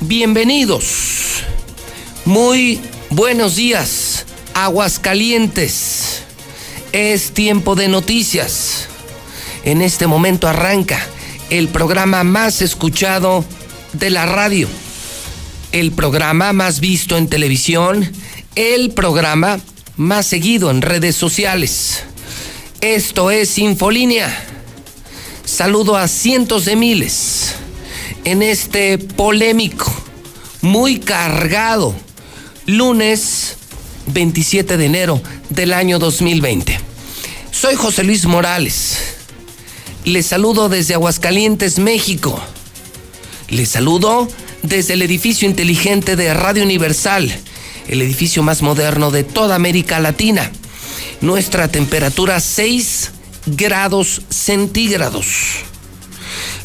[0.00, 1.42] Bienvenidos.
[2.26, 6.22] Muy buenos días, Aguascalientes.
[6.92, 8.88] Es tiempo de noticias.
[9.64, 11.00] En este momento arranca
[11.48, 13.42] el programa más escuchado
[13.94, 14.68] de la radio,
[15.72, 18.12] el programa más visto en televisión,
[18.54, 19.60] el programa
[19.96, 22.04] más seguido en redes sociales.
[22.82, 24.44] Esto es Infolínea.
[25.46, 27.56] Saludo a cientos de miles
[28.24, 29.92] en este polémico,
[30.60, 31.94] muy cargado,
[32.66, 33.56] lunes
[34.06, 36.78] 27 de enero del año 2020.
[37.50, 38.98] Soy José Luis Morales.
[40.04, 42.40] Les saludo desde Aguascalientes, México.
[43.48, 44.28] Les saludo
[44.62, 47.32] desde el edificio inteligente de Radio Universal,
[47.88, 50.50] el edificio más moderno de toda América Latina.
[51.20, 53.10] Nuestra temperatura 6
[53.46, 55.64] grados centígrados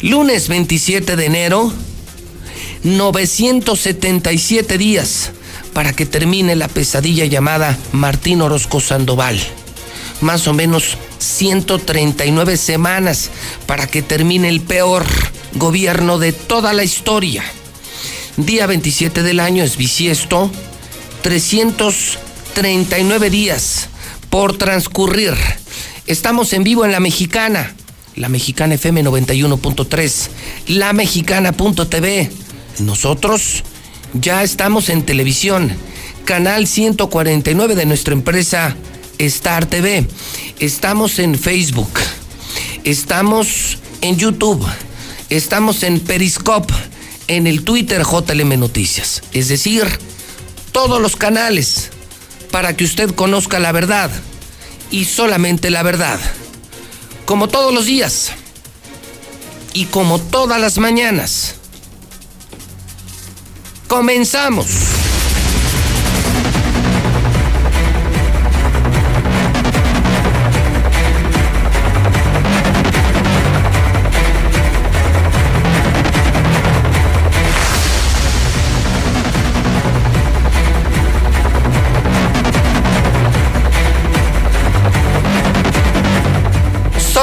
[0.02, 1.72] lunes 27 de enero,
[2.82, 5.30] 977 días
[5.72, 9.40] para que termine la pesadilla llamada Martín Orozco Sandoval.
[10.20, 13.30] Más o menos 139 semanas
[13.66, 15.06] para que termine el peor
[15.54, 17.44] gobierno de toda la historia.
[18.36, 20.50] Día 27 del año es bisiesto,
[21.22, 23.88] 339 días
[24.30, 25.34] por transcurrir.
[26.06, 27.74] Estamos en vivo en la mexicana
[28.16, 30.28] la Mexicana FM 91.3,
[30.68, 32.30] la Mexicana.tv.
[32.80, 33.62] Nosotros
[34.14, 35.72] ya estamos en televisión,
[36.24, 38.76] canal 149 de nuestra empresa
[39.18, 40.06] Star TV.
[40.58, 41.90] Estamos en Facebook,
[42.84, 44.66] estamos en YouTube,
[45.30, 46.74] estamos en Periscope,
[47.28, 49.22] en el Twitter JLM Noticias.
[49.32, 49.84] Es decir,
[50.72, 51.90] todos los canales
[52.50, 54.10] para que usted conozca la verdad
[54.90, 56.20] y solamente la verdad
[57.24, 58.32] como todos los días
[59.74, 61.54] y como todas las mañanas.
[63.88, 65.01] Comenzamos.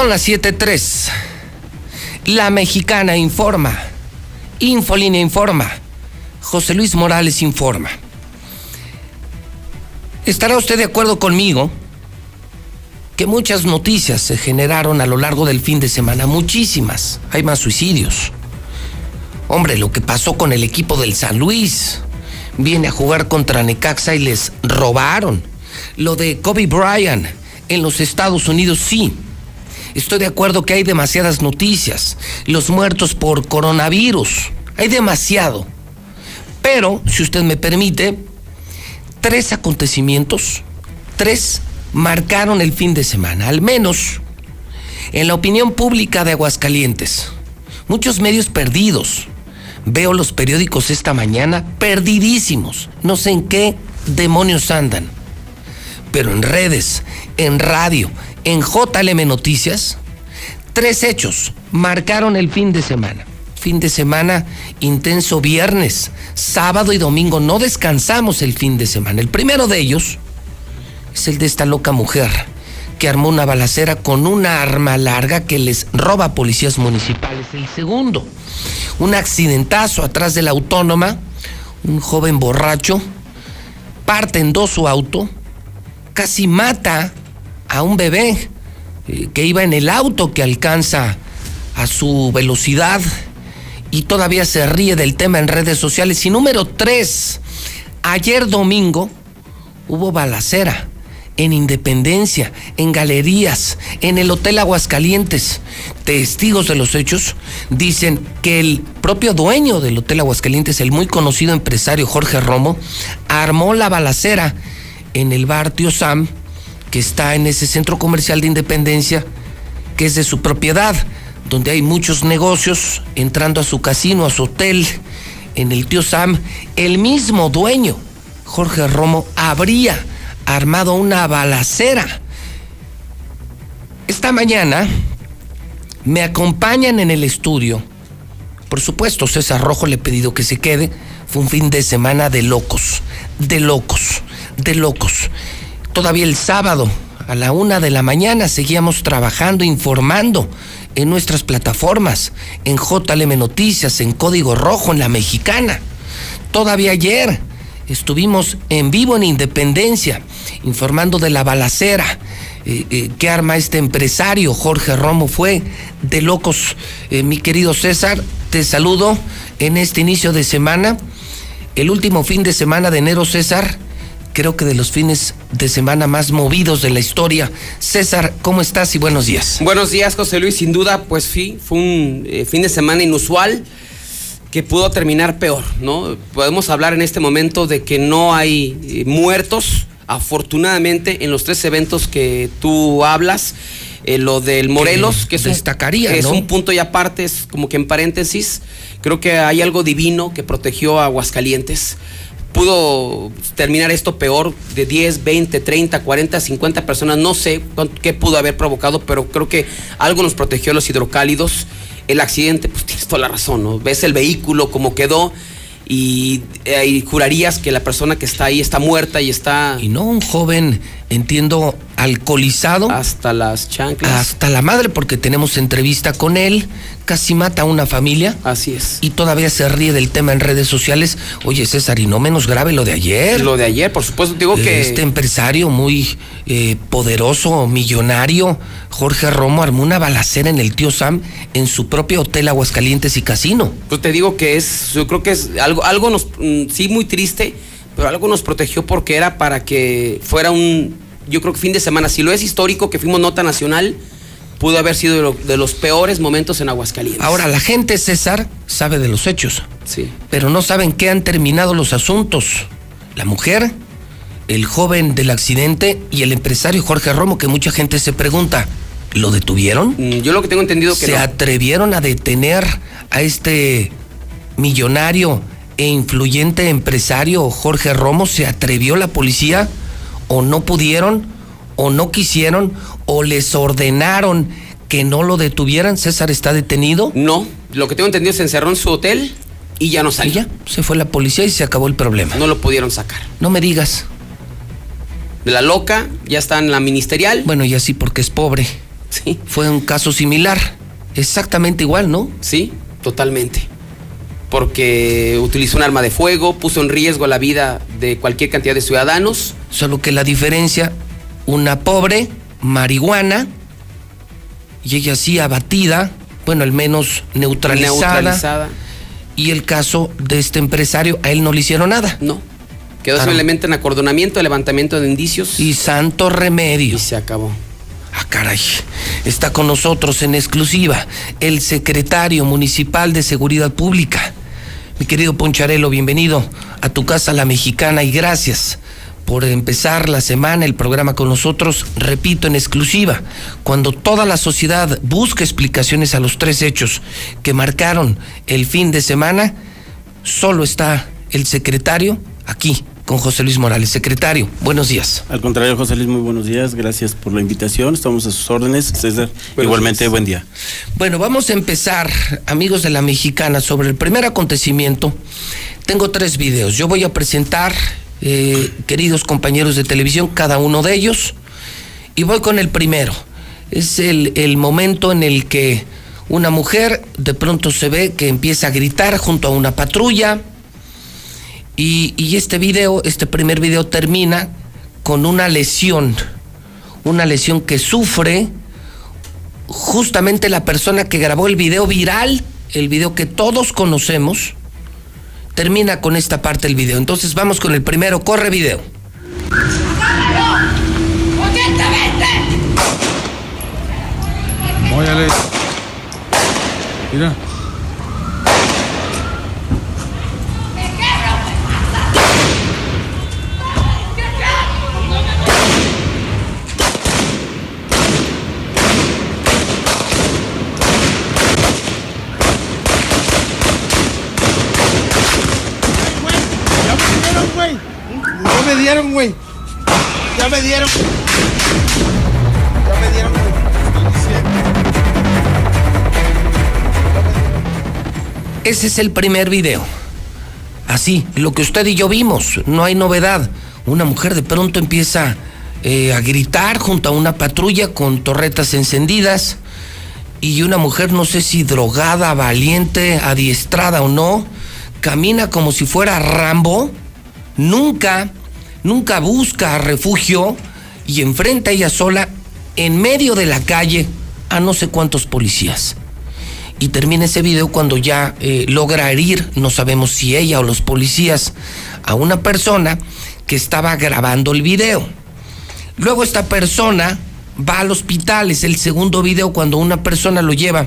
[0.00, 1.10] Son las 7.3.
[2.24, 3.78] La mexicana informa.
[4.58, 5.70] Infolínea informa.
[6.40, 7.90] José Luis Morales informa.
[10.24, 11.70] ¿Estará usted de acuerdo conmigo
[13.14, 16.26] que muchas noticias se generaron a lo largo del fin de semana?
[16.26, 17.20] Muchísimas.
[17.30, 18.32] Hay más suicidios.
[19.48, 22.00] Hombre, lo que pasó con el equipo del San Luis.
[22.56, 25.42] Viene a jugar contra Necaxa y les robaron.
[25.98, 27.26] Lo de Kobe Bryant
[27.68, 29.12] en los Estados Unidos, sí
[29.94, 32.16] Estoy de acuerdo que hay demasiadas noticias.
[32.46, 34.50] Los muertos por coronavirus.
[34.76, 35.66] Hay demasiado.
[36.62, 38.18] Pero, si usted me permite,
[39.20, 40.62] tres acontecimientos,
[41.16, 41.62] tres
[41.92, 44.20] marcaron el fin de semana, al menos
[45.12, 47.28] en la opinión pública de Aguascalientes.
[47.88, 49.26] Muchos medios perdidos.
[49.86, 52.90] Veo los periódicos esta mañana perdidísimos.
[53.02, 53.74] No sé en qué
[54.06, 55.08] demonios andan.
[56.12, 57.02] Pero en redes,
[57.36, 58.10] en radio,
[58.44, 59.98] en JLM Noticias,
[60.72, 63.26] tres hechos marcaron el fin de semana.
[63.54, 64.46] Fin de semana
[64.80, 67.40] intenso viernes, sábado y domingo.
[67.40, 69.20] No descansamos el fin de semana.
[69.20, 70.18] El primero de ellos
[71.14, 72.30] es el de esta loca mujer
[72.98, 77.46] que armó una balacera con una arma larga que les roba a policías municipales.
[77.54, 78.26] El segundo,
[78.98, 81.16] un accidentazo atrás de la autónoma,
[81.84, 83.00] un joven borracho,
[84.04, 85.28] parte en dos su auto,
[86.12, 87.12] casi mata
[87.70, 88.48] a un bebé
[89.08, 91.16] eh, que iba en el auto que alcanza
[91.76, 93.00] a su velocidad
[93.90, 96.26] y todavía se ríe del tema en redes sociales.
[96.26, 97.40] Y número tres,
[98.02, 99.08] ayer domingo
[99.88, 100.88] hubo balacera
[101.36, 105.60] en Independencia, en galerías, en el Hotel Aguascalientes.
[106.04, 107.34] Testigos de los hechos
[107.70, 112.76] dicen que el propio dueño del Hotel Aguascalientes, el muy conocido empresario Jorge Romo,
[113.28, 114.54] armó la balacera
[115.14, 116.28] en el bar Tío Sam,
[116.90, 119.24] que está en ese centro comercial de Independencia,
[119.96, 120.96] que es de su propiedad,
[121.48, 124.86] donde hay muchos negocios, entrando a su casino, a su hotel,
[125.54, 126.38] en el Tío Sam,
[126.76, 127.96] el mismo dueño,
[128.44, 129.98] Jorge Romo, habría
[130.46, 132.20] armado una balacera.
[134.08, 134.88] Esta mañana
[136.04, 137.82] me acompañan en el estudio.
[138.68, 140.90] Por supuesto, César Rojo le he pedido que se quede.
[141.26, 143.02] Fue un fin de semana de locos,
[143.38, 144.22] de locos,
[144.56, 145.30] de locos.
[145.92, 146.88] Todavía el sábado,
[147.26, 150.48] a la una de la mañana, seguíamos trabajando, informando
[150.94, 152.32] en nuestras plataformas,
[152.64, 155.80] en JLM Noticias, en Código Rojo, en La Mexicana.
[156.52, 157.40] Todavía ayer
[157.88, 160.22] estuvimos en vivo en Independencia,
[160.62, 162.18] informando de la balacera.
[162.66, 165.62] Eh, eh, que arma este empresario Jorge Romo fue
[166.02, 166.76] de locos.
[167.10, 169.18] Eh, mi querido César, te saludo
[169.58, 170.98] en este inicio de semana,
[171.74, 173.78] el último fin de semana de enero, César.
[174.40, 177.52] Creo que de los fines de semana más movidos de la historia.
[177.78, 179.58] César, ¿cómo estás y buenos días?
[179.60, 180.56] Buenos días, José Luis.
[180.56, 183.62] Sin duda, pues sí, fue un fin de semana inusual
[184.50, 186.16] que pudo terminar peor, ¿no?
[186.32, 191.62] Podemos hablar en este momento de que no hay eh, muertos, afortunadamente, en los tres
[191.66, 193.54] eventos que tú hablas.
[194.04, 197.68] Eh, lo del Morelos, que, es, destacaría, un, es un punto y aparte, es como
[197.68, 198.62] que en paréntesis,
[199.02, 201.98] creo que hay algo divino que protegió a Aguascalientes.
[202.52, 207.62] Pudo terminar esto peor de 10, 20, 30, 40, 50 personas, no sé
[208.02, 209.66] qué pudo haber provocado, pero creo que
[209.98, 211.66] algo nos protegió los hidrocálidos
[212.08, 213.78] el accidente, pues tienes toda la razón, ¿no?
[213.78, 215.32] Ves el vehículo como quedó
[215.86, 219.76] y, eh, y, jurarías que la persona que está ahí está muerta y está...
[219.80, 222.90] Y no un joven, entiendo, alcoholizado.
[222.90, 224.10] Hasta las chanclas.
[224.12, 226.66] Hasta la madre, porque tenemos entrevista con él,
[227.04, 228.36] casi mata a una familia.
[228.44, 228.98] Así es.
[229.00, 231.18] Y todavía se ríe del tema en redes sociales.
[231.44, 233.40] Oye, César, y no menos grave lo de ayer.
[233.42, 234.80] Lo de ayer, por supuesto, digo que...
[234.80, 236.16] Este empresario muy
[236.46, 238.58] eh, poderoso, millonario,
[238.88, 241.20] Jorge Romo, armó una balacera en el tío Sam
[241.54, 243.72] en su propio hotel Aguascalientes y Casino.
[243.88, 247.04] Pues te digo que es, yo creo que es algo, algo nos, mm, sí, muy
[247.04, 247.54] triste,
[248.00, 250.96] pero algo nos protegió porque era para que fuera un,
[251.28, 253.94] yo creo que fin de semana, si lo es histórico, que fuimos nota nacional,
[254.56, 257.22] pudo haber sido de, lo, de, los peores momentos en Aguascalientes.
[257.22, 259.64] Ahora, la gente, César, sabe de los hechos.
[259.84, 260.08] Sí.
[260.30, 262.68] Pero no saben qué han terminado los asuntos.
[263.16, 263.70] La mujer,
[264.48, 268.66] el joven del accidente y el empresario Jorge Romo, que mucha gente se pregunta,
[269.12, 269.94] ¿lo detuvieron?
[269.98, 271.18] Mm, yo lo que tengo entendido que ¿Se no.
[271.18, 272.66] atrevieron a detener
[273.10, 273.92] a este
[274.56, 275.42] millonario
[275.80, 278.26] e influyente empresario Jorge Romo?
[278.26, 279.68] ¿Se atrevió la policía?
[280.28, 281.40] ¿O no pudieron?
[281.82, 282.74] o no quisieron
[283.06, 284.48] o les ordenaron
[284.88, 285.96] que no lo detuvieran.
[285.96, 287.10] César está detenido.
[287.14, 289.32] No, lo que tengo entendido es se encerró en su hotel
[289.78, 290.34] y ya no salió.
[290.34, 292.36] Ya, se fue la policía y se acabó el problema.
[292.36, 293.22] No lo pudieron sacar.
[293.40, 294.04] No me digas.
[295.46, 297.44] La loca ya está en la ministerial.
[297.46, 298.66] Bueno, y así porque es pobre.
[299.08, 299.38] Sí.
[299.46, 300.58] Fue un caso similar.
[301.14, 302.30] Exactamente igual, ¿no?
[302.42, 302.72] Sí,
[303.02, 303.66] totalmente.
[304.50, 308.80] Porque utilizó un arma de fuego, puso en riesgo la vida de cualquier cantidad de
[308.80, 309.54] ciudadanos.
[309.70, 310.92] Solo que la diferencia
[311.46, 312.28] una pobre
[312.60, 313.46] marihuana
[314.84, 316.10] y ella sí abatida,
[316.46, 318.68] bueno, al menos neutralizada, neutralizada.
[319.36, 322.18] Y el caso de este empresario, a él no le hicieron nada.
[322.20, 322.40] No.
[323.02, 323.30] Quedó claro.
[323.30, 325.58] simplemente en acordonamiento, levantamiento de indicios.
[325.58, 326.96] Y santo remedio.
[326.96, 327.50] Y se acabó.
[328.12, 328.60] Ah, caray.
[329.24, 331.06] Está con nosotros en exclusiva
[331.40, 334.34] el secretario municipal de Seguridad Pública.
[335.00, 336.44] Mi querido Poncharelo, bienvenido
[336.82, 338.78] a tu casa la mexicana y gracias
[339.24, 343.22] por empezar la semana el programa con nosotros, repito, en exclusiva,
[343.62, 347.00] cuando toda la sociedad busca explicaciones a los tres hechos
[347.42, 349.54] que marcaron el fin de semana,
[350.22, 353.90] solo está el secretario aquí con José Luis Morales.
[353.90, 355.24] Secretario, buenos días.
[355.28, 356.76] Al contrario, José Luis, muy buenos días.
[356.76, 357.94] Gracias por la invitación.
[357.94, 358.84] Estamos a sus órdenes.
[358.84, 360.10] César, buenos igualmente, días.
[360.12, 360.46] buen día.
[360.94, 362.08] Bueno, vamos a empezar,
[362.46, 365.12] amigos de la Mexicana, sobre el primer acontecimiento.
[365.86, 366.76] Tengo tres videos.
[366.76, 367.74] Yo voy a presentar
[368.20, 371.34] eh, queridos compañeros de televisión, cada uno de ellos.
[372.14, 373.12] Y voy con el primero.
[373.72, 375.84] Es el, el, momento en el que
[376.28, 380.42] una mujer de pronto se ve que empieza a gritar junto a una patrulla.
[381.76, 384.48] Y, este video, este primer video termina
[385.02, 386.14] con una lesión.
[387.04, 388.48] Una lesión que sufre
[389.66, 394.54] justamente la persona que grabó el video viral el video que todos conocemos,
[395.54, 396.98] termina con esta parte del video.
[396.98, 398.80] Entonces vamos con el primero, corre video.
[407.12, 407.49] Mira.
[428.80, 429.34] Dieron, güey.
[430.38, 430.88] Ya me dieron.
[432.88, 433.32] Ya me dieron.
[438.64, 439.82] Ese es el primer video.
[440.86, 443.50] Así, lo que usted y yo vimos, no hay novedad.
[443.86, 445.36] Una mujer de pronto empieza
[445.82, 449.56] eh, a gritar junto a una patrulla con torretas encendidas
[450.40, 454.46] y una mujer, no sé si drogada, valiente, adiestrada o no,
[455.00, 456.90] camina como si fuera Rambo,
[457.56, 458.30] nunca,
[458.82, 460.56] nunca busca refugio
[461.06, 462.28] y enfrenta ella sola
[462.76, 464.06] en medio de la calle
[464.48, 465.96] a no sé cuántos policías
[466.80, 470.80] y termina ese video cuando ya eh, logra herir, no sabemos si ella o los
[470.80, 471.52] policías,
[472.02, 472.98] a una persona
[473.46, 475.06] que estaba grabando el video.
[475.98, 477.18] Luego esta persona
[477.68, 480.86] va al hospital, es el segundo video cuando una persona lo lleva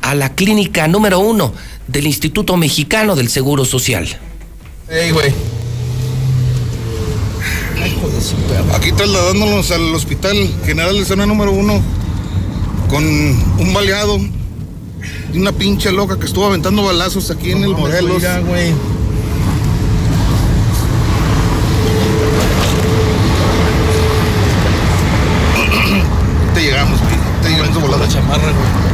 [0.00, 1.52] a la clínica número uno
[1.86, 4.08] del Instituto Mexicano del Seguro Social.
[4.88, 5.63] Ey, güey.
[8.74, 11.80] Aquí trasladándonos al Hospital General de Zona número uno
[12.88, 14.18] con un baleado
[15.32, 18.22] y una pinche loca que estuvo aventando balazos aquí en el Morelos.
[18.46, 18.72] güey.
[26.54, 27.14] Te llegamos, güey.
[27.42, 28.08] Te llegamos de volada.
[28.08, 28.84] chamarra, güey.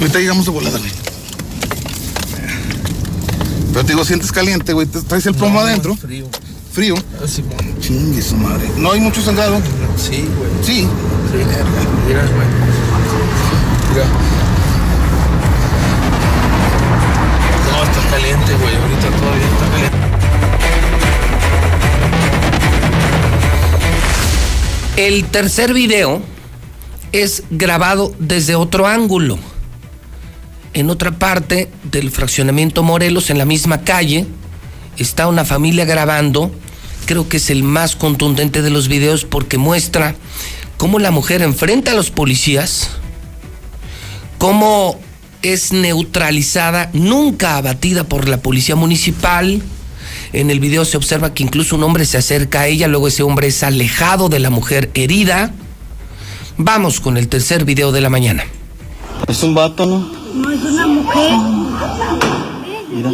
[0.00, 1.13] Ahorita llegamos de volada, güey.
[3.74, 4.86] Pero te digo, sientes caliente, güey.
[4.86, 5.96] Te traes el plomo adentro.
[5.96, 6.28] Frío.
[6.72, 6.94] Frío.
[7.20, 7.76] Ah, sí, bueno.
[7.80, 8.70] Chingue su madre.
[8.76, 9.60] No hay mucho sangrado.
[9.96, 10.50] Sí, güey.
[10.62, 10.82] Sí.
[10.82, 10.88] Sí,
[12.06, 12.46] mira, güey.
[13.90, 14.04] Mira.
[17.72, 18.76] No, está caliente, güey.
[18.76, 19.98] Ahorita todavía está caliente.
[24.96, 26.22] El tercer video
[27.10, 29.36] es grabado desde otro ángulo.
[30.74, 34.26] En otra parte del fraccionamiento Morelos, en la misma calle,
[34.98, 36.50] está una familia grabando.
[37.06, 40.16] Creo que es el más contundente de los videos porque muestra
[40.76, 42.90] cómo la mujer enfrenta a los policías,
[44.38, 44.98] cómo
[45.42, 49.62] es neutralizada, nunca abatida por la policía municipal.
[50.32, 53.22] En el video se observa que incluso un hombre se acerca a ella, luego ese
[53.22, 55.52] hombre es alejado de la mujer herida.
[56.56, 58.44] Vamos con el tercer video de la mañana.
[59.26, 60.06] Es un vato, ¿no?
[60.34, 61.32] No, es una mujer.
[62.88, 63.10] Mira.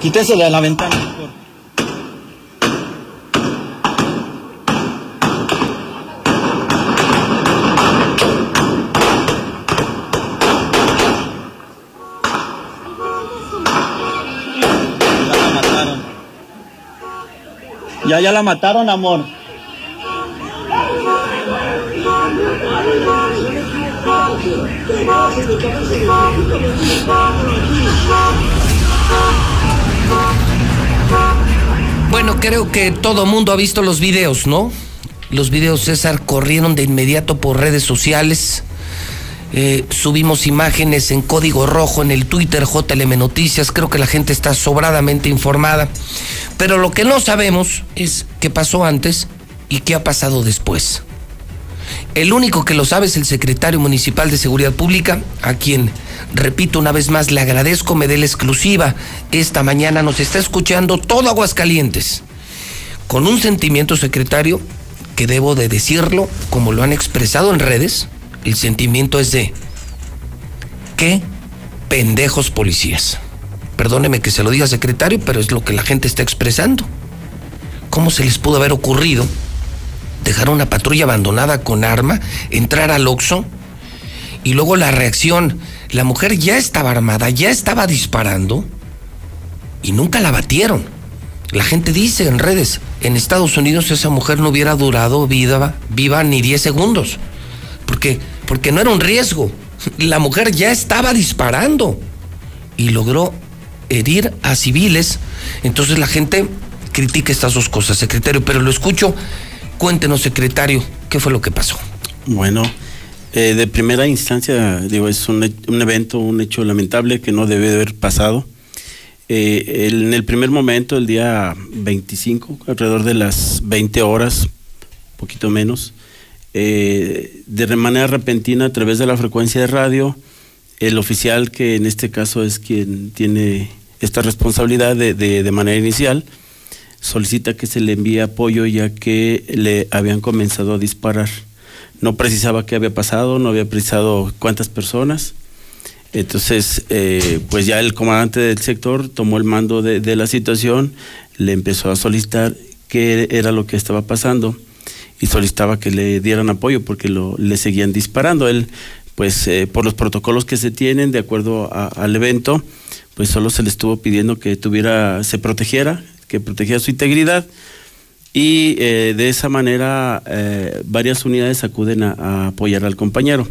[0.00, 0.96] Quítese de la ventana.
[15.54, 16.02] mataron.
[18.06, 19.24] Ya, ya la mataron, amor.
[32.10, 34.72] Bueno, creo que todo mundo ha visto los videos, ¿no?
[35.30, 38.62] Los videos, César, corrieron de inmediato por redes sociales.
[39.52, 43.70] Eh, subimos imágenes en código rojo en el Twitter JLM Noticias.
[43.70, 45.88] Creo que la gente está sobradamente informada.
[46.56, 49.28] Pero lo que no sabemos es qué pasó antes
[49.68, 51.03] y qué ha pasado después.
[52.14, 55.90] El único que lo sabe es el secretario municipal de Seguridad Pública, a quien,
[56.32, 58.94] repito una vez más, le agradezco, me dé la exclusiva.
[59.32, 62.22] Esta mañana nos está escuchando todo Aguascalientes.
[63.06, 64.60] Con un sentimiento, secretario,
[65.16, 68.08] que debo de decirlo, como lo han expresado en redes,
[68.44, 69.52] el sentimiento es de
[70.96, 71.22] qué
[71.88, 73.18] pendejos policías.
[73.76, 76.84] Perdóneme que se lo diga, secretario, pero es lo que la gente está expresando.
[77.90, 79.26] ¿Cómo se les pudo haber ocurrido
[80.24, 83.44] dejar una patrulla abandonada con arma, entrar al Oxxo
[84.42, 85.58] y luego la reacción?
[85.90, 88.64] La mujer ya estaba armada, ya estaba disparando
[89.82, 90.84] y nunca la batieron.
[91.50, 96.24] La gente dice en redes, en Estados Unidos esa mujer no hubiera durado viva, viva
[96.24, 97.18] ni 10 segundos.
[97.86, 99.52] Porque, porque no era un riesgo.
[99.98, 102.00] La mujer ya estaba disparando
[102.76, 103.32] y logró
[103.88, 105.20] herir a civiles.
[105.62, 106.48] Entonces la gente
[106.92, 109.14] critica estas dos cosas, secretario, pero lo escucho
[109.78, 111.76] Cuéntenos, secretario, ¿qué fue lo que pasó?
[112.26, 112.62] Bueno,
[113.32, 117.68] eh, de primera instancia, digo, es un, un evento, un hecho lamentable que no debe
[117.68, 118.46] de haber pasado.
[119.28, 124.48] Eh, en el primer momento, el día 25, alrededor de las 20 horas,
[125.16, 125.92] poquito menos,
[126.54, 130.16] eh, de manera repentina a través de la frecuencia de radio,
[130.80, 136.24] el oficial que en este caso es quien tiene esta responsabilidad de- de manera inicial,
[137.04, 141.28] solicita que se le envíe apoyo ya que le habían comenzado a disparar.
[142.00, 145.34] No precisaba qué había pasado, no había precisado cuántas personas.
[146.14, 150.94] Entonces, eh, pues ya el comandante del sector tomó el mando de, la situación,
[151.36, 152.56] le empezó a solicitar
[152.88, 154.56] qué era lo que estaba pasando
[155.20, 158.48] y solicitaba que le dieran apoyo porque lo, le seguían disparando.
[158.48, 158.68] Él,
[159.14, 162.62] pues eh, por los protocolos que se tienen de acuerdo a- al evento,
[163.14, 166.02] pues solo se le estuvo pidiendo que tuviera, se protegiera,
[166.34, 167.46] que protegiera su integridad
[168.32, 173.46] y eh, de esa manera eh, varias unidades acuden a, a apoyar al compañero.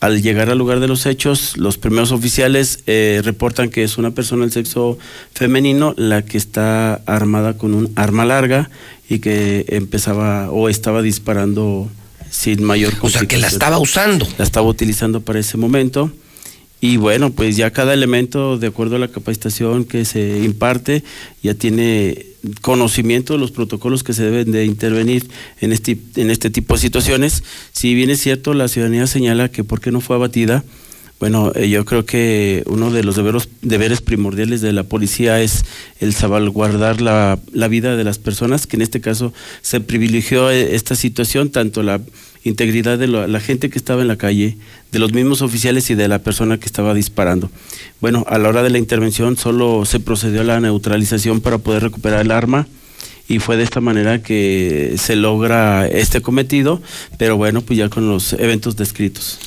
[0.00, 4.10] Al llegar al lugar de los hechos, los primeros oficiales eh, reportan que es una
[4.10, 4.98] persona del sexo
[5.32, 8.68] femenino la que está armada con un arma larga
[9.08, 11.88] y que empezaba o estaba disparando
[12.28, 14.26] sin mayor O sea, que la estaba usando.
[14.38, 16.10] la estaba utilizando para ese momento.
[16.80, 21.02] Y bueno, pues ya cada elemento, de acuerdo a la capacitación que se imparte,
[21.42, 22.26] ya tiene
[22.60, 25.26] conocimiento de los protocolos que se deben de intervenir
[25.60, 27.42] en este, en este tipo de situaciones.
[27.72, 30.64] Si bien es cierto, la ciudadanía señala que por qué no fue abatida,
[31.18, 35.64] bueno, eh, yo creo que uno de los deberos, deberes primordiales de la policía es
[35.98, 40.74] el salvaguardar la, la vida de las personas, que en este caso se privilegió eh,
[40.76, 42.02] esta situación, tanto la
[42.48, 44.56] integridad de la, la gente que estaba en la calle,
[44.92, 47.50] de los mismos oficiales y de la persona que estaba disparando.
[48.00, 51.82] Bueno, a la hora de la intervención solo se procedió a la neutralización para poder
[51.82, 52.66] recuperar el arma
[53.28, 56.80] y fue de esta manera que se logra este cometido,
[57.18, 59.38] pero bueno, pues ya con los eventos descritos.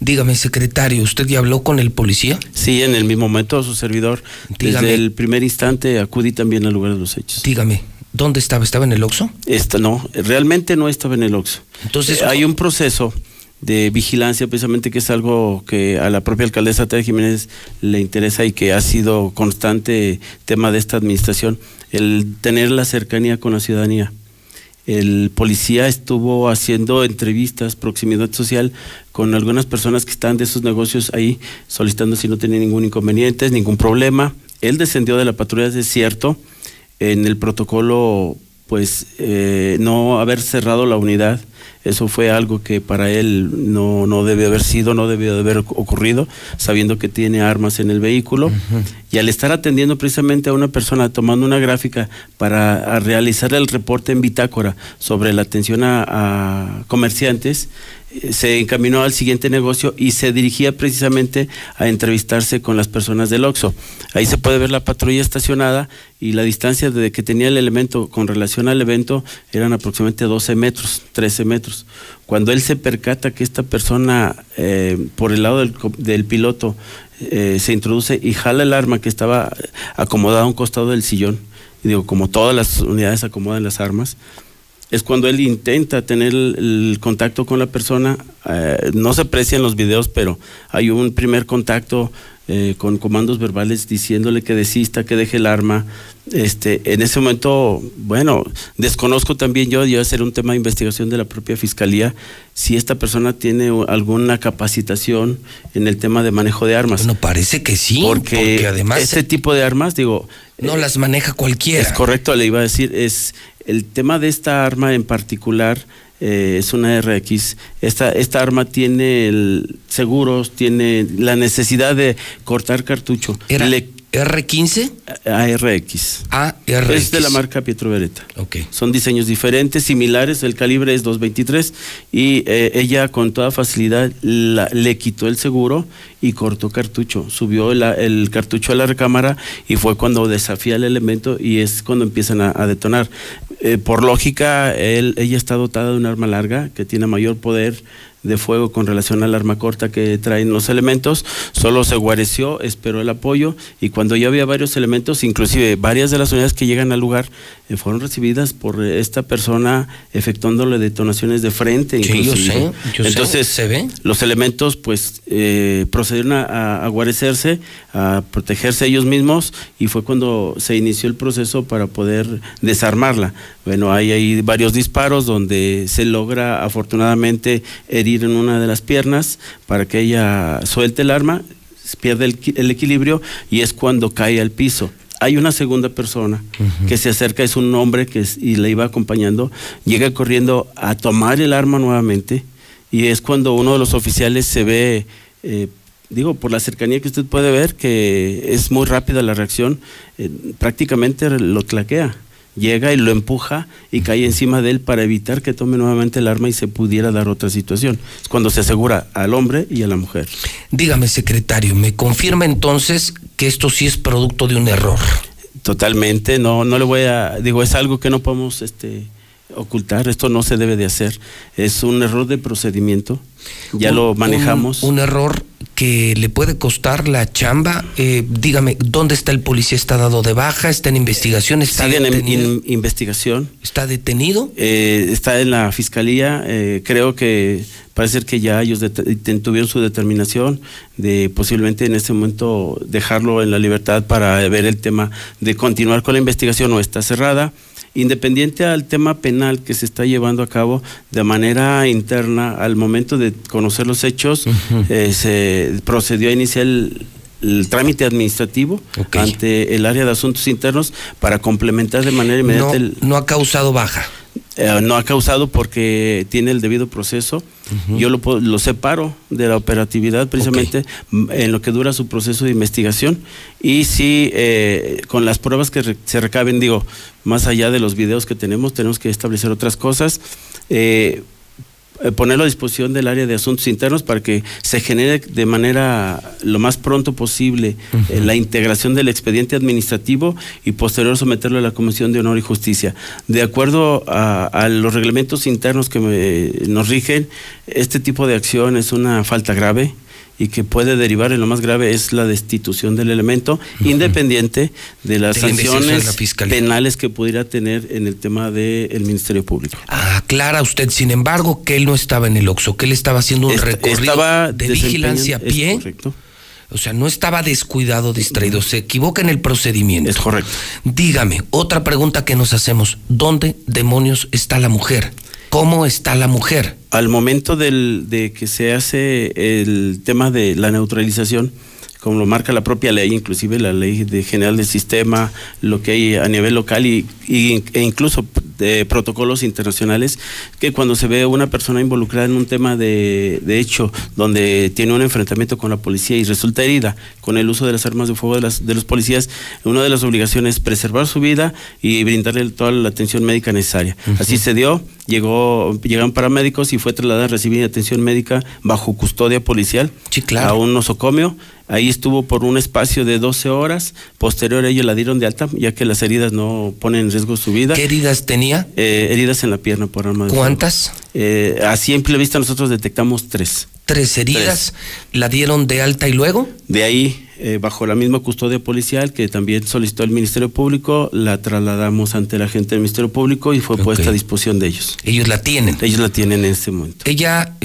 [0.00, 2.38] Dígame, secretario, ¿usted ya habló con el policía?
[2.52, 4.22] Sí, en el mismo momento su servidor,
[4.58, 4.86] Dígame.
[4.88, 7.42] desde el primer instante acudí también al lugar de los hechos.
[7.42, 7.82] Dígame,
[8.14, 8.64] ¿dónde estaba?
[8.64, 9.28] ¿Estaba en el Oxxo?
[9.44, 11.60] Esta no, realmente no estaba en el Oxxo.
[11.84, 13.12] Entonces, Eh, hay un proceso
[13.60, 17.48] de vigilancia precisamente que es algo que a la propia alcaldesa Tere Jiménez
[17.80, 21.58] le interesa y que ha sido constante tema de esta administración,
[21.90, 24.12] el tener la cercanía con la ciudadanía.
[24.86, 28.72] El policía estuvo haciendo entrevistas, proximidad social
[29.12, 33.48] con algunas personas que están de esos negocios ahí solicitando si no tenían ningún inconveniente,
[33.48, 34.34] ningún problema.
[34.60, 36.36] Él descendió de la patrulla, es cierto,
[37.00, 41.40] en el protocolo, pues eh, no haber cerrado la unidad,
[41.84, 45.58] eso fue algo que para él no, no debe haber sido, no debió de haber
[45.58, 46.26] ocurrido,
[46.56, 48.50] sabiendo que tiene armas en el vehículo.
[49.10, 54.12] Y al estar atendiendo precisamente a una persona, tomando una gráfica para realizar el reporte
[54.12, 57.68] en bitácora sobre la atención a, a comerciantes,
[58.30, 63.44] se encaminó al siguiente negocio y se dirigía precisamente a entrevistarse con las personas del
[63.44, 63.74] Oxxo.
[64.12, 65.88] Ahí se puede ver la patrulla estacionada
[66.20, 70.54] y la distancia de que tenía el elemento con relación al evento eran aproximadamente 12
[70.54, 71.86] metros, 13 metros.
[72.26, 76.76] Cuando él se percata que esta persona eh, por el lado del, piloto
[77.20, 79.52] eh, se introduce y jala el arma que estaba
[79.96, 81.38] acomodada a un costado del sillón,
[81.82, 84.16] digo, como todas las unidades acomodan las armas,
[84.90, 88.18] es cuando él intenta tener el, el contacto con la persona.
[88.46, 90.38] eh, no se aprecia en los videos, pero
[90.70, 92.12] hay un primer contacto
[92.46, 95.86] eh, con comandos verbales diciéndole que desista, que deje el arma.
[96.30, 98.44] Este, en ese momento, bueno,
[98.76, 102.14] desconozco también yo, yo hacer un tema de investigación de la propia fiscalía,
[102.52, 105.38] si esta persona tiene alguna capacitación
[105.72, 107.06] en el tema de manejo de armas.
[107.06, 111.32] Bueno, parece que sí, porque, porque, además este tipo de armas, digo, no las maneja
[111.32, 111.80] cualquiera.
[111.80, 113.34] es correcto, le iba a decir, es
[113.66, 115.78] el tema de esta arma en particular
[116.20, 117.56] eh, es una RX.
[117.82, 123.38] Esta, esta arma tiene el seguros, tiene la necesidad de cortar cartucho.
[123.48, 124.90] ¿Era Le- R15?
[125.26, 126.22] ARX.
[126.30, 126.90] ARX.
[126.90, 128.24] Es de la marca Pietro Beretta.
[128.36, 128.56] Ok.
[128.70, 131.74] Son diseños diferentes, similares, el calibre es 223
[132.12, 135.84] y eh, ella con toda facilidad la- le quitó el seguro
[136.20, 139.36] y cortó cartucho, subió la- el cartucho a la recámara
[139.68, 143.10] y fue cuando desafía el elemento y es cuando empiezan a, a detonar.
[143.60, 147.82] Eh, por lógica, él, ella está dotada de un arma larga que tiene mayor poder
[148.24, 153.00] de fuego con relación al arma corta que traen los elementos, solo se guareció, esperó
[153.00, 156.90] el apoyo y cuando ya había varios elementos, inclusive varias de las unidades que llegan
[156.90, 157.28] al lugar
[157.68, 162.02] eh, fueron recibidas por eh, esta persona efectuándole detonaciones de frente.
[162.02, 163.88] Sí, yo sé, yo sé, Entonces, ¿se ve?
[164.02, 167.60] los elementos pues eh, procedieron a, a, guarecerse,
[167.92, 173.34] a protegerse ellos mismos y fue cuando se inició el proceso para poder desarmarla.
[173.64, 179.38] Bueno, hay ahí varios disparos donde se logra afortunadamente herir en una de las piernas
[179.66, 181.42] para que ella suelte el arma,
[182.00, 184.90] pierde el, el equilibrio y es cuando cae al piso.
[185.20, 186.42] Hay una segunda persona
[186.86, 189.50] que se acerca, es un hombre que y le iba acompañando,
[189.84, 192.44] llega corriendo a tomar el arma nuevamente
[192.90, 195.06] y es cuando uno de los oficiales se ve,
[195.42, 195.68] eh,
[196.10, 199.80] digo, por la cercanía que usted puede ver, que es muy rápida la reacción,
[200.18, 202.14] eh, prácticamente lo claquea
[202.56, 206.28] llega y lo empuja y cae encima de él para evitar que tome nuevamente el
[206.28, 207.98] arma y se pudiera dar otra situación.
[208.20, 210.28] Es cuando se asegura al hombre y a la mujer.
[210.70, 214.98] Dígame, secretario, ¿me confirma entonces que esto sí es producto de un error?
[215.62, 219.06] Totalmente, no, no le voy a, digo, es algo que no podemos este,
[219.54, 221.18] ocultar, esto no se debe de hacer,
[221.56, 223.20] es un error de procedimiento,
[223.72, 224.82] ya lo manejamos.
[224.82, 229.76] Un, error que le puede costar la chamba, eh, dígame, ¿dónde está el policía?
[229.76, 230.70] ¿Está dado de baja?
[230.70, 231.62] ¿Está en investigación?
[231.62, 233.50] ¿Está Sigue en, investigación.
[233.62, 234.50] ¿Está detenido?
[234.56, 238.80] Eh, está en la fiscalía, eh, creo que parece que ya ellos
[239.42, 240.60] tuvieron su determinación
[240.96, 246.02] de posiblemente en este momento dejarlo en la libertad para ver el tema de continuar
[246.02, 247.52] con la investigación o está cerrada
[247.94, 253.18] independiente al tema penal que se está llevando a cabo de manera interna, al momento
[253.18, 254.46] de conocer los hechos,
[254.88, 257.06] eh, se procedió a iniciar el,
[257.68, 258.80] trámite administrativo
[259.12, 262.78] ante el área de asuntos internos para complementar de manera inmediata.
[262.78, 264.06] No, no ha causado baja.
[264.56, 267.42] Eh, no ha causado porque tiene el debido proceso.
[267.96, 270.84] Yo lo, lo, separo de la operatividad precisamente
[271.30, 273.18] en lo que dura su proceso de investigación
[273.62, 276.84] y si eh, con las pruebas que se recaben, digo,
[277.24, 280.20] más allá de los videos que tenemos, tenemos que establecer otras cosas.
[280.68, 281.22] Eh, eh,
[282.16, 286.58] ponerlo a disposición del área de asuntos internos para que se genere de manera lo
[286.58, 287.76] más pronto posible
[288.08, 292.42] eh, la integración del expediente administrativo y posterior someterlo a la Comisión de Honor y
[292.42, 292.94] Justicia.
[293.28, 297.28] De acuerdo a, los reglamentos internos que nos rigen,
[297.66, 299.94] este tipo de acción es una falta grave
[300.38, 304.72] y que puede derivar en lo más grave es la destitución del elemento, independiente
[305.04, 306.16] de las sanciones
[306.48, 309.78] penales que pudiera tener en el tema del Ministerio Público.
[309.86, 313.48] Aclara usted, sin embargo, que él no estaba en el OXO, que él estaba haciendo
[313.48, 315.74] un recorrido de vigilancia a pie.
[315.74, 316.14] correcto.
[316.70, 320.10] O sea, no estaba descuidado, distraído, se equivoca en el procedimiento.
[320.10, 320.50] Es correcto.
[320.82, 325.12] Dígame, otra pregunta que nos hacemos, ¿dónde demonios está la mujer?
[325.54, 326.74] ¿Cómo está la mujer?
[326.90, 331.52] Al momento del, de que se hace el tema de la neutralización,
[332.04, 335.92] como lo marca la propia ley, inclusive la ley de general del sistema, lo que
[335.92, 338.26] hay a nivel local y, e incluso
[338.58, 340.18] de protocolos internacionales,
[340.60, 344.92] que cuando se ve una persona involucrada en un tema de, de, hecho donde tiene
[344.92, 348.14] un enfrentamiento con la policía y resulta herida con el uso de las armas de
[348.14, 349.30] fuego de, las, de los policías,
[349.64, 353.96] una de las obligaciones es preservar su vida y brindarle toda la atención médica necesaria.
[354.18, 359.42] Así se dio, llegó, llegaron paramédicos y fue trasladada a recibir atención médica bajo custodia
[359.42, 359.90] policial
[360.38, 361.34] a un nosocomio.
[361.66, 363.94] Ahí estuvo por un espacio de 12 horas.
[364.18, 367.36] Posterior a ello la dieron de alta, ya que las heridas no ponen en riesgo
[367.36, 367.74] su vida.
[367.74, 368.66] ¿Qué heridas tenía?
[368.76, 370.92] Eh, heridas en la pierna por arma de ¿Cuántas?
[371.14, 373.68] Eh, a simple vista nosotros detectamos tres.
[373.86, 374.74] ¿Tres heridas?
[375.12, 376.48] ¿La dieron de alta y luego?
[376.68, 381.40] De ahí, eh, bajo la misma custodia policial que también solicitó el Ministerio Público, la
[381.40, 384.96] trasladamos ante la gente del Ministerio Público y fue puesta a disposición de ellos.
[385.04, 385.76] Ellos la tienen.
[385.80, 387.04] Ellos la tienen en este momento.
[387.04, 387.56] Ella,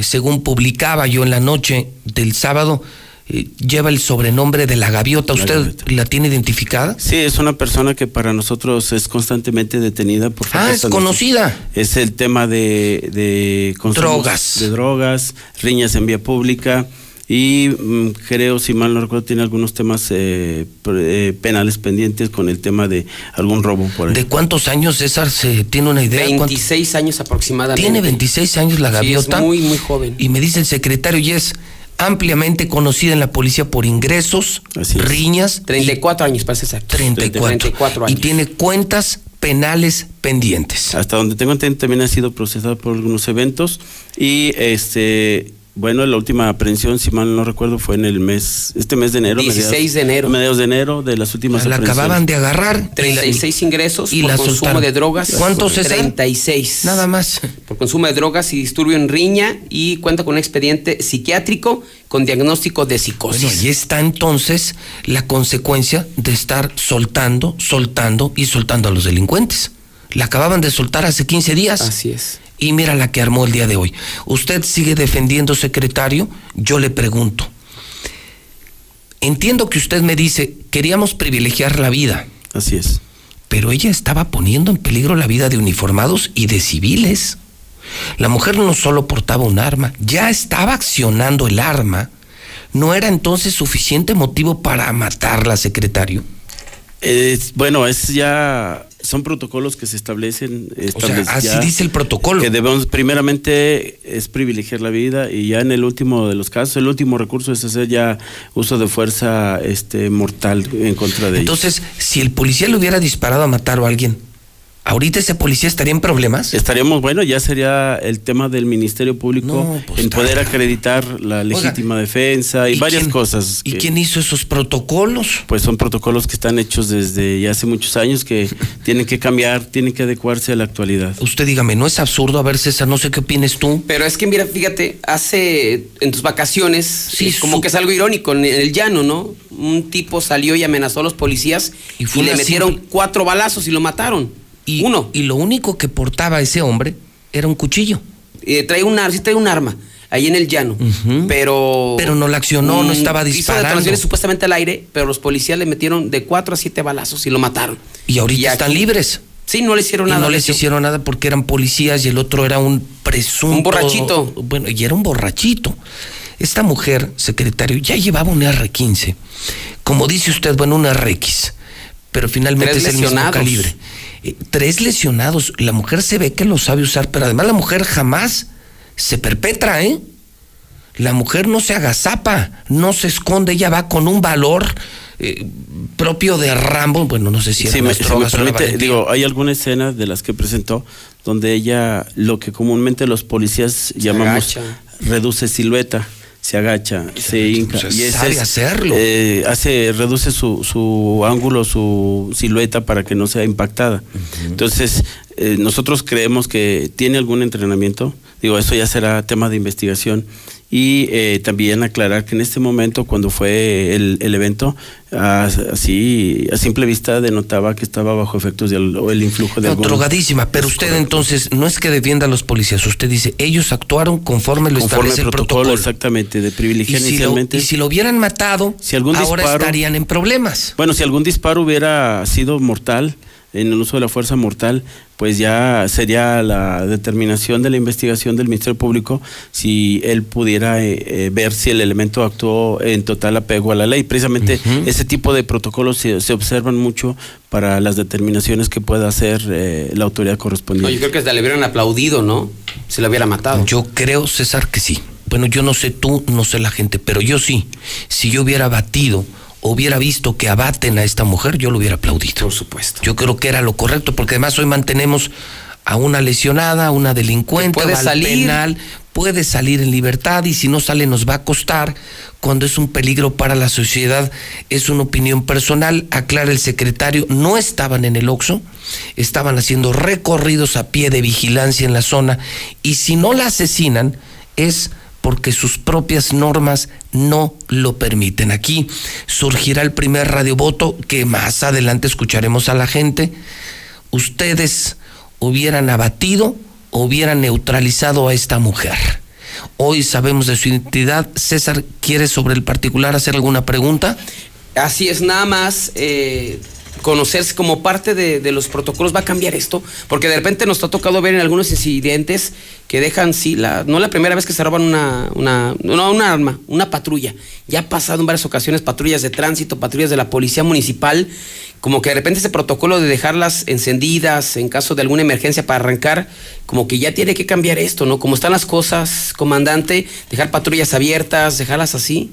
[0.00, 5.32] según publicaba yo en la noche del sábado, eh, lleva el sobrenombre de la gaviota.
[5.32, 6.96] ¿Usted la, tiene identificada?
[6.98, 11.56] Sí, es una persona que para nosotros es constantemente detenida por Ah, es conocida.
[11.74, 14.56] Es el tema de, de drogas.
[14.60, 16.86] De drogas, riñas en vía pública
[17.28, 22.50] y mm, creo, si mal no recuerdo, tiene algunos temas eh, eh, penales pendientes con
[22.50, 24.14] el tema de algún robo por ahí.
[24.14, 26.26] ¿De cuántos años, César, se tiene una idea?
[26.26, 27.80] 26 años aproximadamente.
[27.80, 29.40] Tiene 26 años la gaviota.
[29.40, 30.14] muy, muy joven.
[30.18, 31.54] Y me dice el secretario, y es
[31.98, 34.62] ampliamente conocida en la policía por ingresos,
[34.94, 35.62] riñas.
[35.64, 36.82] 34 años, para César.
[36.82, 38.06] 34.
[38.06, 38.18] años.
[38.18, 40.94] Y tiene cuentas penales pendientes.
[40.94, 43.80] Hasta donde tengo entendido también ha sido procesado por algunos eventos
[44.16, 48.94] y este bueno, la última aprehensión, si mal no recuerdo, fue en el mes, este
[48.94, 49.40] mes de enero.
[49.40, 50.28] 16 de enero.
[50.28, 52.90] Mediados de enero de las últimas La acababan de agarrar.
[52.94, 55.32] 36 ingresos y por consumo de drogas.
[55.38, 55.88] ¿Cuántos es?
[55.88, 56.84] 36.
[56.84, 57.40] Nada más.
[57.66, 62.26] Por consumo de drogas y disturbio en riña y cuenta con un expediente psiquiátrico con
[62.26, 63.42] diagnóstico de psicosis.
[63.42, 64.74] Bueno, ahí está entonces
[65.06, 69.70] la consecuencia de estar soltando, soltando y soltando a los delincuentes.
[70.10, 71.80] La acababan de soltar hace 15 días.
[71.80, 73.92] Así es y mira la que armó el día de hoy.
[74.24, 76.28] Usted sigue defendiendo, secretario.
[76.54, 77.50] Yo le pregunto,
[79.20, 83.00] entiendo que usted me dice, queríamos privilegiar la vida, Así es.
[83.48, 87.38] pero ella estaba poniendo en peligro la vida de uniformados y de civiles.
[88.18, 92.10] La mujer no solo portaba un arma, ya estaba accionando el arma.
[92.72, 96.22] ¿No era entonces suficiente motivo para matarla, secretario?
[97.56, 100.68] Bueno, es ya son protocolos que se establecen.
[100.94, 102.40] O sea, establec- así dice el protocolo.
[102.40, 106.76] Que debemos, primeramente, es privilegiar la vida y ya en el último de los casos,
[106.76, 108.18] el último recurso es hacer ya
[108.54, 111.40] uso de fuerza este, mortal en contra de ellos.
[111.40, 114.16] Entonces, si el policía le hubiera disparado a matar a alguien,
[114.84, 116.54] ¿ahorita ese policía estaría en problemas?
[116.54, 121.20] Estaríamos, bueno, ya sería el tema del Ministerio Público No, pues, en poder está- acreditar
[121.20, 123.60] la legítima defensa y, varias quién- cosas.
[123.64, 125.44] ¿Y que, quién hizo esos protocolos?
[125.46, 128.48] Pues son protocolos que están hechos desde ya hace muchos años que
[128.84, 131.14] tienen que cambiar, tienen que adecuarse a la actualidad.
[131.20, 132.38] Usted dígame, ¿no es absurdo?
[132.38, 133.82] A ver, César, no sé qué opinas tú.
[133.86, 137.74] Pero es que mira, fíjate, hace en tus vacaciones, Sí, es como su- que es
[137.74, 139.34] algo irónico, en el llano, ¿no?
[139.50, 143.70] Un tipo salió y amenazó a los policías Y le metieron simple- cuatro balazos y
[143.70, 144.41] lo mataron.
[144.66, 145.10] Y, Uno.
[145.12, 146.94] Y lo único que portaba ese hombre
[147.32, 148.00] era un cuchillo.
[148.42, 149.76] Eh, trae un sí trae un arma
[150.10, 150.76] ahí en el llano,
[151.28, 153.68] pero Pero no la accionó, no estaba Hizo disparando.
[153.68, 157.30] detonaciones supuestamente al aire, pero los policías le metieron de cuatro a siete balazos y
[157.30, 157.78] lo mataron.
[158.06, 159.20] Y ahorita Y están aquí- libres.
[159.46, 160.22] Sí, no le hicieron Y nada.
[160.22, 163.56] no les hicieron nada porque eran policías y el otro era un presunto.
[163.56, 164.24] Un borrachito.
[164.36, 165.74] Bueno, y era un borrachito.
[166.38, 169.14] Esta mujer, secretario, ya llevaba un R15.
[169.82, 171.54] Como dice usted, bueno, un RX.
[172.12, 173.74] Pero finalmente Tres es el mismo calibre.
[174.24, 175.52] Eh, tres lesionados.
[175.58, 178.48] La mujer se ve que lo sabe usar, pero además la mujer jamás
[178.96, 179.98] se perpetra, ¿eh?
[180.96, 184.66] La mujer no se agazapa, no se esconde, ella va con un valor
[185.18, 185.46] eh,
[185.96, 187.06] propio de Rambo.
[187.06, 190.06] Bueno, no sé si era Si me, si me permite, digo, hay alguna escena de
[190.06, 190.84] las que presentó
[191.24, 194.60] donde ella, lo que comúnmente los policías llamamos, agacha.
[195.00, 196.06] reduce silueta,
[196.42, 197.78] se agacha, se, agacha, hinca.
[197.80, 198.94] pues, y sabe es, hacerlo.
[198.98, 204.02] eh, hace, reduce su, su ángulo, su silueta para que no sea impactada.
[204.44, 205.04] Entonces,
[205.36, 210.26] eh, nosotros creemos que tiene algún entrenamiento, digo, eso ya será tema de investigación.
[210.74, 214.74] Y eh, también aclarar que en este momento, cuando fue el, el evento,
[215.10, 219.86] así a simple vista denotaba que estaba bajo efectos del el influjo de No, algún-
[219.86, 224.18] drogadísima, pero usted entonces no es que defienda a los policías, usted dice, ellos actuaron
[224.20, 225.74] conforme lo conforme establece el protocolo, protocolo.
[225.78, 227.56] exactamente, de Y privilegiar lo, inicialmente.
[227.58, 230.74] y si lo hubieran matado, Si algún ahora disparo- estarían en problemas.
[230.76, 233.14] Bueno, si algún disparo hubiera sido mortal,
[233.52, 234.82] en el uso de la fuerza mortal,
[235.22, 241.00] pues ya sería la determinación de la investigación del Ministerio Público si él pudiera eh,
[241.06, 244.02] eh, ver si el elemento actuó en total apego a la ley.
[244.02, 247.16] Precisamente ese tipo de protocolos se, se observan mucho
[247.50, 250.92] para las determinaciones que pueda hacer eh, la autoridad No, correspondiente.
[250.92, 252.50] yo creo que hasta le hubieran aplaudido, ¿no?
[252.88, 253.64] Si lo hubiera matado.
[253.64, 254.98] Yo creo, César, que sí.
[255.26, 257.68] Bueno, yo no sé tú, no sé la gente, pero yo sí.
[258.08, 259.24] Si yo hubiera batido,
[259.62, 262.42] hubiera visto que abaten a esta mujer, yo lo hubiera aplaudido.
[262.42, 263.00] Por supuesto.
[263.02, 265.30] Yo creo que era lo correcto, porque además hoy mantenemos
[265.84, 268.28] a una lesionada, a una delincuente, puede al salir.
[268.28, 268.76] penal,
[269.12, 271.94] puede salir en libertad y si no sale nos va a costar.
[272.40, 274.30] Cuando es un peligro para la sociedad,
[274.68, 276.06] es una opinión personal.
[276.10, 278.62] Aclara el secretario, no estaban en el Oxxo,
[279.16, 282.38] estaban haciendo recorridos a pie de vigilancia en la zona
[282.82, 284.16] y si no la asesinan
[284.56, 284.90] es
[285.22, 288.50] porque sus propias normas no lo permiten.
[288.50, 288.86] Aquí
[289.26, 293.32] surgirá el primer radiovoto que más adelante escucharemos a la gente.
[294.10, 294.96] Ustedes
[295.38, 296.54] hubieran abatido
[296.92, 298.96] hubieran neutralizado a esta mujer.
[299.76, 301.28] Hoy sabemos de su identidad.
[301.34, 304.16] César, ¿quiere sobre el particular hacer alguna pregunta?
[304.74, 306.60] Así es, nada más eh,
[307.02, 310.82] conocerse como parte de, de los protocolos va a cambiar esto, porque de repente nos
[310.82, 312.54] ha tocado ver en algunos incidentes
[312.88, 316.32] que dejan, sí, la, no la primera vez que se roban una, una, no, una
[316.32, 317.34] arma, una patrulla.
[317.66, 321.26] Ya ha pasado en varias ocasiones patrullas de tránsito, patrullas de la policía municipal,
[321.80, 325.82] como que de repente ese protocolo de dejarlas encendidas en caso de alguna emergencia para
[325.82, 326.28] arrancar,
[326.66, 328.18] como que ya tiene que cambiar esto, ¿no?
[328.18, 332.30] Como están las cosas, comandante, dejar patrullas abiertas, dejarlas así.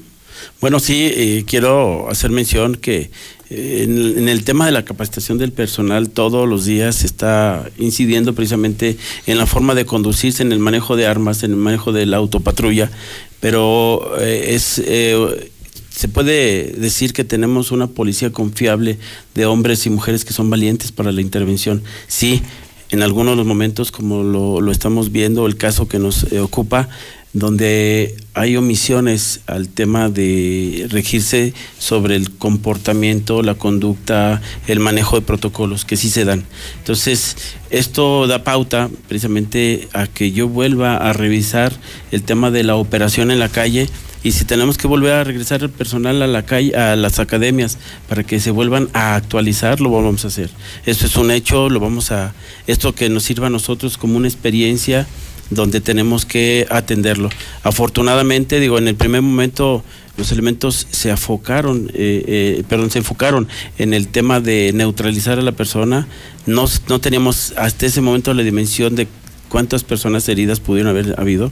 [0.62, 3.12] Bueno, sí, eh, quiero hacer mención que
[3.50, 8.98] en, el tema de la capacitación del personal todos los días se está incidiendo precisamente
[9.26, 12.18] en la forma de conducirse, en el manejo de armas, en el manejo de la
[12.18, 12.92] autopatrulla,
[13.40, 14.82] pero eh, es...
[14.86, 15.52] eh,
[15.90, 18.98] se puede decir que tenemos una policía confiable
[19.36, 21.84] de hombres y mujeres que son valientes para la intervención.
[22.08, 22.42] Sí,
[22.90, 26.40] en algunos de los momentos, como lo, lo estamos viendo, el caso que nos eh,
[26.40, 26.88] ocupa,
[27.34, 35.26] donde hay omisiones al tema de regirse sobre el comportamiento, la conducta, el manejo de
[35.26, 36.44] protocolos, que sí se dan.
[36.80, 37.38] Entonces,
[37.70, 41.74] esto da pauta precisamente a que yo vuelva a revisar
[42.12, 43.90] el tema de la operación en la calle
[44.22, 47.78] Y si tenemos que volver a regresar el personal a la calle, a las academias,
[48.10, 50.50] para que se vuelvan a actualizar, lo vamos a hacer.
[50.86, 52.34] Esto es un hecho, lo vamos a,
[52.68, 55.08] esto que nos sirva a nosotros como una experiencia
[55.50, 57.30] donde tenemos que atenderlo.
[57.64, 59.84] Afortunadamente, digo, en el primer momento
[60.18, 65.42] los elementos se afocaron, eh, eh, perdón, se enfocaron en el tema de neutralizar a
[65.42, 66.08] la persona.
[66.46, 69.08] No, no teníamos hasta ese momento la dimensión de
[69.48, 71.52] cuántas personas heridas pudieron haber habido.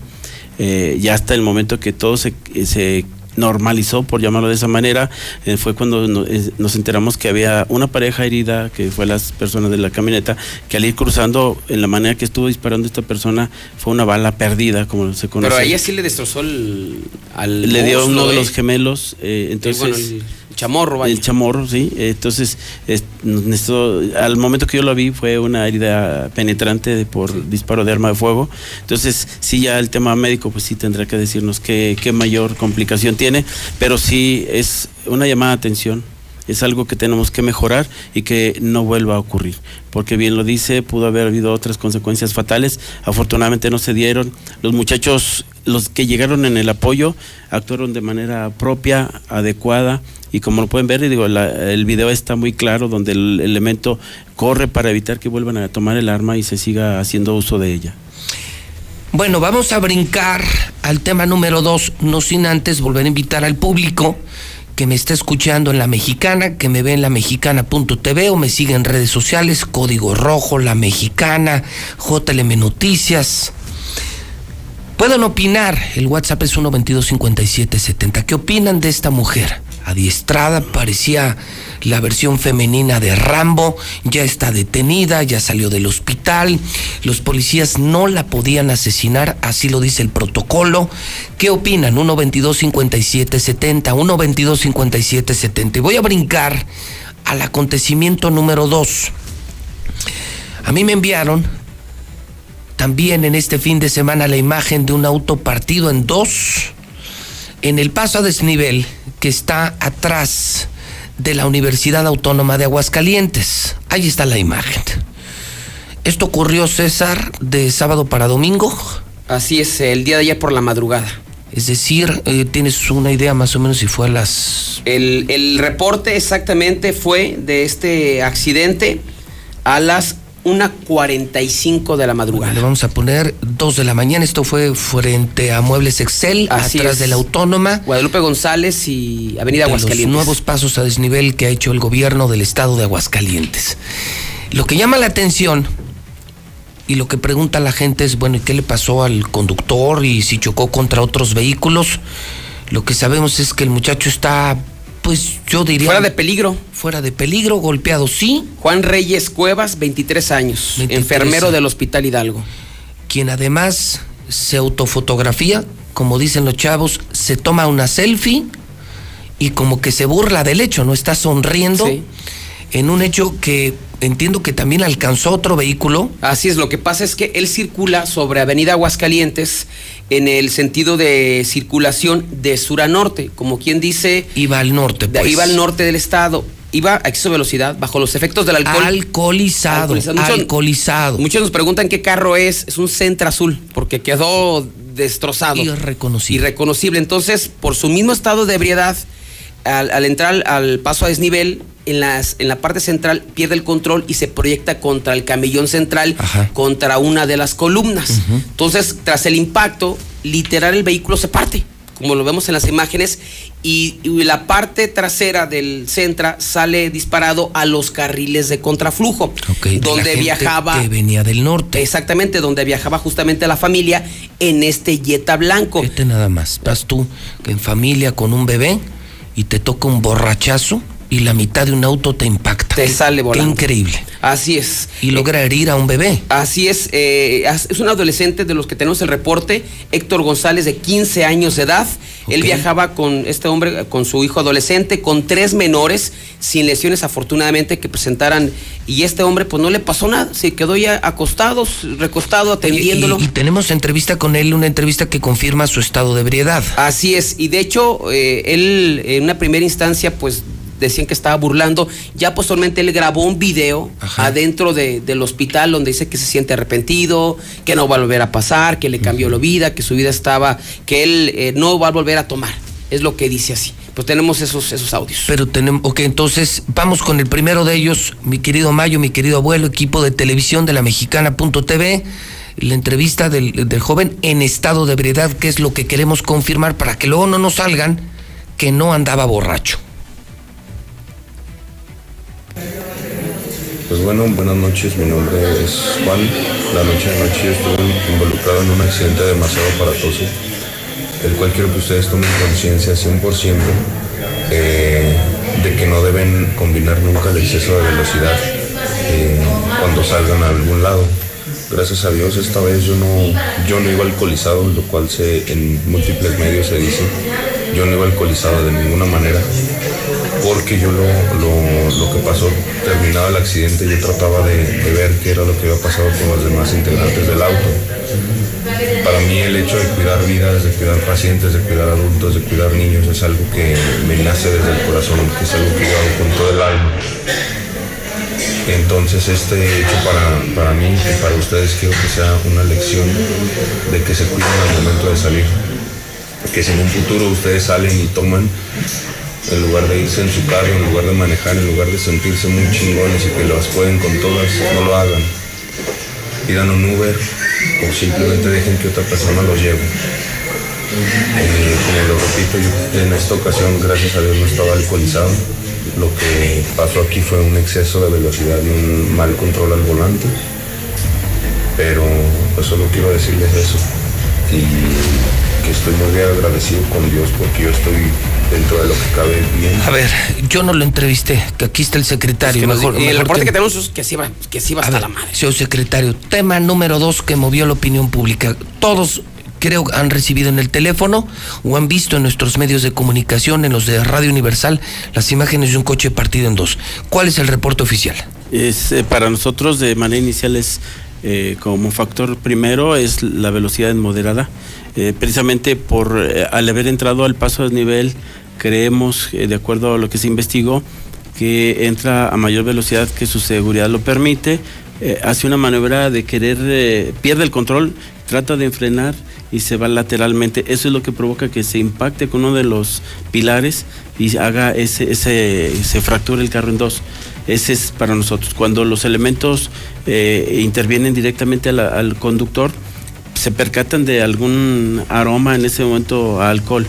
[0.60, 2.33] Eh, ya hasta el momento que todo se,
[2.65, 3.05] se
[3.38, 5.10] normalizó, por llamarlo de esa manera,
[5.45, 9.32] eh, fue cuando no- eh, nos enteramos que había una pareja herida, que fue las
[9.32, 10.36] personas de la camioneta,
[10.67, 14.34] que al ir cruzando, en la manera que estuvo disparando esta persona, fue una bala
[14.38, 15.50] perdida, como se conoce.
[15.50, 17.00] Pero a ella sí le destrozó el,
[17.36, 18.36] al Le dio muslo, uno de ¿eh?
[18.38, 19.80] los gemelos, eh, El, entonces...
[19.80, 20.23] bueno, el
[20.58, 21.13] chamorro, vaya.
[21.13, 21.93] El chamorro, sí.
[21.98, 27.86] Entonces, es- necesito- al momento que yo lo vi fue una herida penetrante por disparo
[27.86, 28.50] de arma de fuego.
[28.82, 33.15] Entonces, sí, ya el tema médico, pues sí tendrá que decirnos qué, qué mayor complicación
[33.15, 33.46] tiene,
[33.80, 36.04] pero sí es una llamada de atención.
[36.48, 39.56] Es algo que tenemos que mejorar y que no vuelva a ocurrir.
[39.91, 42.80] Porque bien lo dice, pudo haber habido otras consecuencias fatales.
[43.04, 44.32] Afortunadamente no se dieron.
[44.62, 47.15] Los muchachos, los que llegaron en el apoyo,
[47.50, 50.02] actuaron de manera propia, adecuada.
[50.32, 53.98] Y como lo pueden ver, digo, la- el video está muy claro donde el elemento
[54.36, 57.74] corre para evitar que vuelvan a tomar el arma y se siga haciendo uso de
[57.74, 57.94] ella.
[59.13, 60.44] Bueno, vamos a brincar
[60.82, 64.18] al tema número dos, no sin antes volver a invitar al público
[64.76, 68.50] que me está escuchando en La Mexicana, que me ve en la mexicana.tv o me
[68.50, 71.63] sigue en redes sociales, Código Rojo, La Mexicana,
[71.98, 73.54] JLM Noticias.
[74.98, 78.24] Pueden opinar, el WhatsApp es 1225770.
[78.26, 79.62] ¿Qué opinan de esta mujer?
[79.88, 81.38] Adiestrada, parecía
[81.82, 86.60] la versión femenina de Rambo, ya está detenida, ya salió del hospital,
[87.04, 90.89] los policías no la podían asesinar, así lo dice el protocolo.
[91.38, 91.95] ¿Qué opinan?
[91.95, 95.78] 1225770, 1225770.
[95.78, 96.65] Y voy a brincar
[97.23, 99.12] al acontecimiento número 2.
[100.65, 101.45] A mí me enviaron
[102.76, 106.73] también en este fin de semana la imagen de un auto partido en dos
[107.67, 108.86] en el paso a desnivel
[109.19, 110.67] que está atrás
[111.17, 113.75] de la Universidad Autónoma de Aguascalientes.
[113.89, 114.84] Ahí está la imagen.
[116.03, 118.73] Esto ocurrió, César, de sábado para domingo.
[119.27, 121.08] Así es, el día de ayer por la madrugada.
[121.51, 124.82] Es decir, eh, tienes una idea más o menos si fue a las...
[124.86, 129.01] El, el reporte exactamente fue de este accidente
[129.63, 130.15] a las
[130.47, 132.53] 1.45 de la madrugada.
[132.53, 134.23] Le vamos a poner dos de la mañana.
[134.23, 136.99] Esto fue frente a Muebles Excel, Así atrás es.
[136.99, 137.81] de la Autónoma.
[137.86, 140.13] Guadalupe González y Avenida de los Aguascalientes.
[140.13, 143.77] nuevos pasos a desnivel que ha hecho el gobierno del estado de Aguascalientes.
[144.51, 145.67] Lo que llama la atención
[146.88, 150.21] y lo que pregunta la gente es, bueno, ¿y qué le pasó al conductor y
[150.21, 151.99] si chocó contra otros vehículos?
[152.69, 154.57] Lo que sabemos es que el muchacho está,
[155.08, 155.86] pues yo diría...
[155.88, 156.58] Fuera de peligro.
[156.74, 162.43] Fuera de peligro, golpeado sí, Juan Reyes Cuevas, 23 años, 23 enfermero del Hospital Hidalgo.
[163.08, 168.43] quien además se autofotografía, como dicen los chavos, se toma una selfie
[169.39, 172.04] y como que se burla del hecho, no está sonriendo Sí.
[172.74, 176.10] en un hecho que entiendo que también alcanzó otro vehículo.
[176.21, 179.67] Así es, lo que pasa es que él circula sobre Avenida Aguascalientes
[180.10, 185.07] en el sentido de circulación de sur a norte, como quien dice, Iba al norte,
[185.07, 185.27] pues.
[185.27, 188.83] iba al norte del estado, iba a exceso de velocidad, bajo los efectos del alcohol.
[188.86, 190.13] Alcoholizado, Alcoholizado.
[190.15, 191.17] Muchos- alcoholizado.
[191.17, 195.62] Muchos nos preguntan qué carro es, es un Centra Azul, porque quedó destrozado.
[195.62, 196.47] Irreconocible.
[196.47, 196.99] Irreconocible.
[196.99, 198.95] Entonces, por su mismo estado de ebriedad,
[199.67, 203.63] al, al entrar al, paso a desnivel, en, las, en la parte central pierde el
[203.63, 206.49] control y se proyecta contra el camellón central, Ajá.
[206.53, 208.21] contra una de las columnas.
[208.30, 211.63] Entonces, tras el impacto, literal el vehículo se parte,
[211.95, 213.19] como lo vemos en las imágenes,
[213.63, 219.65] y, y la parte trasera del Centra sale disparado a los carriles de contraflujo, Ok,
[219.67, 220.82] de la donde gente viajaba...
[220.82, 221.82] Que venía del norte.
[221.82, 224.06] Exactamente, donde viajaba justamente la familia
[224.39, 225.82] en este Jetta blanco.
[225.82, 226.60] Vete nada más.
[226.63, 227.08] Vas tú
[227.45, 228.80] en familia con un bebé
[229.38, 232.75] y te toca un borrachazo y la mitad de un auto te impacta.
[232.75, 233.55] Te sale volando.
[233.55, 234.03] Qué increíble.
[234.21, 234.89] Así es.
[235.01, 236.21] Y logra herir a un bebé.
[236.29, 240.75] Así es, eh, es un adolescente de los que tenemos el reporte, Héctor González, de
[240.77, 241.87] 15 años de edad.
[242.27, 247.79] Él viajaba con este hombre, con su hijo adolescente, con tres menores, sin lesiones afortunadamente
[247.79, 248.51] que presentaran.
[248.85, 251.65] Y este hombre, pues no le pasó nada, se quedó ya acostado,
[251.99, 253.17] recostado, atendiéndolo.
[253.19, 256.63] Y, y tenemos entrevista con él, una entrevista que confirma su estado de ebriedad.
[256.75, 260.43] Así es, y de hecho, eh, él en una primera instancia, pues
[260.80, 261.88] decían que estaba burlando.
[262.15, 264.28] Ya posteriormente él grabó un video Ajá.
[264.28, 268.21] adentro de- del hospital donde dice que se siente arrepentido, que no va a volver
[268.21, 271.80] a pasar, que le cambió la vida, que su vida estaba, que él eh, no
[271.80, 272.54] va a volver a tomar.
[272.90, 273.73] Es lo que dice así.
[273.94, 275.23] Pues tenemos esos, esos audios.
[275.28, 279.38] Pero tenemos, ok, entonces vamos con el primero de ellos, mi querido Mayo, mi querido
[279.38, 282.04] abuelo, equipo de televisión de la mexicana.tv,
[282.58, 286.78] la entrevista del, del joven en estado de ebriedad, que es lo que queremos confirmar
[286.78, 288.00] para que luego no nos salgan
[288.56, 289.80] que no andaba borracho.
[293.88, 296.19] Pues bueno, buenas noches, mi nombre es Juan.
[296.75, 300.25] La noche de noche estuve involucrado en un accidente demasiado aparatoso,
[301.23, 303.56] el cual quiero que ustedes tomen conciencia 100%
[304.52, 305.15] eh,
[305.63, 308.38] de que no deben combinar nunca el exceso de velocidad
[309.06, 309.40] eh,
[309.79, 311.06] cuando salgan a algún lado.
[311.71, 315.79] Gracias a Dios esta vez yo no, yo no iba alcoholizado, lo cual se, en
[315.90, 317.04] múltiples medios se dice.
[317.73, 319.40] Yo no iba alcoholizado de ninguna manera
[320.48, 322.50] porque yo lo, lo- lo que pasó,
[322.85, 326.29] terminado el accidente, yo trataba de, de ver qué era lo que había pasado con
[326.29, 327.67] los demás integrantes del auto.
[329.04, 332.71] Para mí el hecho de cuidar vidas, de cuidar pacientes, de cuidar adultos, de cuidar
[332.71, 333.75] niños es algo que
[334.08, 336.91] me nace desde el corazón, que es algo que yo hago con todo el alma.
[338.67, 343.08] Entonces este hecho para, para mí y para ustedes quiero que sea una lección
[343.91, 345.45] de que se cuiden al momento de salir.
[346.54, 348.50] Que si en un futuro ustedes salen y toman,
[349.52, 352.48] en lugar de irse en su carro, en lugar de manejar, en lugar de sentirse
[352.48, 355.21] muy chingones y que las pueden con todas, no lo hagan.
[356.46, 359.79] Pidan un Uber o simplemente dejen que otra persona los lleve.
[359.79, 362.58] Eh, como lo repito,
[363.00, 365.29] en esta ocasión, gracias a Dios, no estaba alcoholizado.
[366.00, 370.27] Lo que pasó aquí fue un exceso de velocidad y un mal control al volante.
[371.75, 372.04] Pero
[372.56, 373.77] pues solo quiero decirles eso.
[375.68, 377.94] Que estoy muy agradecido con Dios porque yo estoy
[378.52, 379.82] dentro de lo que cabe bien.
[379.86, 380.10] A ver,
[380.50, 382.62] yo no lo entrevisté, que aquí está el secretario.
[382.62, 384.82] Que nos- mejor- y el reporte que tenemos es que sí va, que sí va
[384.82, 385.36] A hasta ver, la madre.
[385.36, 388.56] Señor secretario, tema número dos que movió la opinión pública.
[388.80, 389.24] Todos
[389.60, 391.28] creo han recibido en el teléfono
[391.63, 394.80] o han visto en nuestros medios de comunicación, en los de Radio Universal,
[395.13, 396.78] las imágenes de un coche partido en dos.
[397.10, 398.15] ¿Cuál es el reporte oficial?
[398.54, 400.80] Es, eh, para nosotros de manera inicial es
[401.30, 404.48] eh, como factor primero es la velocidad moderada.
[404.96, 408.13] Eh, precisamente por eh, al haber entrado al paso de nivel,
[408.58, 410.84] creemos, de acuerdo a lo que se investigó,
[411.38, 414.62] que entra a mayor velocidad que su seguridad lo permite,
[415.21, 417.92] hace una maniobra de querer, pierde el control,
[418.28, 419.15] trata de frenar
[419.52, 420.65] y se va lateralmente.
[420.67, 423.02] Eso es lo que provoca que se impacte con uno de los
[423.32, 423.86] pilares
[424.19, 427.02] y haga ese, ese, se fracture el carro en dos.
[427.48, 428.54] Ese es para nosotros.
[428.54, 429.71] Cuando los elementos
[430.06, 432.71] eh, intervienen directamente al conductor,
[433.34, 436.86] se percatan de algún aroma en ese momento a alcohol.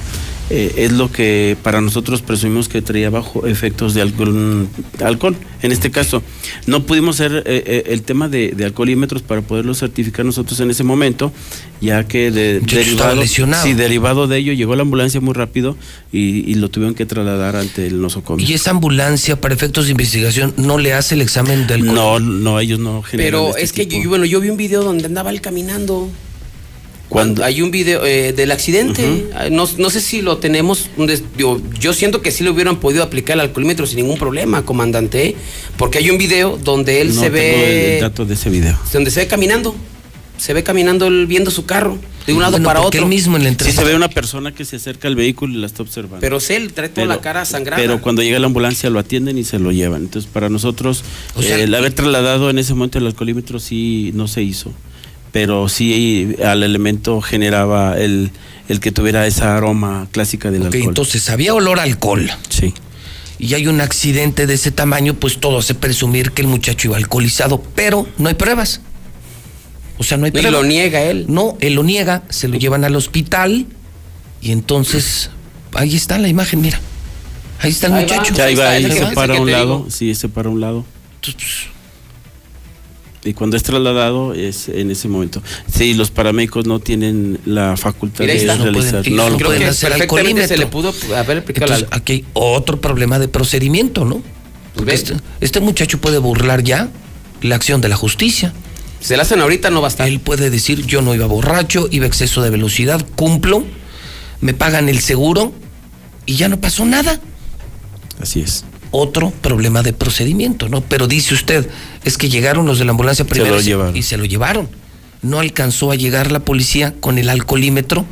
[0.51, 4.69] Eh, es lo que para nosotros presumimos que traía bajo efectos de algún
[5.05, 5.37] alcohol.
[5.61, 6.23] En este caso,
[6.67, 10.71] no pudimos hacer eh, eh, el tema de, de alcoholímetros para poderlo certificar nosotros en
[10.71, 11.33] ese momento,
[11.81, 12.63] ya que de,
[13.17, 13.63] lesionado.
[13.63, 15.77] sí, derivado de ello llegó la ambulancia muy rápido
[16.13, 18.47] y, y lo tuvieron que trasladar ante el nosocomio.
[18.49, 21.93] ¿Y esa ambulancia, para efectos de investigación, no le hace el examen del coche?
[21.93, 24.03] No, no, ellos no generan Pero este es que tipo.
[24.05, 26.09] yo, bueno, yo vi un video donde andaba él caminando.
[27.09, 29.27] Cuando- Hay un video eh, del accidente.
[29.35, 30.91] Ah, no, no sé si lo tenemos.
[31.39, 35.29] Yo, yo siento que sí le hubieran podido aplicar el alcoholímetro sin ningún problema, comandante.
[35.29, 35.37] ¿eh?
[35.77, 37.95] Porque hay un video donde él no se tengo ve.
[37.97, 38.79] el dato de ese video.
[38.93, 39.75] Donde se ve caminando.
[40.37, 41.99] Se ve caminando él viendo su carro.
[42.27, 43.01] De un lado Bueno, para otro.
[43.03, 43.83] él mismo en la Sí entrevista.
[43.83, 46.21] se ve una persona que se acerca al vehículo y la está observando.
[46.21, 47.81] Pero es él, trae toda la cara sangrada.
[47.83, 50.03] Pero cuando llega la ambulancia lo atienden y se lo llevan.
[50.03, 51.03] Entonces, para nosotros,
[51.35, 54.75] O sea, eh, el haber trasladado en ese momento el alcoholímetro sí no se hizo.
[55.33, 58.31] Pero sí al elemento generaba el,
[58.69, 60.89] el que tuviera esa aroma clásica del Ok, alcohol.
[60.89, 62.31] entonces había olor a alcohol.
[62.49, 62.73] sí.
[63.39, 66.97] y hay un accidente de ese tamaño, pues todo hace presumir que el muchacho iba
[66.97, 68.81] alcoholizado, pero no hay pruebas.
[69.99, 70.53] O sea, no hay Y pruebas.
[70.53, 71.27] lo niega él.
[71.29, 73.67] No, él lo niega, se lo llevan al hospital
[74.41, 75.31] y entonces
[75.75, 76.81] ahí está la imagen, mira.
[77.61, 78.17] Ahí está el Ahí va.
[78.17, 78.35] muchacho.
[78.35, 79.77] Ya Ahí iba es se para un lado.
[79.79, 79.91] digo.
[79.91, 80.85] Sí, se para un lado.
[81.17, 81.67] Entonces,
[83.29, 85.43] Y cuando es trasladado es en ese momento.
[85.71, 88.57] Sí, los paramédicos no tienen la facultad Mira, de está.
[88.57, 89.09] No realizar.
[89.11, 92.25] No, no lo Creo pueden que hacer perfectamente se le pudo haber entonces aquí hay
[92.33, 94.23] otro problema de procedimiento, ¿no?
[94.75, 95.03] Porque ¿Ves?
[95.03, 96.89] este, este muchacho puede burlar ya
[97.43, 98.55] la acción de la justicia.
[99.01, 100.09] Se la hacen ahorita, no va a estar.
[100.09, 103.65] Él puede decir, yo no iba borracho, iba a exceso de velocidad, cumplo,
[104.41, 105.53] me pagan el seguro
[106.25, 107.21] y ya no pasó nada.
[108.21, 108.65] Así es.
[108.91, 110.81] Otro problema de procedimiento, ¿no?
[110.81, 111.69] Pero dice usted,
[112.05, 113.97] es que llegaron los de la ambulancia primero y se- llevaron.
[113.97, 114.69] y se lo llevaron.
[115.23, 118.07] No alcanzó a llegar la policía con el alcoholímetro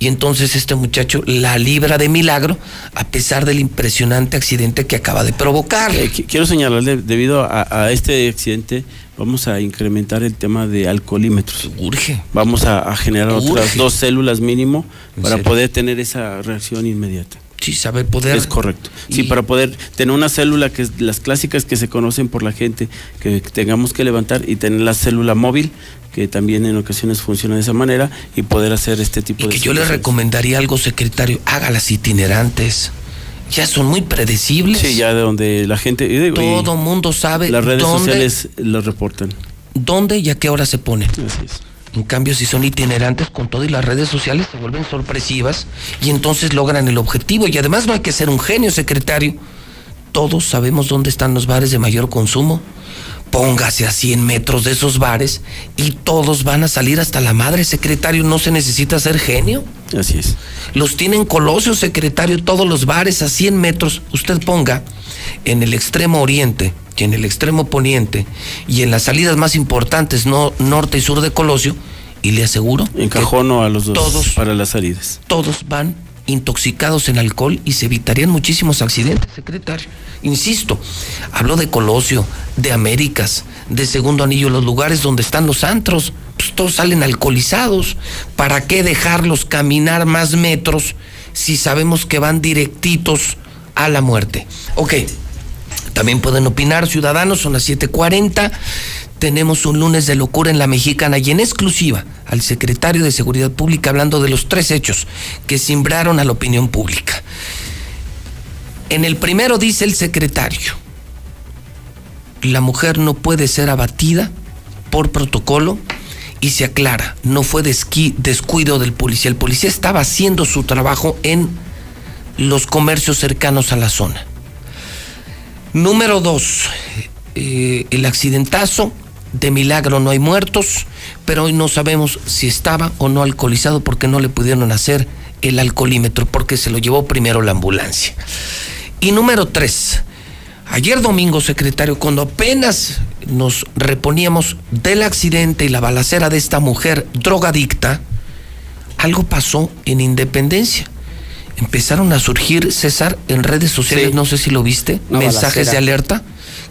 [0.00, 2.56] Y entonces este muchacho la libra de milagro
[2.94, 5.92] a pesar del impresionante accidente que acaba de provocar.
[5.92, 8.84] Eh, qui- quiero señalarle, debido a, a este accidente,
[9.16, 11.68] vamos a incrementar el tema de alcoholímetros.
[11.78, 12.22] Urge.
[12.32, 14.84] Vamos a, a generar otras dos células mínimo
[15.16, 15.50] ¿En para serio?
[15.50, 17.38] poder tener esa reacción inmediata.
[17.72, 18.36] Sí, saber poder.
[18.36, 18.90] Es correcto.
[19.10, 22.42] Sí, Y- para poder tener una célula que es las clásicas que se conocen por
[22.42, 22.88] la gente,
[23.20, 25.70] que tengamos que levantar y tener la célula móvil,
[26.12, 29.48] que también en ocasiones funciona de esa manera, y poder hacer este tipo Y de
[29.50, 29.88] que yo le situaciones.
[29.98, 32.90] recomendaría algo, secretario, hágalas itinerantes.
[33.50, 34.78] Ya son muy predecibles.
[34.78, 36.04] Sí, ya de donde la gente...
[36.06, 39.30] y digo, y Todo mundo sabe las redes dónde, sociales lo reportan.
[39.74, 41.08] dónde y a qué hora se ponen.
[41.10, 41.60] Así es.
[41.94, 45.66] En cambio, si son itinerantes con todo y las redes sociales se vuelven sorpresivas
[46.02, 47.48] y entonces logran el objetivo.
[47.48, 49.34] Y además no hay que ser un genio, secretario.
[50.12, 52.60] Todos sabemos dónde están los bares de mayor consumo.
[53.30, 55.42] Póngase a 100 metros de esos bares
[55.76, 58.24] y todos van a salir hasta la madre, secretario.
[58.24, 59.64] No se necesita ser genio.
[59.96, 60.36] Así es.
[60.74, 64.00] Los tienen Colosio, secretario, todos los bares a 100 metros.
[64.12, 64.82] Usted ponga
[65.44, 68.26] en el extremo oriente y en el extremo poniente
[68.66, 71.76] y en las salidas más importantes, no, norte y sur de Colosio,
[72.22, 75.20] y le aseguro que Encajono a los dos todos- para las salidas.
[75.28, 75.94] todos van
[76.28, 79.88] intoxicados en alcohol y se evitarían muchísimos accidentes, secretario.
[80.22, 80.78] Insisto,
[81.32, 82.24] habló de Colosio,
[82.56, 87.96] de Américas, de Segundo Anillo, los lugares donde están los antros, pues todos salen alcoholizados.
[88.36, 90.94] ¿Para qué dejarlos caminar más metros
[91.32, 93.36] si sabemos que van directitos
[93.74, 94.46] a la muerte?
[94.74, 94.94] Ok,
[95.94, 98.52] también pueden opinar, ciudadanos, son las 7:40.
[99.18, 103.50] Tenemos un lunes de locura en la mexicana y en exclusiva al secretario de Seguridad
[103.50, 105.06] Pública hablando de los tres hechos
[105.46, 107.22] que simbraron a la opinión pública.
[108.90, 110.72] En el primero dice el secretario,
[112.42, 114.30] la mujer no puede ser abatida
[114.90, 115.78] por protocolo
[116.40, 119.30] y se aclara, no fue descuido del policía.
[119.30, 121.48] El policía estaba haciendo su trabajo en
[122.36, 124.24] los comercios cercanos a la zona.
[125.72, 126.62] Número dos,
[127.34, 128.92] eh, el accidentazo.
[129.32, 130.86] De milagro no hay muertos,
[131.24, 135.06] pero hoy no sabemos si estaba o no alcoholizado porque no le pudieron hacer
[135.42, 138.14] el alcoholímetro porque se lo llevó primero la ambulancia.
[139.00, 140.02] Y número tres,
[140.70, 147.06] ayer domingo, secretario, cuando apenas nos reponíamos del accidente y la balacera de esta mujer
[147.12, 148.00] drogadicta,
[148.96, 150.86] algo pasó en Independencia.
[151.58, 154.14] Empezaron a surgir, César, en redes sociales, Sí.
[154.14, 155.70] no sé si lo viste, mensajes balacera.
[155.72, 156.22] de alerta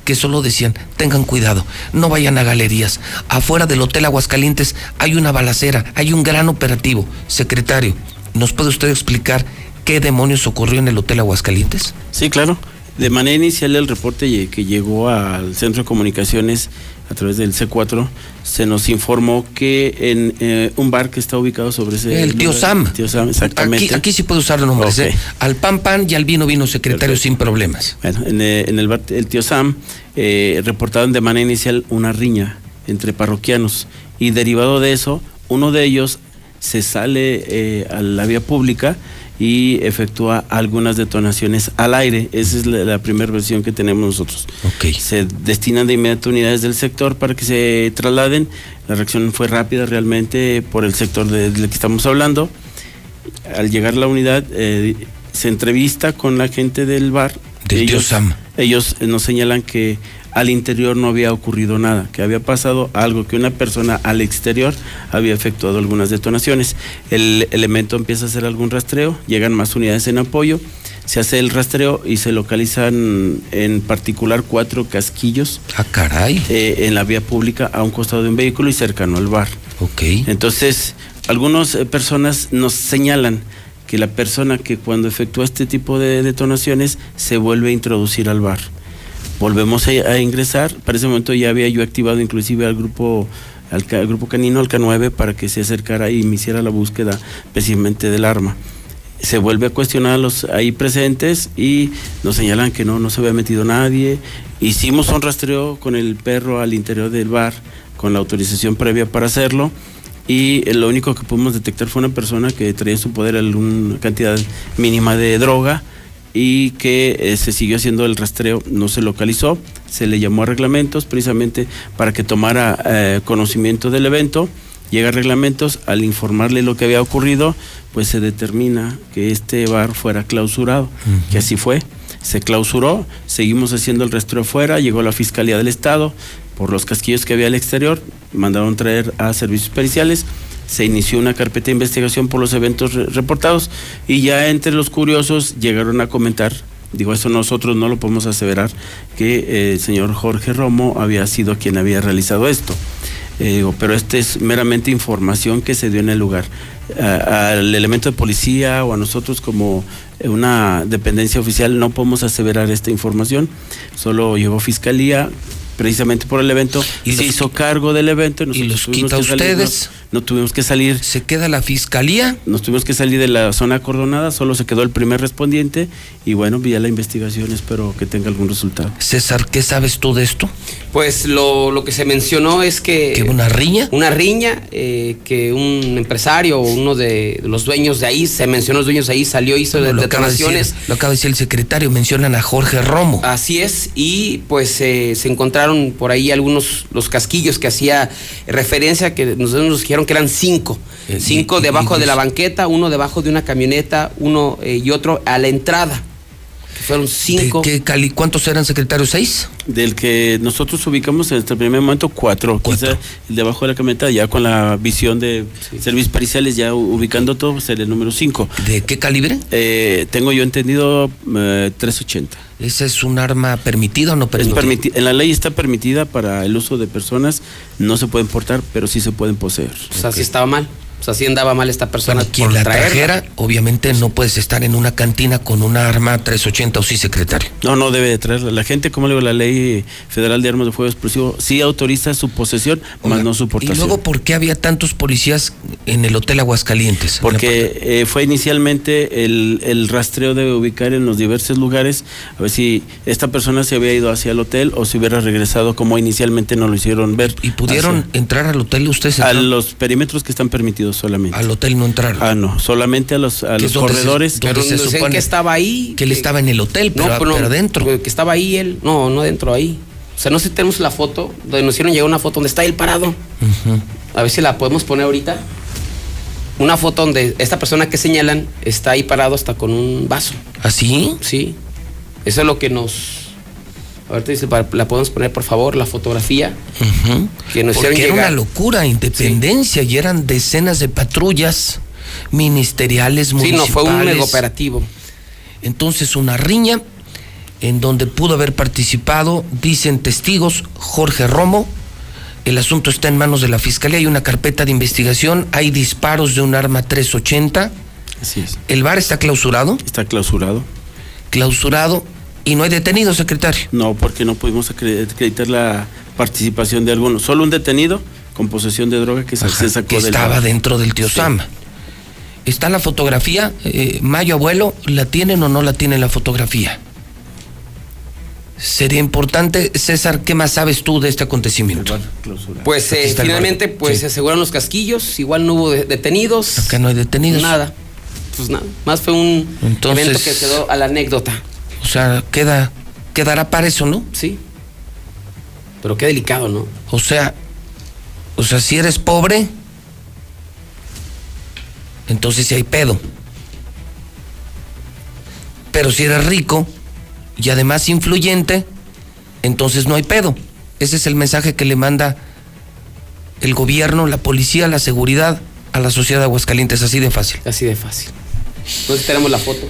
[0.07, 3.01] que solo decían, tengan cuidado, no vayan a galerías.
[3.27, 7.05] Afuera del Hotel Aguascalientes hay una balacera, hay un gran operativo.
[7.27, 7.93] Secretario,
[8.33, 9.45] ¿nos puede usted explicar
[9.83, 11.93] qué demonios ocurrió en el Hotel Aguascalientes?
[12.11, 12.57] Sí, claro.
[12.97, 16.69] De manera inicial el reporte que llegó al centro de comunicaciones
[17.09, 18.07] a través del C4
[18.43, 22.49] se nos informó que en eh, un bar que está ubicado sobre ese El tío
[22.49, 22.93] lugar- Sam.
[22.93, 23.85] Tío Sam, exactamente.
[23.85, 24.97] Aquí, aquí sí puede usar los nombres.
[24.99, 25.13] ¿eh?
[25.39, 27.23] Al pan pan y al vino vino, secretario, Perfecto.
[27.23, 27.97] sin problemas.
[28.01, 29.75] Bueno, en, eh, en el bar el tío Sam
[30.15, 33.87] eh, reportaron de manera inicial una riña entre parroquianos
[34.19, 36.19] y derivado de eso, uno de ellos
[36.59, 38.95] se sale eh, a la vía pública
[39.39, 42.29] y efectúa algunas detonaciones al aire.
[42.31, 44.47] Esa es la, la primera versión que tenemos nosotros.
[44.93, 48.47] Se destinan de inmediato unidades del sector para que se trasladen.
[48.87, 52.49] La reacción fue rápida realmente por el sector de- del que estamos hablando.
[53.55, 54.95] Al llegar la unidad, eh,
[55.33, 57.33] se entrevista con la gente del bar.
[57.67, 58.33] Del tío Sam.
[58.57, 59.97] Ellos nos señalan que
[60.31, 64.73] al interior no había ocurrido nada, que había pasado algo, que una persona al exterior
[65.11, 66.75] había efectuado algunas detonaciones.
[67.11, 70.59] El elemento empieza a hacer algún rastreo, llegan más unidades en apoyo,
[71.05, 76.41] se hace el rastreo y se localizan en particular cuatro casquillos Ah, caray.
[76.49, 79.47] eh, en la vía pública a un costado de un vehículo y cercano al bar.
[79.79, 80.01] Ok.
[80.27, 80.95] Entonces,
[81.27, 83.39] algunas personas nos señalan
[83.87, 88.41] que la persona que cuando efectúa este tipo de detonaciones se vuelve a introducir al
[88.41, 88.59] bar.
[89.39, 90.75] Volvemos a, a ingresar.
[90.85, 93.27] Para ese momento ya había yo activado inclusive al grupo
[93.71, 97.19] al, al grupo canino, al K9, para que se acercara y me hiciera la búsqueda
[97.53, 98.55] precisamente del arma.
[99.19, 101.89] Se vuelve a cuestionar a los ahí presentes y
[102.23, 104.19] nos señalan que no, no se había metido nadie.
[104.59, 107.53] Hicimos un rastreo con el perro al interior del bar,
[107.95, 109.71] con la autorización previa para hacerlo
[110.27, 113.99] y lo único que pudimos detectar fue una persona que traía en su poder alguna
[113.99, 114.37] cantidad
[114.77, 115.83] mínima de droga
[116.33, 119.57] y que eh, se siguió haciendo el rastreo, no se localizó,
[119.89, 124.49] se le llamó a reglamentos precisamente para que tomara eh, conocimiento del evento,
[124.91, 127.55] llega a reglamentos, al informarle lo que había ocurrido,
[127.93, 130.89] pues se determina que este bar fuera clausurado,
[131.31, 131.81] que así fue,
[132.21, 136.13] se clausuró, seguimos haciendo el rastreo afuera, llegó la Fiscalía del Estado,
[136.57, 138.01] por los casquillos que había al exterior,
[138.33, 140.25] mandaron traer a servicios periciales,
[140.67, 143.69] se inició una carpeta de investigación por los eventos re- reportados
[144.07, 146.53] y ya entre los curiosos llegaron a comentar,
[146.91, 148.69] digo eso nosotros no lo podemos aseverar,
[149.17, 152.75] que eh, el señor Jorge Romo había sido quien había realizado esto.
[153.39, 156.45] Eh, digo, pero esta es meramente información que se dio en el lugar.
[156.99, 159.83] Al elemento de policía o a nosotros como
[160.21, 163.47] una dependencia oficial no podemos aseverar esta información,
[163.95, 165.29] solo llegó fiscalía
[165.77, 169.17] precisamente por el evento Y se los- hizo cargo del evento y nosotros los quita
[169.17, 169.89] ustedes.
[170.11, 172.37] No tuvimos que salir Se queda la fiscalía.
[172.45, 175.87] nos tuvimos que salir de la zona acordonada, solo se quedó el primer respondiente
[176.25, 178.91] y bueno, vía la investigación espero que tenga algún resultado.
[178.99, 180.49] César, ¿qué sabes tú de esto?
[180.93, 183.13] Pues lo, lo que se mencionó es que...
[183.15, 183.87] ¿Que una riña?
[183.91, 188.79] Una riña, eh, que un empresario o uno de los dueños de ahí, se mencionó
[188.79, 191.29] los dueños de ahí, salió, hizo de- lo, acaba de decir, lo acaba de decir
[191.29, 193.21] el secretario, mencionan a Jorge Romo.
[193.23, 198.09] Así es, y pues eh, se encontraron por ahí algunos, los casquillos que hacía
[198.47, 200.77] referencia, que nosotros nos dijeron que eran cinco.
[201.09, 205.21] Eh, cinco debajo de la banqueta, uno debajo de una camioneta, uno eh, y otro
[205.25, 206.03] a la entrada.
[206.77, 207.61] Que fueron ¿De cinco.
[207.61, 209.09] qué cali- ¿Cuántos eran secretarios?
[209.09, 209.49] ¿Seis?
[209.65, 212.89] Del que nosotros ubicamos en este primer momento cuatro, Cuatro.
[212.95, 212.99] quizá
[213.29, 215.45] el debajo de la camioneta, ya con la visión de
[215.81, 218.47] servicios periciales, ya ubicando todo, sería el número cinco.
[218.67, 219.39] ¿De qué calibre?
[219.51, 222.37] Eh, tengo yo entendido eh, 380.
[222.59, 224.61] ¿Esa es un arma permitida o no Es permitida?
[224.61, 227.41] permiti- en la ley está permitida para el uso de personas,
[227.79, 229.71] no se pueden portar, pero sí se pueden poseer.
[229.91, 230.67] O sea, sí estaba mal.
[230.99, 232.15] O sea, sí andaba mal esta persona.
[232.21, 232.87] Bueno, quien por la traerla.
[232.89, 237.49] trajera, obviamente no puedes estar en una cantina con una arma 380 o sí, secretario.
[237.63, 238.51] No, no debe de traerla.
[238.51, 242.13] La gente, como le digo, la ley federal de armas de fuego explosivo sí autoriza
[242.13, 243.77] su posesión, más no su ¿Y portación.
[243.77, 245.53] luego por qué había tantos policías
[245.85, 247.19] en el Hotel Aguascalientes?
[247.21, 252.03] Porque eh, fue inicialmente el, el rastreo de ubicar en los diversos lugares,
[252.37, 255.75] a ver si esta persona se había ido hacia el hotel o si hubiera regresado
[255.75, 257.35] como inicialmente nos lo hicieron ver.
[257.43, 259.19] ¿Y pudieron hacia- entrar al hotel ustedes?
[259.19, 261.37] a los perímetros que están permitidos solamente.
[261.37, 262.21] Al hotel no entraron.
[262.21, 264.39] Ah, no, solamente a los, a Que los se- corredores.
[264.39, 265.93] donde Pero se supone que estaba ahí.
[265.97, 267.85] que él estaba en el hotel, pero, no, pero adentro.
[267.85, 268.79] Que estaba ahí él.
[268.83, 269.77] No, no adentro, ahí.
[270.15, 272.47] O sea, no sé si tenemos la foto, donde nos hicieron llegar una foto donde
[272.49, 273.13] está él parado.
[274.15, 275.39] A ver si la podemos poner ahorita.
[276.59, 280.33] Una foto donde esta persona que señalan está ahí parado hasta con un vaso.
[280.63, 281.15] ¿Así?
[281.21, 281.53] Sí.
[282.25, 283.26] Eso es lo que nos.
[284.09, 286.53] Ahorita dice, la podemos poner por favor, la fotografía.
[287.53, 288.13] Que nos Porque era llegar.
[288.13, 291.79] una locura, independencia, y eran decenas de patrullas
[292.31, 293.67] ministeriales, Sí, municipales.
[293.69, 294.81] no, fue un mega operativo.
[295.61, 296.81] Entonces una riña
[297.59, 301.67] en donde pudo haber participado, dicen testigos, Jorge Romo.
[302.45, 306.33] El asunto está en manos de la Fiscalía, hay una carpeta de investigación, hay disparos
[306.35, 307.71] de un arma 380.
[308.21, 308.57] Así es.
[308.69, 310.63] El bar está clausurado, Está clausurado.
[311.29, 312.05] clausurado
[312.47, 313.67] y no hay detenidos, secretario.
[313.71, 315.85] No, porque no pudimos acre- acreditar la
[316.15, 317.19] participación de alguno.
[317.19, 318.01] Solo un detenido
[318.33, 320.41] con posesión de droga que se, Ajá, se sacó que del estaba bar.
[320.43, 321.15] dentro del tío Sí.
[321.15, 321.39] Sam.
[322.45, 326.79] Está la fotografía, eh, Mayo abuelo, ¿la tienen o no la tienen la fotografía?
[328.57, 331.99] Sería importante, César, ¿qué más sabes tú de este acontecimiento?
[332.63, 333.99] Pues eh, finalmente, pues Sí.
[334.01, 336.57] se aseguraron los casquillos, igual no hubo de- detenidos.
[336.59, 337.41] Acá no hay detenidos.
[337.43, 337.73] Nada.
[338.35, 338.63] Pues nada.
[338.85, 341.43] Más fue un Entonces- evento que quedó a la anécdota.
[341.87, 342.69] O sea, queda,
[343.13, 344.03] quedará para eso, ¿no?
[344.11, 344.37] Sí.
[345.81, 346.67] Pero qué delicado, ¿no?
[346.91, 347.33] O sea,
[348.35, 349.47] o sea, si eres pobre,
[352.09, 352.99] entonces sí hay pedo.
[355.71, 356.67] Pero si eres rico
[357.37, 358.65] y además influyente,
[359.41, 360.35] entonces no hay pedo.
[360.79, 362.17] Ese es el mensaje que le manda
[363.39, 365.39] el gobierno, la policía, la seguridad
[365.71, 367.39] a la sociedad de Aguascalientes, así de fácil.
[367.45, 368.09] Así de fácil.
[368.81, 369.69] Entonces tenemos la foto.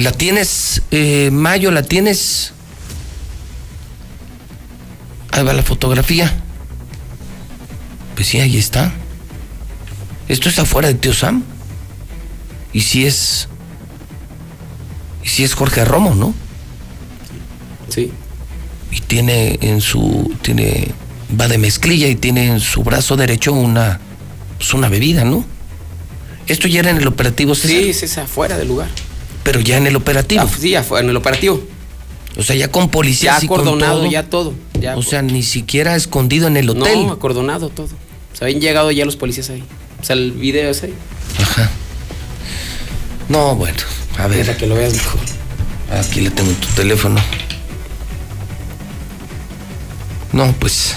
[0.00, 1.70] ¿La tienes, eh, Mayo?
[1.70, 2.54] ¿La tienes?
[5.30, 6.32] Ahí va la fotografía.
[8.14, 8.94] Pues sí, ahí está.
[10.26, 11.42] Esto es afuera de Tío Sam.
[12.72, 13.48] Y si es.
[15.22, 16.32] Y si es Jorge Romo, ¿no?
[17.90, 18.10] Sí.
[18.90, 20.34] Y tiene en su.
[20.40, 20.92] tiene.
[21.38, 24.00] va de mezclilla y tiene en su brazo derecho una.
[24.56, 25.44] pues una bebida, ¿no?
[26.46, 28.88] Esto ya era en el operativo, César, Sí, es afuera del lugar.
[29.42, 30.42] Pero ya en el operativo.
[30.44, 31.62] Ah, sí, ya fue en el operativo.
[32.36, 34.10] O sea, ya con policías Ya y con acordonado, todo.
[34.10, 34.54] ya todo.
[34.80, 37.06] Ya, o sea, ni siquiera escondido en el hotel.
[37.06, 37.86] No, acordonado todo.
[38.32, 39.64] O sea, habían llegado ya los policías ahí.
[40.00, 40.94] O sea, el video es ahí.
[41.40, 41.68] Ajá.
[43.28, 43.76] No, bueno,
[44.12, 45.20] a Para ver, que lo veas mejor.
[45.98, 47.20] aquí le tengo tu teléfono.
[50.32, 50.94] No, pues.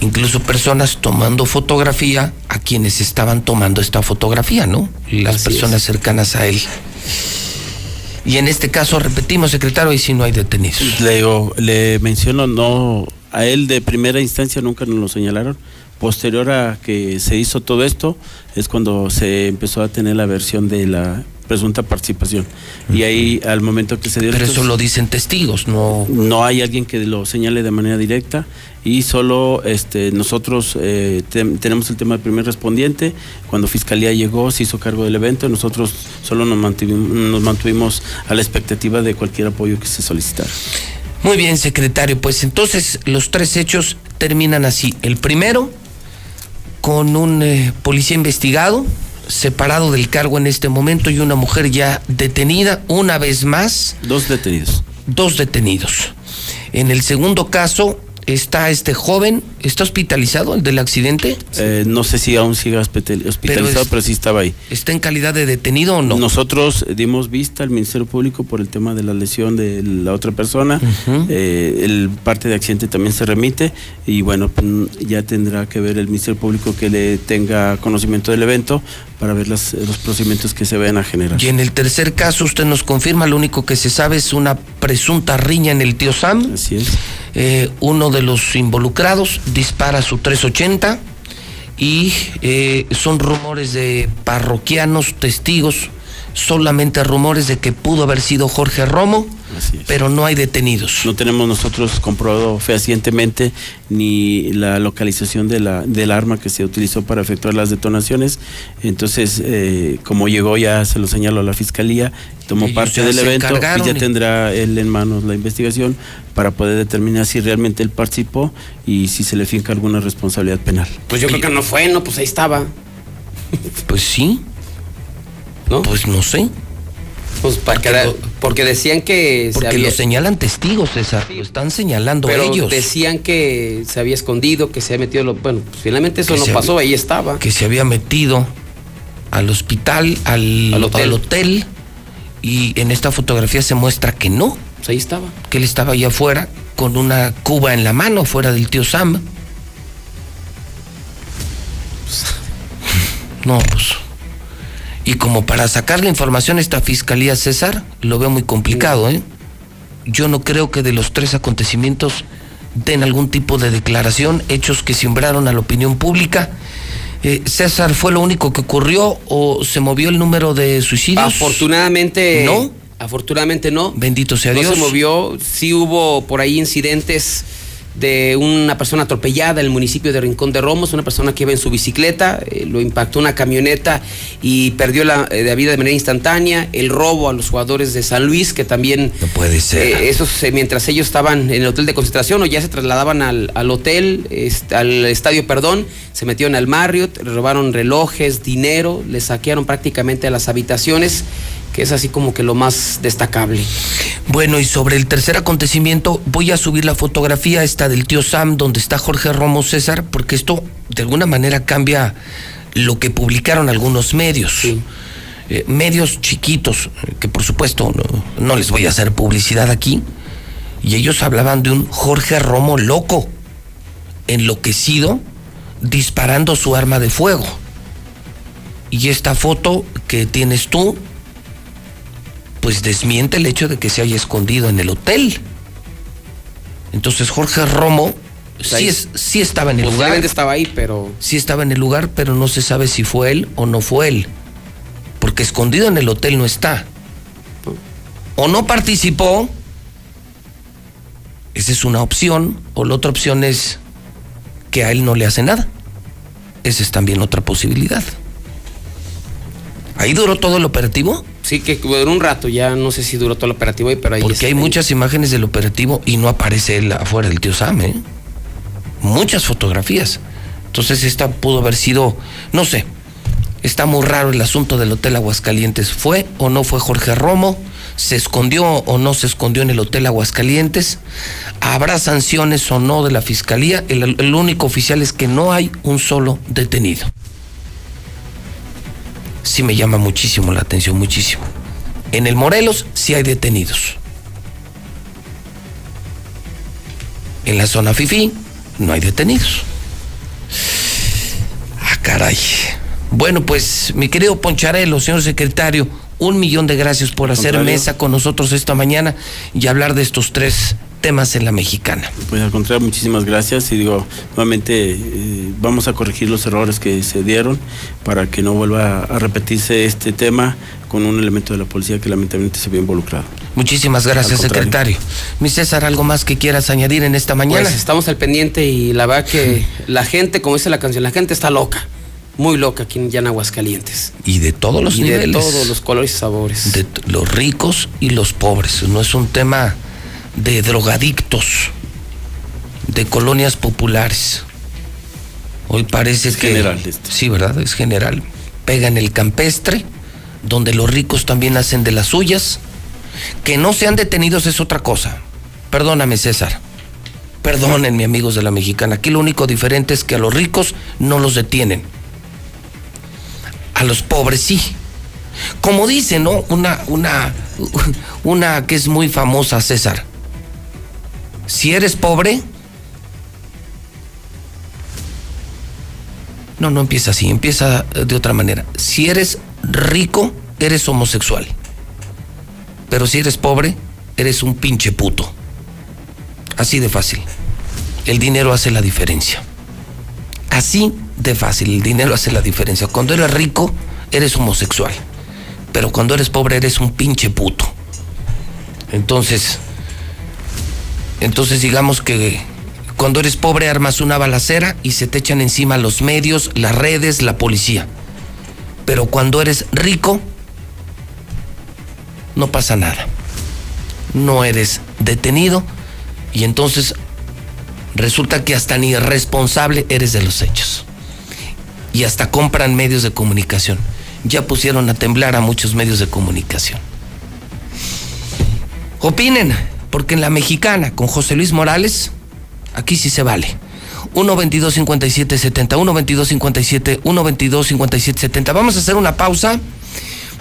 [0.00, 4.88] Incluso personas tomando fotografía a quienes estaban tomando esta fotografía, ¿no?
[5.10, 5.82] Las Así personas es.
[5.84, 6.60] cercanas a él.
[8.24, 11.00] Y en este caso, repetimos, secretario, y si no hay detenidos.
[11.00, 15.56] Le, digo, le menciono, no, a él de primera instancia nunca nos lo señalaron.
[15.98, 18.16] Posterior a que se hizo todo esto,
[18.54, 22.46] es cuando se empezó a tener la versión de la presunta participación.
[22.92, 26.06] Y ahí, al momento que se dio Pero eso lo dicen testigos, no.
[26.08, 28.46] no hay alguien que lo señale de manera directa
[28.84, 33.12] y solo este, nosotros eh, tenemos el tema del primer respondiente.
[33.48, 35.92] Cuando Fiscalía llegó, se hizo cargo del evento, nosotros
[36.22, 40.50] solo nos mantuvimos, nos mantuvimos a la expectativa de cualquier apoyo que se solicitara.
[41.22, 42.20] Muy bien, secretario.
[42.20, 44.94] Pues entonces los tres hechos terminan así.
[45.02, 45.70] El primero,
[46.80, 48.86] con un eh, policía investigado,
[49.28, 54.28] separado del cargo en este momento, y una mujer ya detenida, una vez más, Dos
[54.28, 54.82] detenidos.
[55.06, 56.12] dos detenidos.
[56.72, 61.38] En el segundo caso está este joven, ¿está hospitalizado, el del accidente?
[61.56, 64.52] Eh, no sé si aún sigue hospital- hospitalizado, pero, es- sí estaba ahí.
[64.68, 66.18] ¿Está en calidad de detenido o no?
[66.18, 70.32] Nosotros dimos vista al Ministerio Público por el tema de la lesión de la otra
[70.32, 70.78] persona.
[71.30, 73.72] Eh, el parte de accidente también se remite
[74.06, 74.50] y bueno,
[75.00, 78.82] ya tendrá que ver el Ministerio Público que le tenga conocimiento del evento
[79.18, 81.42] para ver las- los procedimientos que se vayan a generar.
[81.42, 84.54] Y en el tercer caso, usted nos confirma, lo único que se sabe es una
[84.56, 86.52] presunta riña en el tío Sam.
[86.54, 86.86] Así es.
[87.34, 90.98] Eh, uno de los involucrados dispara su 380
[91.76, 92.12] y
[92.42, 95.90] eh, son rumores de parroquianos, testigos,
[96.38, 99.26] solamente rumores de que pudo haber sido Jorge Romo,
[99.86, 101.02] pero no hay detenidos.
[101.04, 103.50] No tenemos nosotros comprobado fehacientemente
[103.90, 108.38] ni la localización de la, del arma que se utilizó para efectuar las detonaciones.
[108.82, 112.12] Entonces, eh, como llegó ya se lo señaló a la fiscalía,
[112.46, 115.96] tomó Ellos parte del evento y ya y- tendrá él en manos la investigación
[116.34, 118.52] para poder determinar si realmente él participó
[118.86, 120.86] y si se le finca alguna responsabilidad penal.
[121.08, 122.64] Pues yo creo que no fue, no, pues ahí estaba,
[123.86, 124.40] Pues sí,
[125.70, 125.82] ¿no?
[125.82, 126.48] pues no sé,
[127.42, 131.70] Pues para porque lo- porque decían que porque había- lo señalan testigos, César, lo están
[131.70, 132.70] señalando pero ellos.
[132.70, 136.40] decían que se había escondido, que se había metido, lo, bueno, pues finalmente eso Que
[136.40, 137.38] no pasó, había- ahí estaba.
[137.38, 138.46] que se había metido
[139.30, 141.02] al hospital, al, Al hotel.
[141.02, 141.64] al hotel,
[142.42, 145.26] y en esta fotografía se muestra que no, Pues ahí estaba.
[145.50, 149.20] que él estaba allá afuera con una cuba en la mano, fuera del tío Sam.
[153.44, 153.88] No, pues.
[155.08, 159.22] Y como para sacar la información a esta fiscalía César, lo veo muy complicado, ¿eh?
[160.04, 162.26] Yo no creo que de los tres acontecimientos
[162.74, 166.50] den algún tipo de declaración, hechos que simbraron a la opinión pública.
[167.22, 171.24] Eh, César, ¿fue lo único que ocurrió o se movió el número de suicidios?
[171.24, 172.70] Afortunadamente ¿No?
[172.98, 173.94] Afortunadamente no.
[173.96, 174.74] Bendito sea no Dios.
[174.74, 175.38] se movió.
[175.42, 177.46] Sí hubo por ahí incidentes
[178.00, 181.52] de una persona atropellada en el municipio de Rincón de Romos, una persona que iba
[181.52, 184.00] en su bicicleta, eh, lo impactó una camioneta
[184.42, 188.02] y perdió la, eh, la vida de manera instantánea, el robo a los jugadores de
[188.02, 189.12] San Luis, que también...
[189.20, 189.86] No puede ser.
[189.86, 193.50] eh, esos, mientras ellos estaban en el hotel de concentración o ya se trasladaban al,
[193.54, 199.64] al hotel, est- al estadio, perdón, se metieron al Marriott, robaron relojes, dinero, les saquearon
[199.66, 201.24] prácticamente las habitaciones,
[201.78, 203.62] que es así como que lo más destacable.
[204.26, 208.56] Bueno, y sobre el tercer acontecimiento, voy a subir la fotografía esta del tío Sam,
[208.56, 212.16] donde está Jorge Romo César, porque esto de alguna manera cambia
[212.74, 214.58] lo que publicaron algunos medios.
[214.60, 214.82] Sí.
[215.50, 220.02] Eh, medios chiquitos, que por supuesto no, no les voy a hacer publicidad aquí,
[220.82, 223.28] y ellos hablaban de un Jorge Romo loco,
[224.26, 225.20] enloquecido,
[225.80, 227.46] disparando su arma de fuego.
[228.90, 230.98] Y esta foto que tienes tú,
[232.60, 235.40] pues desmiente el hecho de que se haya escondido en el hotel.
[236.92, 238.14] Entonces Jorge Romo
[238.60, 240.12] sí, Ahí- es, sí estaba en el lugar.
[240.24, 243.48] Estaba ahí, pero Sí estaba en el lugar, pero no se sabe si fue él
[243.56, 244.26] o no fue él.
[245.20, 246.84] Porque escondido en el hotel no está.
[248.36, 249.48] O no participó.
[251.54, 252.60] Esa es una opción.
[252.74, 253.78] O la otra opción es
[254.70, 255.66] que a él no le hace nada.
[256.64, 258.02] Esa es también otra posibilidad.
[259.98, 261.24] Ahí duró todo el operativo.
[261.42, 264.14] sí que duró un rato, ya no sé si duró todo el operativo ahí, pero
[264.14, 264.58] ahí Porque está, hay ahí.
[264.58, 267.94] muchas imágenes del operativo y no aparece él afuera del tío Sam, ¿eh?
[269.02, 270.20] Muchas fotografías.
[270.66, 272.16] Entonces esta pudo haber sido,
[272.52, 272.84] no sé,
[273.62, 275.90] está muy raro el asunto del Hotel Aguascalientes.
[275.92, 277.58] ¿Fue o no fue Jorge Romo?
[277.96, 280.98] ¿Se escondió o no se escondió en el Hotel Aguascalientes?
[281.60, 283.82] ¿Habrá sanciones o no de la Fiscalía?
[283.88, 287.06] El, el único oficial es que no hay un solo detenido.
[289.48, 291.42] Sí me llama muchísimo la atención, muchísimo.
[292.12, 293.96] En el Morelos sí hay detenidos.
[297.46, 298.30] En la zona FIFI
[298.78, 299.62] no hay detenidos.
[301.80, 302.36] Ah, caray.
[303.10, 305.88] Bueno, pues, mi querido Poncharelo, señor secretario,
[306.18, 307.72] un millón de gracias por hacer contrario.
[307.72, 309.16] mesa con nosotros esta mañana
[309.54, 312.10] y hablar de estos tres temas en la mexicana.
[312.28, 317.02] Pues al contrario, muchísimas gracias y digo, nuevamente eh, vamos a corregir los errores que
[317.02, 317.58] se dieron
[318.04, 320.56] para que no vuelva a repetirse este tema
[320.88, 323.24] con un elemento de la policía que lamentablemente se vio involucrado.
[323.54, 324.96] Muchísimas gracias, secretario.
[325.40, 327.62] Mi César, ¿algo más que quieras añadir en esta mañana?
[327.62, 331.10] Pues estamos al pendiente y la verdad que la gente, como dice la canción, la
[331.10, 331.86] gente está loca.
[332.36, 334.12] Muy loca aquí en Aguascalientes.
[334.24, 335.26] y de todos los y niveles.
[335.26, 336.72] de todos los colores y sabores.
[336.72, 338.84] de los ricos y los pobres.
[338.84, 339.74] No es un tema
[340.42, 341.70] de drogadictos,
[342.86, 344.44] de colonias populares.
[345.68, 346.48] Hoy parece Es que.
[346.48, 346.80] general.
[347.08, 347.60] Sí, ¿verdad?
[347.60, 348.22] Es general.
[348.64, 349.84] Pega en el campestre,
[350.42, 352.60] donde los ricos también hacen de las suyas.
[353.44, 355.18] Que no sean detenidos es otra cosa.
[355.70, 356.60] Perdóname, César.
[357.42, 358.96] Perdónenme, amigos de la mexicana.
[358.96, 361.82] Aquí lo único diferente es que a los ricos no los detienen.
[363.74, 364.60] A los pobres sí.
[365.60, 366.44] Como dice, ¿no?
[366.48, 367.34] Una, una,
[368.24, 370.04] una que es muy famosa, César.
[371.48, 372.42] Si eres pobre.
[376.60, 378.64] No, no empieza así, empieza eh, de otra manera.
[378.76, 381.46] Si eres rico, eres homosexual.
[382.90, 383.76] Pero si eres pobre,
[384.16, 385.32] eres un pinche puto.
[386.56, 387.22] Así de fácil.
[388.04, 389.42] El dinero hace la diferencia.
[390.50, 392.88] Así de fácil, el dinero hace la diferencia.
[392.88, 393.72] Cuando eres rico,
[394.10, 394.92] eres homosexual.
[395.72, 397.64] Pero cuando eres pobre, eres un pinche puto.
[398.92, 399.58] Entonces,
[401.20, 402.40] entonces digamos que
[402.96, 407.22] cuando eres pobre armas una balacera y se te echan encima los medios, las redes,
[407.22, 407.86] la policía.
[408.84, 410.20] Pero cuando eres rico,
[412.34, 413.06] no pasa nada.
[414.14, 415.62] No eres detenido
[416.32, 416.94] y entonces
[417.94, 420.84] resulta que hasta ni responsable eres de los hechos.
[421.92, 423.78] Y hasta compran medios de comunicación.
[424.24, 426.80] Ya pusieron a temblar a muchos medios de comunicación.
[429.00, 429.54] Opinen,
[429.90, 432.10] porque en la mexicana con José Luis Morales,
[432.74, 433.56] aquí sí se vale.
[434.14, 439.16] 1 22 57 70 1 22 57 1 22 57 70 Vamos a hacer una
[439.16, 439.60] pausa.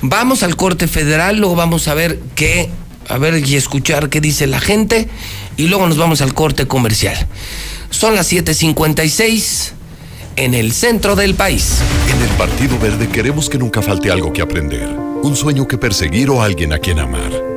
[0.01, 2.69] Vamos al corte federal, luego vamos a ver qué,
[3.09, 5.09] a ver y escuchar qué dice la gente
[5.57, 7.17] y luego nos vamos al corte comercial.
[7.89, 9.71] Son las 7:56
[10.35, 11.79] en el centro del país.
[12.13, 14.87] En el Partido Verde queremos que nunca falte algo que aprender,
[15.23, 17.56] un sueño que perseguir o alguien a quien amar.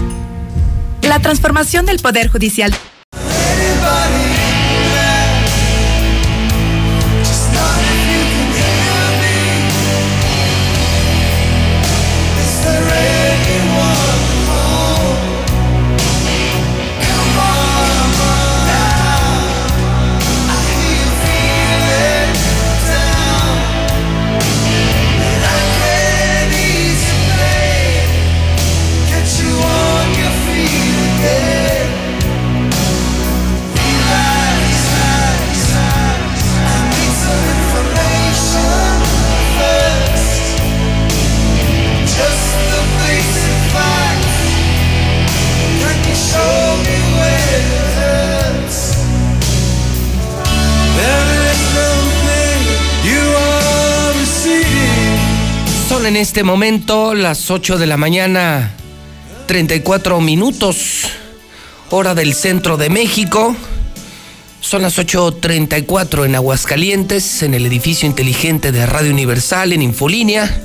[1.03, 2.71] La transformación del Poder Judicial.
[56.11, 58.73] En este momento las 8 de la mañana,
[59.47, 61.03] 34 minutos,
[61.89, 63.55] hora del centro de México.
[64.59, 70.63] Son las 8.34 en Aguascalientes, en el edificio inteligente de Radio Universal, en Infolínea.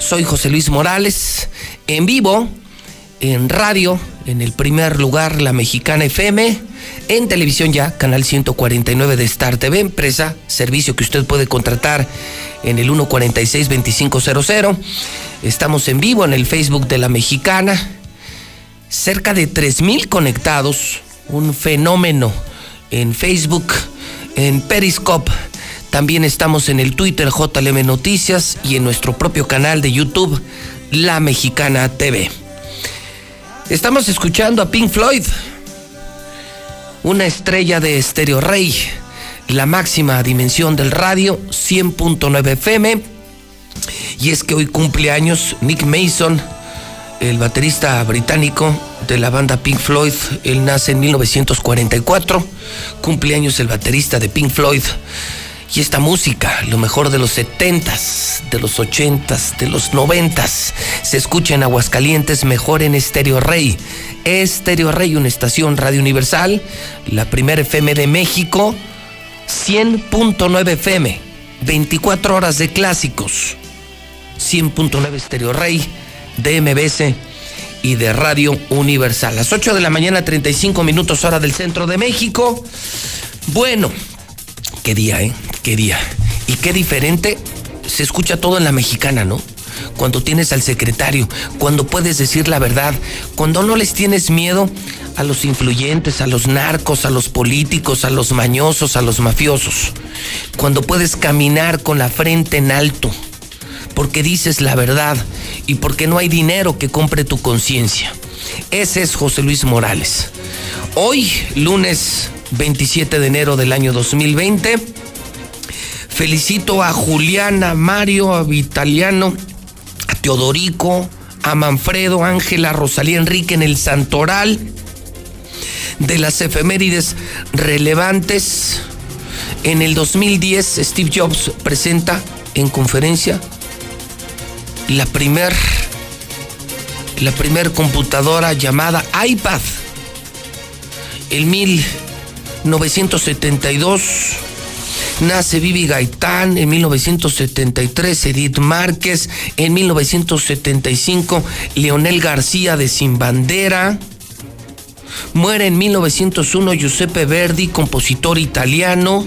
[0.00, 1.48] Soy José Luis Morales,
[1.86, 2.46] en vivo,
[3.20, 6.60] en radio, en el primer lugar, la Mexicana FM,
[7.08, 12.06] en televisión ya, canal 149 de Star TV, empresa, servicio que usted puede contratar
[12.64, 14.76] en el 146-2500.
[15.42, 17.90] Estamos en vivo en el Facebook de la Mexicana.
[18.88, 22.32] Cerca de 3.000 conectados, un fenómeno
[22.90, 23.72] en Facebook,
[24.36, 25.30] en Periscope.
[25.90, 30.40] También estamos en el Twitter JLM Noticias y en nuestro propio canal de YouTube,
[30.90, 32.30] La Mexicana TV.
[33.68, 35.24] Estamos escuchando a Pink Floyd,
[37.02, 38.74] una estrella de Stereo Rey,
[39.48, 43.02] la máxima dimensión del radio, 100.9 FM.
[44.20, 46.40] Y es que hoy cumple años Nick Mason,
[47.20, 48.74] el baterista británico
[49.06, 50.14] de la banda Pink Floyd.
[50.44, 52.46] Él nace en 1944.
[53.02, 54.82] Cumpleaños el baterista de Pink Floyd.
[55.74, 60.72] Y esta música, lo mejor de los 70s, de los 80s, de los 90s,
[61.02, 63.76] se escucha en Aguascalientes, mejor en Estéreo Rey.
[64.24, 66.62] Estéreo Rey, una estación radio universal,
[67.06, 68.76] la primera FM de México,
[69.48, 71.20] 100.9 FM,
[71.62, 73.56] 24 horas de clásicos,
[74.38, 75.84] 100.9 Estéreo Rey,
[76.36, 77.14] de MBS
[77.82, 79.36] y de Radio Universal.
[79.36, 82.64] Las 8 de la mañana, 35 minutos hora del centro de México.
[83.48, 83.90] Bueno,
[84.82, 85.32] qué día, ¿eh?
[85.62, 85.98] Qué día.
[86.46, 87.38] Y qué diferente
[87.86, 89.40] se escucha todo en la mexicana, ¿no?
[89.96, 91.28] Cuando tienes al secretario,
[91.58, 92.94] cuando puedes decir la verdad,
[93.34, 94.68] cuando no les tienes miedo
[95.16, 99.92] a los influyentes, a los narcos, a los políticos, a los mañosos, a los mafiosos.
[100.56, 103.10] Cuando puedes caminar con la frente en alto,
[103.94, 105.16] porque dices la verdad
[105.66, 108.12] y porque no hay dinero que compre tu conciencia.
[108.70, 110.30] Ese es José Luis Morales.
[110.96, 114.76] Hoy, lunes 27 de enero del año 2020,
[116.08, 119.34] felicito a Juliana, Mario, a Vitaliano,
[120.24, 121.08] Teodorico,
[121.42, 124.58] a Manfredo, Ángela, Rosalía Enrique en el Santoral
[125.98, 127.14] de las efemérides
[127.52, 128.80] relevantes.
[129.64, 132.22] En el 2010, Steve Jobs presenta
[132.54, 133.38] en conferencia
[134.88, 135.52] la primer,
[137.20, 139.60] la primer computadora llamada iPad.
[141.28, 144.38] En 1972
[145.20, 151.42] nace Vivi Gaitán, en 1973 Edith Márquez, en 1975
[151.74, 153.98] Leonel García de Sin Bandera.
[155.32, 159.26] Muere en 1901 Giuseppe Verdi, compositor italiano.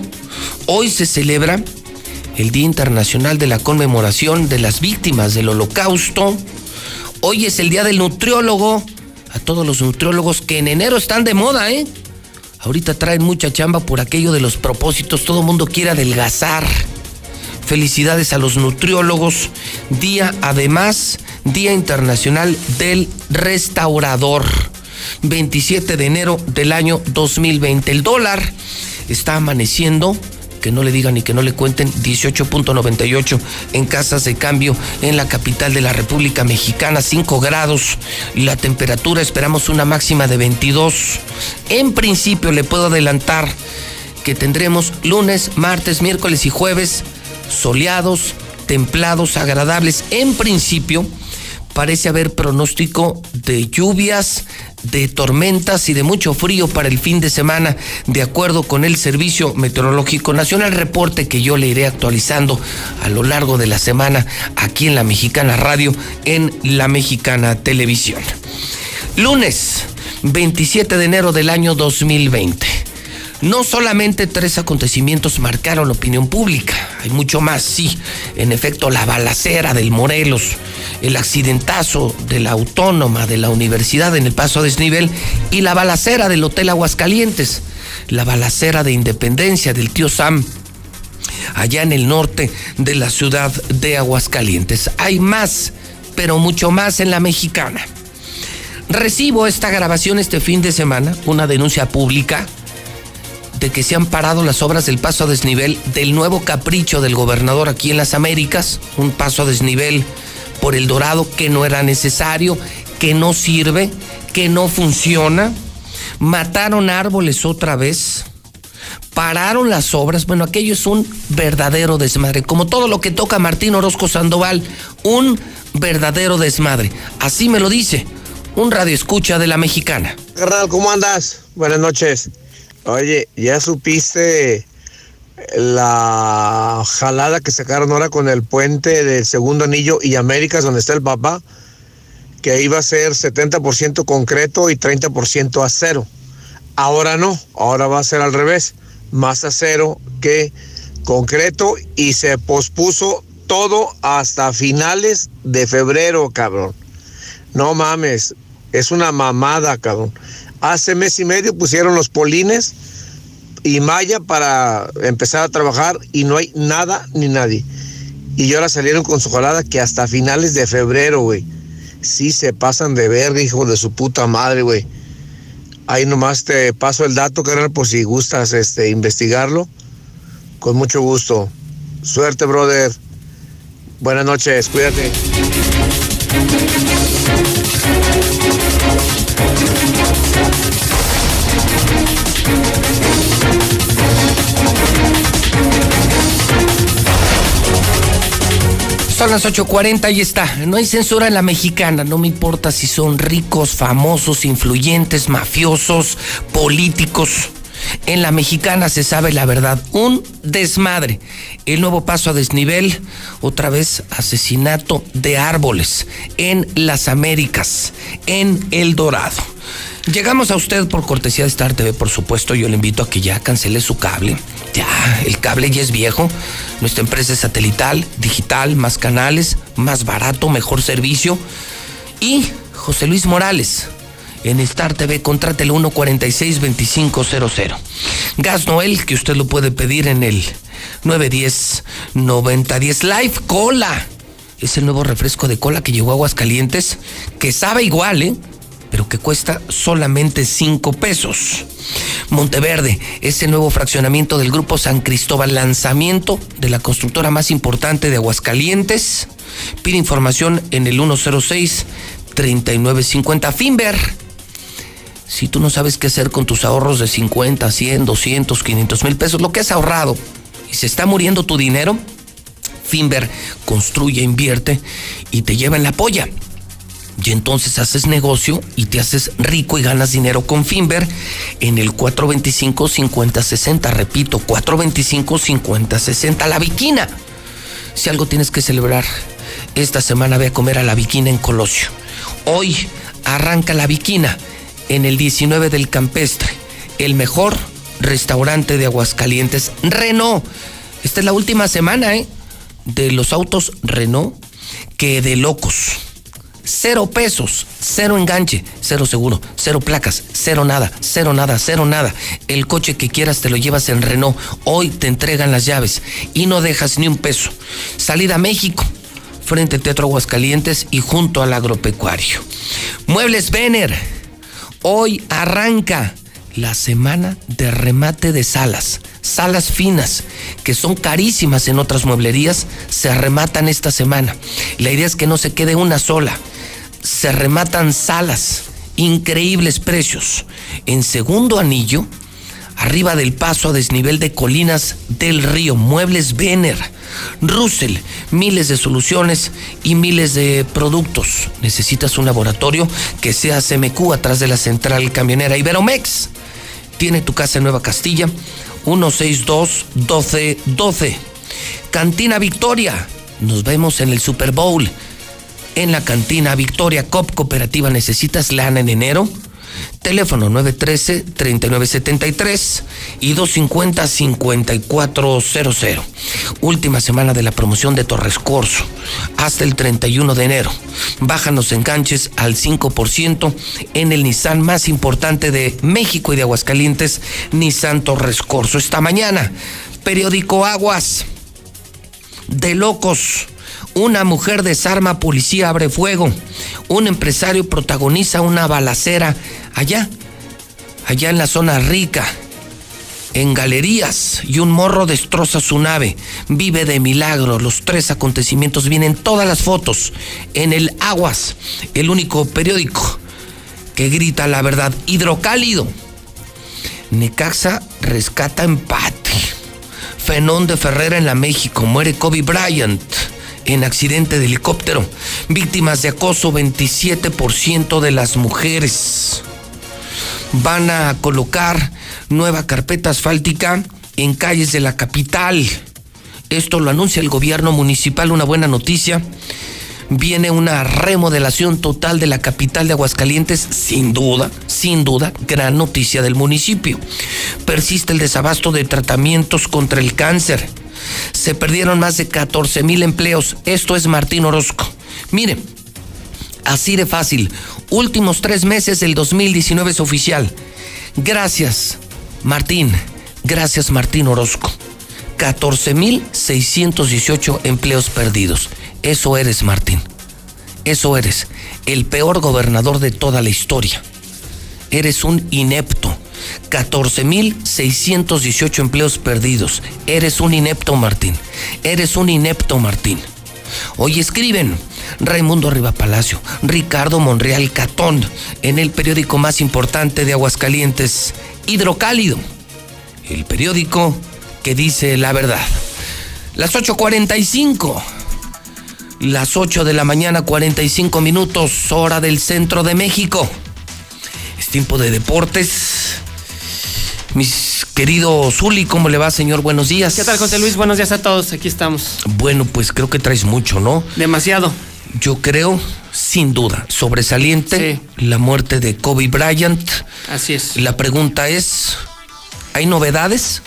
[0.65, 1.61] Hoy se celebra
[2.37, 6.37] el Día Internacional de la Conmemoración de las Víctimas del Holocausto.
[7.21, 8.83] Hoy es el Día del Nutriólogo.
[9.31, 11.85] A todos los nutriólogos que en enero están de moda, ¿eh?
[12.59, 15.25] Ahorita traen mucha chamba por aquello de los propósitos.
[15.25, 16.65] Todo mundo quiere adelgazar.
[17.65, 19.49] Felicidades a los nutriólogos.
[19.89, 24.45] Día, además, Día Internacional del Restaurador.
[25.21, 27.91] 27 de enero del año 2020.
[27.91, 28.41] El dólar
[29.09, 30.17] está amaneciendo
[30.71, 33.39] no le digan ni que no le cuenten, 18.98
[33.73, 37.97] en casas de cambio en la capital de la República Mexicana, 5 grados
[38.35, 41.19] y la temperatura esperamos una máxima de 22.
[41.69, 43.49] En principio le puedo adelantar
[44.23, 47.03] que tendremos lunes, martes, miércoles y jueves
[47.49, 48.33] soleados,
[48.65, 50.03] templados, agradables.
[50.11, 51.05] En principio
[51.73, 54.45] parece haber pronóstico de lluvias,
[54.83, 58.95] de tormentas y de mucho frío para el fin de semana, de acuerdo con el
[58.95, 60.71] Servicio Meteorológico Nacional.
[60.71, 62.59] Reporte que yo le iré actualizando
[63.03, 64.25] a lo largo de la semana
[64.55, 65.93] aquí en la Mexicana Radio,
[66.25, 68.21] en la Mexicana Televisión.
[69.15, 69.85] Lunes
[70.23, 72.86] 27 de enero del año 2020.
[73.41, 76.73] No solamente tres acontecimientos marcaron la opinión pública,
[77.03, 77.95] hay mucho más, sí.
[78.35, 80.53] En efecto, la balacera del Morelos,
[81.03, 85.11] el accidentazo de la autónoma de la universidad en el paso a desnivel
[85.51, 87.61] y la balacera del Hotel Aguascalientes,
[88.07, 90.43] la balacera de Independencia del tío Sam,
[91.53, 94.89] allá en el norte de la ciudad de Aguascalientes.
[94.97, 95.73] Hay más,
[96.15, 97.85] pero mucho más en la mexicana.
[98.89, 102.47] Recibo esta grabación este fin de semana, una denuncia pública
[103.59, 107.15] de que se han parado las obras del paso a desnivel del nuevo capricho del
[107.15, 110.03] gobernador aquí en las Américas, un paso a desnivel
[110.61, 112.57] por el Dorado que no era necesario,
[112.99, 113.89] que no sirve,
[114.33, 115.51] que no funciona.
[116.19, 118.25] Mataron árboles otra vez.
[119.13, 120.27] pararon las obras.
[120.27, 122.43] Bueno, aquello es un verdadero desmadre.
[122.43, 124.63] Como todo lo que toca Martín Orozco Sandoval,
[125.03, 125.39] un
[125.73, 126.91] verdadero desmadre.
[127.19, 128.05] Así me lo dice
[128.57, 130.15] un radio escucha de la mexicana.
[130.67, 131.41] ¿cómo andas?
[131.53, 132.31] Buenas noches.
[132.87, 134.65] Oye, ¿ya supiste
[135.57, 140.93] la jalada que sacaron ahora con el puente del segundo anillo y Américas, donde está
[140.93, 141.43] el papá?
[142.41, 146.07] Que iba a ser 70% concreto y 30% acero.
[146.77, 148.73] Ahora no, ahora va a ser al revés,
[149.11, 150.53] más acero que
[151.03, 156.73] concreto y se pospuso todo hasta finales de febrero, cabrón.
[157.53, 158.33] No mames,
[158.71, 160.13] es una mamada, cabrón.
[160.61, 162.73] Hace mes y medio pusieron los polines
[163.63, 167.63] y malla para empezar a trabajar y no hay nada ni nadie.
[168.35, 171.43] Y ahora salieron con su jalada que hasta finales de febrero, güey.
[172.01, 174.85] Sí se pasan de verga, hijo de su puta madre, güey.
[175.87, 179.67] Ahí nomás te paso el dato, carnal, por si gustas este, investigarlo.
[180.59, 181.49] Con mucho gusto.
[182.03, 182.91] Suerte, brother.
[183.99, 185.11] Buenas noches, cuídate.
[199.17, 200.45] Son las 8.40 y está.
[200.67, 202.03] No hay censura en la mexicana.
[202.03, 206.19] No me importa si son ricos, famosos, influyentes, mafiosos,
[206.51, 207.49] políticos.
[208.05, 209.81] En la mexicana se sabe la verdad.
[209.91, 211.19] Un desmadre.
[211.65, 213.01] El nuevo paso a desnivel.
[213.41, 216.05] Otra vez asesinato de árboles.
[216.37, 217.93] En las Américas.
[218.27, 219.56] En El Dorado.
[220.11, 222.55] Llegamos a usted por cortesía de Star TV, por supuesto.
[222.55, 224.37] Yo le invito a que ya cancele su cable.
[224.73, 224.87] Ya,
[225.25, 226.29] el cable ya es viejo.
[226.79, 231.37] Nuestra empresa es satelital, digital, más canales, más barato, mejor servicio.
[232.21, 233.89] Y José Luis Morales,
[234.45, 237.75] en Star TV, contrate el 146-2500.
[238.37, 240.41] Gas Noel, que usted lo puede pedir en el
[241.03, 243.03] 910-9010.
[243.03, 244.07] Live Cola.
[244.59, 246.97] Es el nuevo refresco de cola que llegó a Aguascalientes,
[247.39, 248.35] que sabe igual, ¿eh?
[248.89, 251.65] Pero que cuesta solamente 5 pesos.
[252.29, 258.09] Monteverde es el nuevo fraccionamiento del Grupo San Cristóbal, lanzamiento de la constructora más importante
[258.09, 259.27] de Aguascalientes.
[259.83, 263.53] Pide información en el 106-3950.
[263.53, 263.97] Finver.
[265.27, 269.17] Si tú no sabes qué hacer con tus ahorros de 50, 100, 200, 500 mil
[269.17, 270.17] pesos, lo que has ahorrado
[270.71, 271.97] y se está muriendo tu dinero,
[272.85, 273.29] Finver
[273.65, 274.79] construye, invierte
[275.31, 276.29] y te lleva en la polla.
[277.23, 281.07] Y entonces haces negocio y te haces rico y ganas dinero con Finver
[281.59, 283.89] en el 425-5060.
[283.89, 286.47] Repito, 425-5060.
[286.47, 287.07] La Viquina.
[287.95, 289.03] Si algo tienes que celebrar,
[289.75, 291.89] esta semana ve a comer a la Viquina en Colosio.
[292.45, 292.75] Hoy
[293.25, 294.37] arranca la Viquina
[294.89, 296.49] en el 19 del Campestre.
[296.99, 297.57] El mejor
[297.99, 299.71] restaurante de Aguascalientes.
[299.81, 300.45] Renault.
[301.03, 302.27] Esta es la última semana, ¿eh?
[302.85, 304.35] De los autos Renault
[304.97, 306.06] que de locos
[306.67, 312.13] cero pesos, cero enganche, cero seguro, cero placas, cero nada, cero nada, cero nada.
[312.47, 314.37] El coche que quieras te lo llevas en Renault.
[314.65, 316.01] Hoy te entregan las llaves
[316.33, 317.49] y no dejas ni un peso.
[317.95, 318.83] Salida a México,
[319.45, 322.41] frente al Teatro Aguascalientes y junto al agropecuario.
[323.07, 323.97] Muebles Vener,
[324.81, 326.13] hoy arranca
[326.55, 328.99] la semana de remate de salas.
[329.21, 330.23] Salas finas,
[330.63, 334.35] que son carísimas en otras mueblerías, se rematan esta semana.
[334.79, 336.37] La idea es que no se quede una sola
[337.07, 338.63] se rematan salas,
[338.97, 340.45] increíbles precios.
[340.85, 342.05] En segundo anillo,
[342.75, 346.77] arriba del paso a desnivel de colinas del río, muebles Vener,
[347.41, 347.95] Russell,
[348.31, 349.51] miles de soluciones
[349.83, 351.47] y miles de productos.
[351.61, 352.87] Necesitas un laboratorio
[353.21, 356.29] que sea CMQ atrás de la central camionera Iberomex.
[356.97, 358.27] Tiene tu casa en Nueva Castilla,
[358.83, 361.17] 162 1212.
[361.89, 363.07] Cantina Victoria.
[363.39, 364.89] Nos vemos en el Super Bowl
[365.77, 369.29] en la cantina Victoria Cop Cooperativa Necesitas lana en enero.
[370.01, 372.81] Teléfono 913-3973
[373.19, 376.01] y 250-5400.
[376.61, 378.85] Última semana de la promoción de Torres Corso.
[379.37, 380.71] Hasta el 31 de enero.
[381.19, 383.53] Bajan los enganches al 5%
[383.93, 387.21] en el Nissan más importante de México y de Aguascalientes,
[387.51, 388.79] Nissan Torres Corso.
[388.79, 389.51] Esta mañana,
[390.03, 391.25] periódico Aguas.
[392.47, 393.45] De locos
[393.97, 396.31] una mujer desarma, policía abre fuego.
[396.87, 399.35] Un empresario protagoniza una balacera
[399.73, 400.07] allá,
[401.07, 402.25] allá en la zona rica,
[403.33, 406.15] en galerías, y un morro destroza su nave.
[406.47, 407.59] Vive de milagro.
[407.59, 410.13] Los tres acontecimientos vienen todas las fotos
[410.53, 411.55] en el Aguas,
[411.93, 413.19] el único periódico
[413.95, 414.93] que grita la verdad.
[415.07, 415.87] Hidrocálido.
[417.09, 419.31] Necaxa rescata empate.
[420.23, 423.01] Fenón de Ferrera en la México, muere Kobe Bryant
[423.67, 425.05] en accidente de helicóptero.
[425.49, 429.43] Víctimas de acoso, 27% de las mujeres.
[430.53, 431.91] Van a colocar
[432.29, 433.83] nueva carpeta asfáltica
[434.15, 435.65] en calles de la capital.
[436.49, 439.21] Esto lo anuncia el gobierno municipal, una buena noticia.
[440.09, 446.21] Viene una remodelación total de la capital de Aguascalientes, sin duda, sin duda, gran noticia
[446.21, 446.97] del municipio.
[447.65, 450.69] Persiste el desabasto de tratamientos contra el cáncer.
[451.33, 453.57] Se perdieron más de 14 mil empleos.
[453.65, 454.87] Esto es Martín Orozco.
[455.31, 455.57] Mire,
[456.65, 457.51] así de fácil.
[457.89, 460.51] Últimos tres meses del 2019 es oficial.
[461.15, 461.97] Gracias,
[462.43, 462.91] Martín.
[463.43, 464.71] Gracias, Martín Orozco.
[465.37, 468.69] 14.618 empleos perdidos.
[469.03, 470.01] Eso eres, Martín.
[470.83, 471.47] Eso eres.
[471.85, 474.01] El peor gobernador de toda la historia.
[474.91, 476.17] Eres un inepto.
[476.69, 479.81] 14.618 empleos perdidos.
[480.05, 481.35] Eres un inepto, Martín.
[481.83, 483.19] Eres un inepto, Martín.
[483.97, 484.77] Hoy escriben
[485.19, 488.23] Raimundo Riva Palacio, Ricardo Monreal Catón,
[488.61, 491.33] en el periódico más importante de Aguascalientes,
[491.65, 492.37] Hidrocálido.
[493.29, 494.15] El periódico
[494.63, 495.65] que dice la verdad.
[496.55, 498.01] Las 8.45.
[499.19, 503.49] Las 8 de la mañana, 45 minutos, hora del centro de México.
[504.59, 505.96] Es tiempo de deportes.
[507.37, 509.61] Mis querido Zuli, ¿cómo le va, señor?
[509.61, 510.15] Buenos días.
[510.15, 510.75] ¿Qué tal, José Luis?
[510.75, 511.53] Buenos días a todos.
[511.53, 512.17] Aquí estamos.
[512.25, 514.03] Bueno, pues creo que traes mucho, ¿no?
[514.15, 514.73] Demasiado.
[515.21, 515.79] Yo creo,
[516.11, 519.87] sin duda, sobresaliente la muerte de Kobe Bryant.
[520.31, 520.77] Así es.
[520.77, 521.97] La pregunta es,
[522.73, 523.61] ¿hay novedades?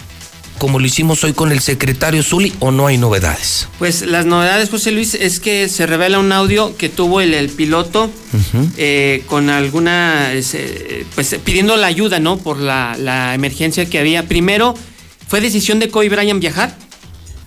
[0.61, 3.67] Como lo hicimos hoy con el secretario Zuli o no hay novedades?
[3.79, 7.49] Pues las novedades, José Luis, es que se revela un audio que tuvo el, el
[7.49, 8.11] piloto
[8.77, 12.37] eh, con alguna, eh, pues pidiendo la ayuda, ¿no?
[12.37, 14.29] Por la, la emergencia que había.
[14.29, 14.75] Primero,
[15.29, 16.77] ¿fue decisión de Kobe Bryant viajar?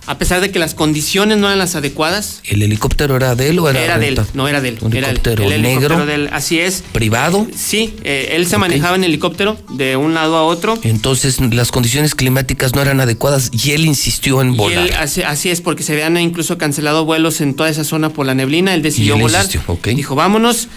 [0.06, 2.40] A pesar de que las condiciones no eran las adecuadas.
[2.44, 4.78] ¿El helicóptero era de él o era Era de él, no era de él.
[4.80, 5.78] ¿Un era helicóptero el, el negro?
[5.94, 6.82] helicóptero de él, así es.
[6.92, 7.46] ¿Privado?
[7.56, 10.78] Sí, eh, él se manejaba en helicóptero de un lado a otro.
[10.82, 14.86] Entonces las condiciones climáticas no eran adecuadas y él insistió en Y volar.
[14.86, 18.26] él, así, así es, porque se habían incluso cancelado vuelos en toda esa zona por
[18.26, 18.74] la neblina.
[18.74, 19.44] Él decidió él volar.
[19.44, 19.88] insistió, ok.
[19.88, 20.68] Dijo, vámonos.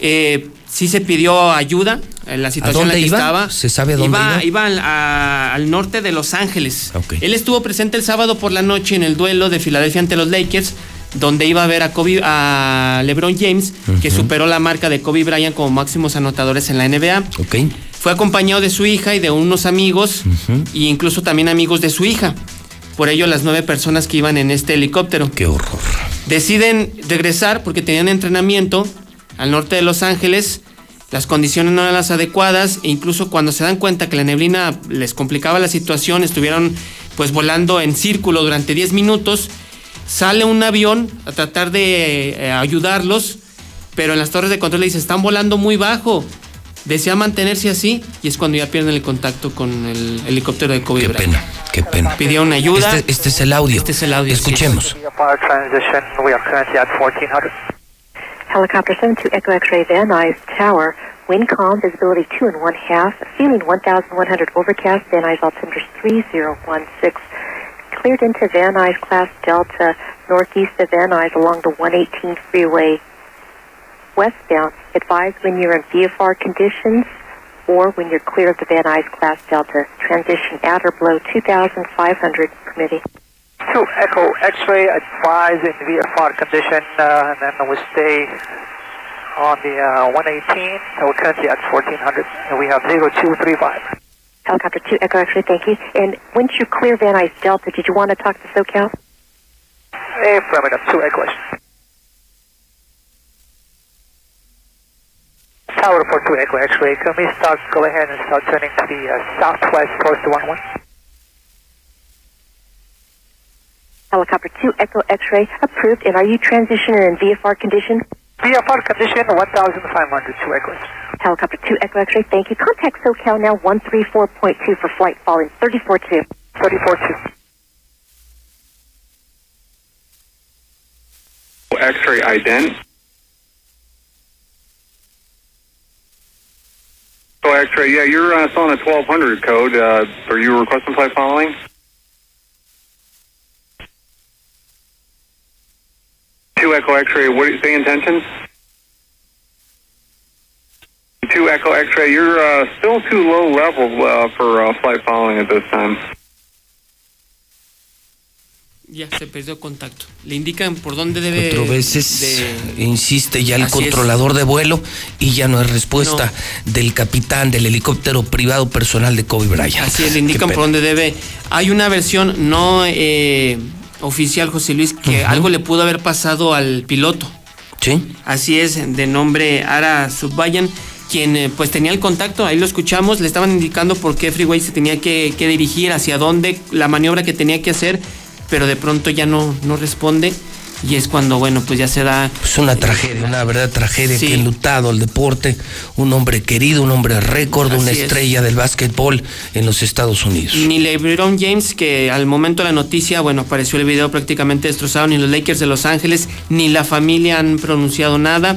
[0.00, 3.16] Eh, sí se pidió ayuda en la situación en la que iba?
[3.16, 3.50] estaba.
[3.50, 4.44] ¿Se sabe dónde iba?
[4.44, 6.90] Iba al, a- al norte de Los Ángeles.
[6.94, 7.14] Ok.
[7.22, 10.28] Él estuvo presente el sábado por la noche en el duelo de Filadelfia ante los
[10.28, 10.74] Lakers,
[11.14, 13.72] donde iba a ver a Kobe, a LeBron James,
[14.02, 17.20] que superó la marca de Kobe Bryant como máximos anotadores en la NBA.
[17.38, 17.56] Ok.
[17.98, 20.24] Fue acompañado de su hija y de unos amigos,
[20.74, 22.34] e incluso también amigos de su hija.
[22.98, 25.30] Por ello, las nueve personas que iban en este helicóptero.
[25.30, 25.80] Qué horror.
[26.26, 28.86] Deciden regresar porque tenían entrenamiento
[29.38, 30.62] al norte de Los Ángeles.
[31.10, 34.78] Las condiciones no eran las adecuadas e incluso cuando se dan cuenta que la neblina
[34.88, 36.74] les complicaba la situación, estuvieron
[37.16, 39.48] pues volando en círculo durante 10 minutos.
[40.06, 43.38] Sale un avión a tratar de eh, ayudarlos,
[43.94, 46.24] pero en las torres de control le dice, están volando muy bajo.
[46.84, 51.00] Desea mantenerse así y es cuando ya pierden el contacto con el helicóptero de Kobe
[51.00, 52.16] Qué pena, qué pena.
[52.16, 52.96] Pidieron ayuda.
[52.96, 53.76] Este, este es el audio.
[53.76, 54.32] Este es el audio.
[54.32, 54.96] Escuchemos.
[58.56, 60.96] Helicopter 72 Echo X-ray Van Nuys Tower.
[61.28, 63.14] Wind calm, visibility 2 and 1 half.
[63.36, 65.04] ceiling 1100 overcast.
[65.10, 67.12] Van Nuys altimeter 3016.
[68.00, 69.94] Cleared into Van Nuys class Delta
[70.30, 72.98] northeast of Van Nuys along the 118 freeway
[74.16, 74.72] westbound.
[74.94, 77.04] Advise when you're in VFR conditions
[77.68, 79.84] or when you're clear of the Van Nuys class Delta.
[79.98, 83.02] Transition at or below 2500 permitting.
[83.60, 88.26] 2 Echo X-ray advise in VFR condition, uh, and then we'll stay
[89.36, 90.80] on the uh, 118.
[90.98, 94.00] and We're currently at 1400, and we have 0235.
[94.44, 95.76] Helicopter 2 Echo X-ray, thank you.
[95.94, 98.92] And once you clear Van Nuys Delta, did you want to talk to SoCal?
[99.92, 101.32] Affirmative, 2 Echo X.
[105.80, 109.00] Tower for 2 Echo X-ray, can we start, go ahead and start turning to the
[109.08, 110.85] uh, southwest towards the 11?
[114.10, 116.04] Helicopter 2 Echo X-ray approved.
[116.06, 118.02] And are you transitioning in VFR condition?
[118.38, 120.84] VFR condition 1500, 2 Echo X.
[121.20, 122.56] Helicopter 2 Echo X-ray, thank you.
[122.56, 126.24] Contact SoCal now 134.2 for flight following 34-2.
[126.54, 127.32] 34-2.
[131.78, 132.76] X-ray ident.
[137.44, 139.74] So X-ray, yeah, you're uh, still on a 1200 code.
[139.74, 141.54] Uh, are you requesting flight following?
[146.66, 147.28] Two Echo X-ray.
[147.28, 148.24] What do you say intentions?
[151.32, 155.48] 2 Echo X-ray, you're uh, still too low level uh, for uh, flight following at
[155.48, 155.96] this time.
[158.88, 160.06] Ya se perdió contacto.
[160.24, 161.50] Le indican por dónde debe.
[161.50, 162.20] Cuatro veces
[162.76, 163.84] de- insiste ya el Así es.
[163.84, 164.80] controlador de vuelo
[165.20, 166.32] y ya no hay respuesta
[166.64, 169.86] del capitán del helicóptero privado personal de Kobe Bryant.
[169.86, 171.14] Así es, le indican por dónde debe.
[171.50, 173.58] Hay una versión no eh,
[174.06, 177.30] oficial, José Luis, que algo le pudo haber pasado al piloto.
[177.80, 178.02] Sí.
[178.24, 180.68] Así es, de nombre Ara Subbayan,
[181.10, 184.60] quien eh, pues tenía el contacto, ahí lo escuchamos, le estaban indicando por qué Freeway
[184.60, 188.00] se tenía que, que dirigir, hacia dónde, la maniobra que tenía que hacer,
[188.50, 190.32] pero de pronto ya no, no responde.
[190.88, 192.30] Y es cuando, bueno, pues ya se da.
[192.44, 194.26] Es una tragedia, una verdadera tragedia Sí.
[194.28, 195.56] que ha enlutado el deporte.
[195.96, 197.98] Un hombre querido, un hombre récord, una es.
[197.98, 199.22] estrella del básquetbol
[199.54, 200.54] en los Estados Unidos.
[200.56, 205.06] Ni LeBron James, que al momento de la noticia, bueno, apareció el video prácticamente destrozado,
[205.06, 208.56] ni los Lakers de Los Ángeles, ni la familia han pronunciado nada.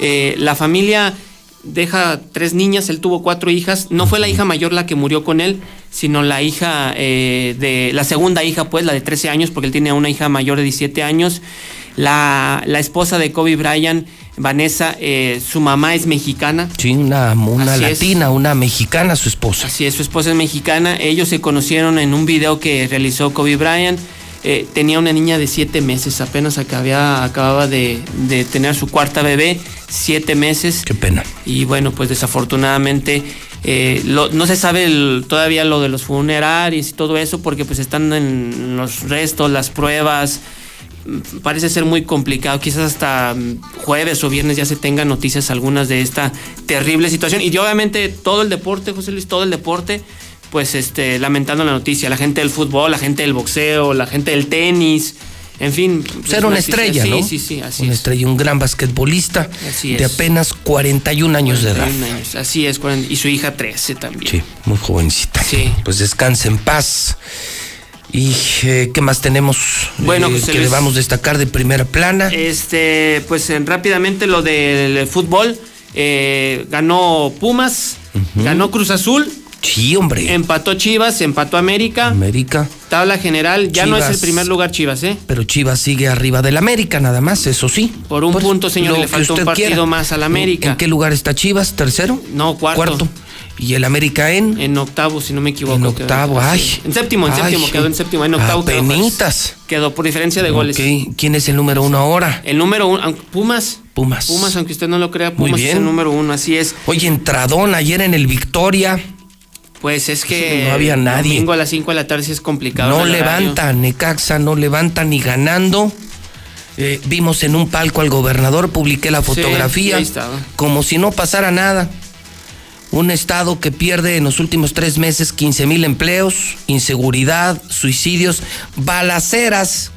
[0.00, 1.14] Eh, la familia
[1.62, 3.88] deja tres niñas, él tuvo cuatro hijas.
[3.90, 5.60] No fue la hija mayor la que murió con él,
[5.90, 7.92] sino la hija eh, de.
[7.92, 10.64] la segunda hija, pues, la de 13 años, porque él tiene una hija mayor de
[10.64, 11.42] 17 años.
[11.96, 14.06] La, la esposa de Kobe Bryant,
[14.36, 16.68] Vanessa, eh, su mamá es mexicana.
[16.78, 17.80] Sí, una, una es.
[17.80, 19.66] latina, una mexicana, su esposa.
[19.66, 20.96] Así es, su esposa es mexicana.
[20.96, 23.98] Ellos se conocieron en un video que realizó Kobe Bryant.
[24.42, 29.22] Eh, tenía una niña de siete meses, apenas acababa, acababa de, de tener su cuarta
[29.22, 30.82] bebé, siete meses.
[30.84, 31.22] Qué pena.
[31.44, 33.22] Y bueno, pues desafortunadamente
[33.64, 37.66] eh, lo- no se sabe el- todavía lo de los funerarios y todo eso porque
[37.66, 40.40] pues están en los restos, las pruebas.
[41.04, 45.50] Mm, Parece ser muy complicado, quizás hasta mm, jueves o viernes ya se tengan noticias
[45.50, 46.32] algunas de esta
[46.64, 47.42] terrible situación.
[47.42, 50.00] Y obviamente todo el deporte, José Luis, todo el deporte,
[50.50, 54.32] pues este, lamentando la noticia, la gente del fútbol, la gente del boxeo, la gente
[54.32, 55.14] del tenis,
[55.60, 56.02] en fin.
[56.02, 57.22] pues, Ser una estrella, ¿no?
[57.22, 57.98] Sí, sí, así una es.
[57.98, 61.84] estrella, un gran basquetbolista Así de apenas 41 años de edad.
[61.84, 64.30] 41 años, Así es, y su hija 13 también.
[64.30, 65.42] Sí, muy jovencita.
[65.42, 65.70] Sí.
[65.84, 67.16] Pues descanse en paz.
[68.12, 69.58] ¿Y eh, qué más tenemos
[69.98, 72.28] Bueno, eh, José que debamos destacar de primera plana?
[72.28, 75.56] Este, pues eh, rápidamente lo del fútbol.
[75.94, 77.98] eh, ganó Pumas,
[78.34, 79.30] ganó Cruz Azul.
[79.62, 80.32] Sí, hombre.
[80.32, 82.08] Empató Chivas, empató América.
[82.08, 82.68] América.
[82.88, 85.16] Tabla general, ya no es el primer lugar Chivas, ¿eh?
[85.26, 87.92] Pero Chivas sigue arriba del América, nada más, eso sí.
[88.08, 89.86] Por un Pues, punto, señor, le faltó un partido quiera.
[89.86, 90.70] más al ¿En- América.
[90.70, 91.74] ¿En qué lugar está Chivas?
[91.74, 92.20] ¿Tercero?
[92.34, 93.06] No, cuarto.
[93.58, 94.58] ¿Y el América en?
[94.58, 95.76] En octavo, si no me equivoco.
[95.76, 96.04] En quedó.
[96.04, 96.58] octavo, ay.
[96.58, 96.80] Sí.
[96.86, 98.24] En séptimo, en Ay, séptimo, quedó en séptimo.
[98.24, 98.82] En octavo quedó.
[99.66, 100.76] Quedó por diferencia de goles.
[101.16, 102.40] ¿Quién es el número uno ahora?
[102.44, 103.80] El número uno, Pumas.
[103.92, 104.26] Pumas.
[104.26, 106.74] Pumas, aunque usted no lo crea, Muy Pumas es el número uno, así es.
[106.86, 108.98] Oye, entradón ayer en el Victoria.
[109.80, 111.34] Pues es que No había nadie.
[111.34, 112.90] domingo a las 5 de la tarde sí es complicado.
[112.90, 115.90] No levanta, Necaxa no levanta ni ganando.
[116.76, 119.98] Eh, vimos en un palco al gobernador, publiqué la fotografía,
[120.56, 121.90] como si no pasara nada.
[122.90, 128.42] Un estado que pierde en los últimos tres meses 15 mil empleos, inseguridad, suicidios,
[128.76, 129.92] balaceras.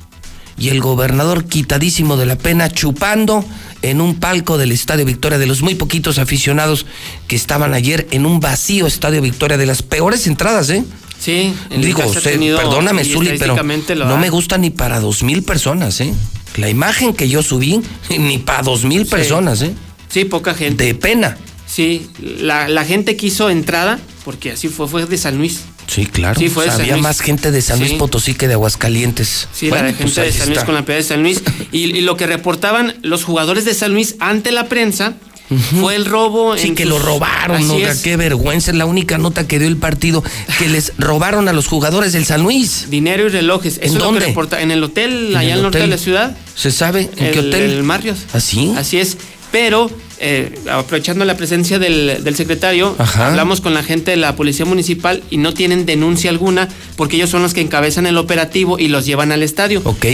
[0.58, 3.44] Y el gobernador quitadísimo de la pena, chupando
[3.84, 6.86] en un palco del Estadio Victoria, de los muy poquitos aficionados
[7.28, 10.84] que estaban ayer en un vacío Estadio Victoria, de las peores entradas, ¿eh?
[11.20, 16.02] Sí, el Digo, usted, perdóname, Zuli, pero no me gusta ni para dos mil personas,
[16.02, 16.14] ¿eh?
[16.58, 19.74] La imagen que yo subí, ni para dos mil personas, ¿eh?
[20.10, 20.86] Sí, poca gente.
[20.86, 21.38] De pena.
[21.66, 25.62] Sí, la, la gente quiso entrada, porque así fue, fue de San Luis.
[25.88, 26.40] Sí, claro.
[26.40, 27.98] Sí, fue O de sea, San había más gente de San Luis Sí.
[27.98, 29.48] Potosí que de Aguascalientes.
[29.54, 30.66] Sí, Bueno, la de pues gente de San Luis está.
[30.66, 31.42] con la piedad de San Luis.
[31.72, 35.14] Y, y lo que reportaban los jugadores de San Luis ante la prensa
[35.80, 36.58] fue el robo.
[36.58, 38.00] Sí, en que sus- lo robaron, es.
[38.02, 38.72] qué vergüenza.
[38.72, 40.24] Es la única nota que dio el partido,
[40.58, 42.88] que les robaron a los jugadores del San Luis.
[42.90, 43.78] Dinero y relojes.
[43.84, 44.20] ¿En lo que dónde?
[44.28, 45.90] reporta- en el hotel, ¿En allá el al norte hotel?
[45.92, 46.38] de la ciudad.
[46.56, 47.62] ¿Se sabe en qué el, hotel?
[47.72, 48.18] El Marriott.
[48.34, 48.74] ¿Así?
[48.78, 49.18] Así es.
[49.54, 53.28] Pero, eh, aprovechando la presencia del, del secretario, Ajá.
[53.28, 57.30] hablamos con la gente de la Policía Municipal y no tienen denuncia alguna porque ellos
[57.30, 59.82] son los que encabezan el operativo y los llevan al estadio.
[59.86, 60.06] Ok.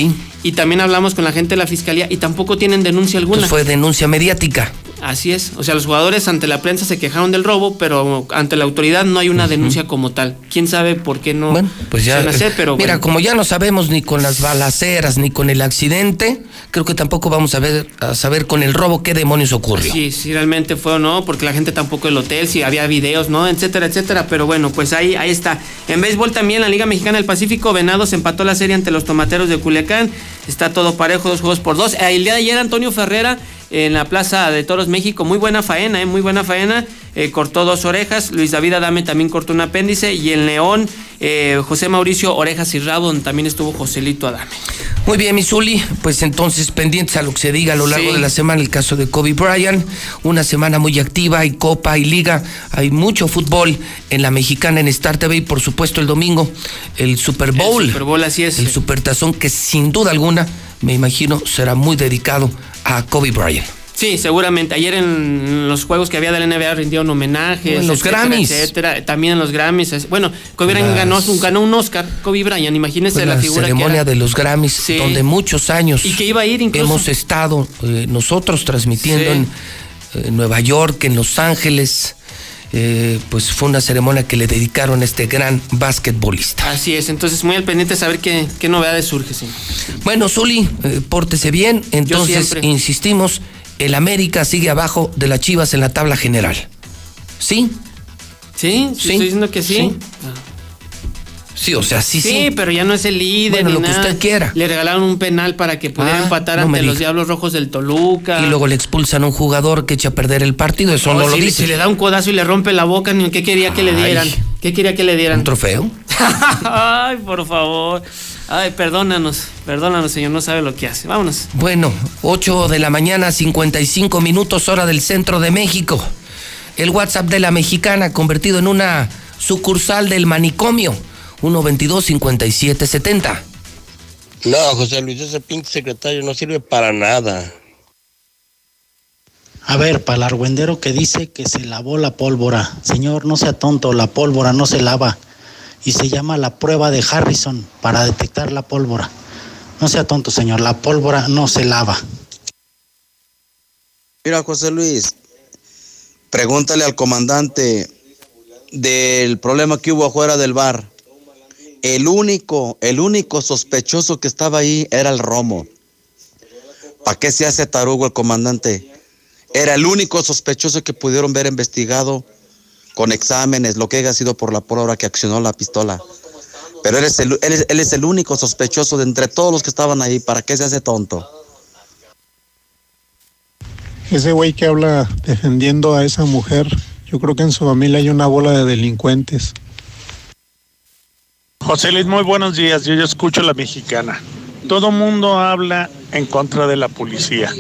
[0.44, 3.44] Y también hablamos con la gente de la Fiscalía y tampoco tienen denuncia alguna.
[3.44, 4.74] Entonces fue denuncia mediática.
[5.02, 5.54] Así es.
[5.58, 9.06] O sea, los jugadores ante la prensa se quejaron del robo, pero ante la autoridad
[9.06, 10.36] no hay una denuncia como tal.
[10.52, 11.54] ¿Quién sabe por qué no
[11.90, 12.52] Pues ya, se?
[12.52, 13.02] Pero mira, bueno.
[13.02, 17.30] como ya no sabemos ni con las balaceras ni con el accidente, creo que tampoco
[17.30, 19.92] vamos a ver a saber con el robo qué demonios ocurrió.
[19.92, 23.30] Sí, si realmente fue o no, porque la gente tampoco el hotel, si había videos,
[23.30, 23.48] ¿no?
[23.48, 24.28] Etcétera, etcétera.
[24.30, 25.60] Pero bueno, pues ahí, ahí está.
[25.88, 29.50] En béisbol también, la Liga Mexicana del Pacífico, Venados empató la serie ante los tomateros
[29.50, 30.10] de Culiacán.
[30.48, 31.94] Está todo parejo, dos juegos por dos.
[31.94, 33.38] Eh, El día de ayer, Antonio Ferrera
[33.72, 35.26] en la Plaza de Toros México.
[35.26, 36.06] Muy buena faena, ¿eh?
[36.06, 36.86] muy buena faena.
[37.16, 38.32] Eh, cortó dos orejas.
[38.32, 40.14] Luis David Adame también cortó un apéndice.
[40.14, 40.88] Y en León,
[41.20, 44.52] eh, José Mauricio Orejas y Rabo, donde también estuvo Joselito Adame.
[45.06, 48.14] Muy bien, Misuli, pues entonces pendientes a lo que se diga a lo largo Sí.
[48.14, 49.84] de la semana, el caso de Kobe Bryant,
[50.24, 53.76] una semana muy activa, hay Copa, hay Liga, hay mucho fútbol
[54.12, 56.52] en la mexicana en Star TV y por supuesto el domingo
[56.98, 57.88] el Super Bowl.
[57.88, 58.60] Super Bowl, así es.
[58.60, 60.48] El Supertazón que sin duda alguna,
[60.82, 62.50] me imagino, será muy dedicado
[62.84, 63.68] a Kobe Bryant.
[63.94, 64.76] Sí, seguramente.
[64.76, 67.80] Ayer en los juegos que había de la NBA rindieron homenajes.
[67.82, 68.50] En los etcétera, Grammys.
[68.52, 69.06] Etcétera.
[69.06, 70.08] También en los Grammys.
[70.08, 72.08] Bueno, Kobe Bryant ganó, un- ganó un Oscar.
[72.22, 74.06] Kobe Bryant, imagínense Fue la, la figura que ceremonia era.
[74.06, 74.96] de los Grammys, Sí.
[74.96, 76.86] donde muchos años Y que iba a ir incluso.
[76.86, 79.38] hemos estado eh, nosotros transmitiendo Sí.
[79.38, 79.48] en
[80.28, 82.16] eh, Nueva York, en Los Ángeles.
[82.72, 86.70] Eh, pues fue una ceremonia que le dedicaron a este gran basquetbolista.
[86.70, 89.34] Así es, entonces muy al pendiente de saber qué, qué novedades surge.
[89.34, 89.48] Sí.
[90.04, 91.84] Bueno, Zuli, eh, pórtese bien.
[91.92, 93.42] Entonces, insistimos,
[93.80, 96.68] el América sigue abajo de las Chivas en la tabla general.
[97.40, 97.72] ¿Sí?
[98.56, 99.76] Sí, sí, Sí, estoy diciendo que sí.
[99.76, 99.98] sí.
[101.60, 102.52] Sí, o sea, sí, sí.
[102.56, 103.64] pero ya no es el líder.
[103.64, 104.52] Bueno, ni lo que usted quiera.
[104.56, 106.98] Le regalaron un penal para que pudiera Ah, empatar no ante los.
[106.98, 108.40] Diablos Rojos del Toluca.
[108.42, 110.94] Y luego le expulsan a un jugador que echa a perder el partido.
[110.94, 111.64] Eso Oh, no lo si, dice.
[111.64, 113.94] si le da un codazo y le rompe la boca, ni ¿qué quería que le
[113.94, 114.28] dieran?
[114.62, 115.40] ¿Qué quería que le dieran?
[115.40, 115.90] ¿Un trofeo?
[116.64, 118.02] Ay, por favor.
[118.48, 121.08] Ay, perdónanos, perdónanos, señor, no sabe lo que hace.
[121.08, 121.48] Vámonos.
[121.54, 121.92] Bueno,
[122.24, 126.04] 8 de la mañana, 55 minutos, hora del centro de México.
[126.78, 130.96] El WhatsApp de la mexicana convertido en una sucursal del manicomio.
[131.42, 133.42] 122-5770.
[134.46, 137.54] No, José Luis, ese pinche secretario no sirve para nada.
[139.66, 142.78] A ver, para el argüendero que dice que se lavó la pólvora.
[142.82, 145.18] Señor, no sea tonto, la pólvora no se lava.
[145.86, 149.10] Y se llama la prueba de Harrison para detectar la pólvora.
[149.80, 151.98] No sea tonto, señor, la pólvora no se lava.
[154.26, 155.16] Mira, José Luis,
[156.30, 157.90] pregúntale al comandante
[158.72, 160.90] del problema que hubo afuera del bar.
[161.82, 165.66] El único, el único sospechoso que estaba ahí era el Romo.
[167.06, 168.92] ¿Para qué se hace tarugo el comandante?
[169.54, 172.26] Era el único sospechoso que pudieron ver investigado
[172.96, 176.02] con exámenes, lo que haya sido por la pólvora que accionó la pistola.
[176.84, 179.70] Pero es, el, él, es, él es el único sospechoso de entre todos los que
[179.70, 180.20] estaban ahí.
[180.20, 181.28] ¿Para qué se hace tonto?
[184.12, 186.68] Ese güey que habla defendiendo a esa mujer,
[187.06, 189.54] yo creo que en su familia hay una bola de delincuentes.
[191.62, 192.86] José Luis, muy buenos días.
[192.86, 194.20] Yo, yo escucho la mexicana.
[194.68, 197.54] Todo mundo habla en contra de la policía.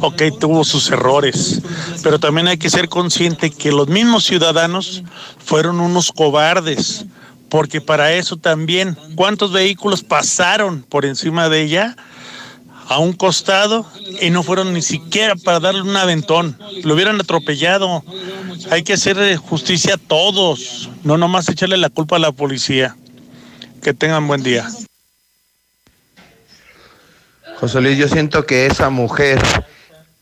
[0.00, 1.60] Ok, tuvo sus errores,
[2.02, 5.02] pero también hay que ser consciente que los mismos ciudadanos
[5.44, 7.04] fueron unos cobardes,
[7.50, 11.96] porque para eso también, ¿cuántos vehículos pasaron por encima de ella
[12.88, 13.86] a un costado
[14.22, 16.56] y no fueron ni siquiera para darle un aventón?
[16.82, 18.02] Lo hubieran atropellado.
[18.70, 22.96] Hay que hacer justicia a todos, no nomás echarle la culpa a la policía.
[23.84, 24.66] Que tengan buen día.
[27.60, 29.38] José Luis, yo siento que esa mujer,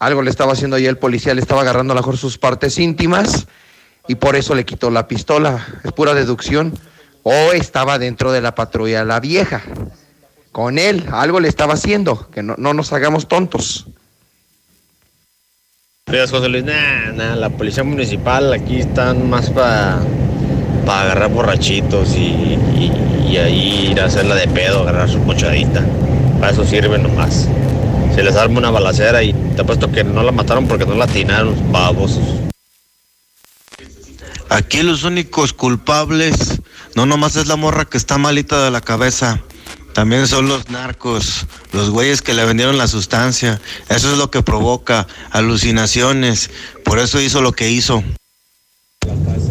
[0.00, 2.76] algo le estaba haciendo ahí el policía, le estaba agarrando a lo mejor sus partes
[2.80, 3.46] íntimas
[4.08, 5.64] y por eso le quitó la pistola.
[5.84, 6.76] Es pura deducción.
[7.22, 9.62] O estaba dentro de la patrulla la vieja.
[10.50, 13.86] Con él, algo le estaba haciendo, que no, no nos hagamos tontos.
[16.06, 20.00] Días, José Luis, nah, nah, la policía municipal aquí están más para
[20.84, 25.82] agarrar borrachitos y, y, y ahí ir a hacerla de pedo, agarrar su pochadita.
[26.38, 27.48] Para eso sirve nomás.
[28.14, 31.06] Se les arma una balacera y te apuesto que no la mataron porque no la
[31.06, 32.22] atinaron, babosos.
[34.50, 36.60] Aquí los únicos culpables
[36.94, 39.40] no nomás es la morra que está malita de la cabeza,
[39.94, 43.62] también son los narcos, los güeyes que le vendieron la sustancia.
[43.88, 46.50] Eso es lo que provoca alucinaciones,
[46.84, 48.04] por eso hizo lo que hizo.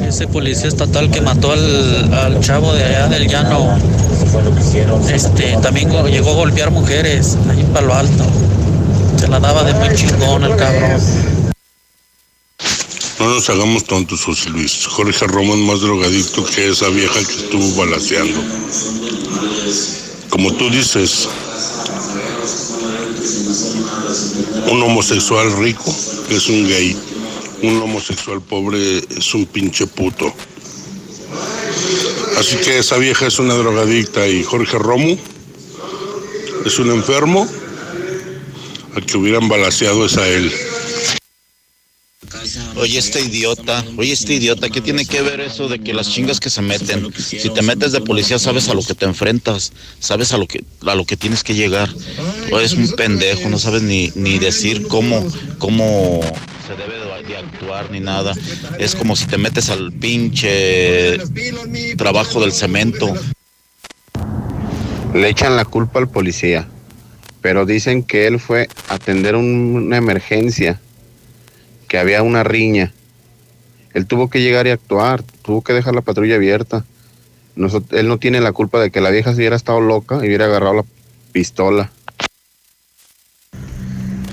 [0.07, 3.77] Ese policía estatal que mató al, al chavo de allá del llano,
[5.11, 8.25] este, también llegó a golpear mujeres ahí en Palo Alto.
[9.17, 10.99] Se la daba de muy chingón el cabrón.
[13.19, 14.87] No nos hagamos tontos, José Luis.
[14.87, 18.41] Jorge Romo es más drogadicto que esa vieja que estuvo balaseando.
[20.29, 21.29] Como tú dices,
[24.71, 25.93] un homosexual rico
[26.29, 27.10] es un gay.
[27.61, 30.33] Un homosexual pobre es un pinche puto.
[32.37, 35.17] Así que esa vieja es una drogadicta y Jorge Romo
[36.65, 37.47] es un enfermo.
[38.95, 40.51] Al que hubieran balaseado es a él.
[42.75, 46.39] Oye, este idiota, oye, este idiota, ¿qué tiene que ver eso de que las chingas
[46.39, 47.13] que se meten?
[47.15, 50.63] Si te metes de policía, sabes a lo que te enfrentas, sabes a lo que,
[50.85, 51.93] a lo que tienes que llegar.
[52.51, 55.25] O es un pendejo, no sabes ni, ni decir cómo,
[55.59, 56.21] cómo
[56.71, 58.33] se debe de, actuar ni nada.
[58.79, 61.17] Es como si te metes al pinche
[61.97, 63.13] trabajo del cemento.
[65.13, 66.67] Le echan la culpa al policía,
[67.41, 70.79] pero dicen que él fue a atender un- una emergencia,
[71.89, 72.93] que había una riña.
[73.93, 76.85] Él tuvo que llegar y actuar, tuvo que dejar la patrulla abierta.
[77.57, 80.27] Nosot- él no tiene la culpa de que la vieja se hubiera estado loca y
[80.27, 80.85] hubiera agarrado la
[81.33, 81.91] pistola.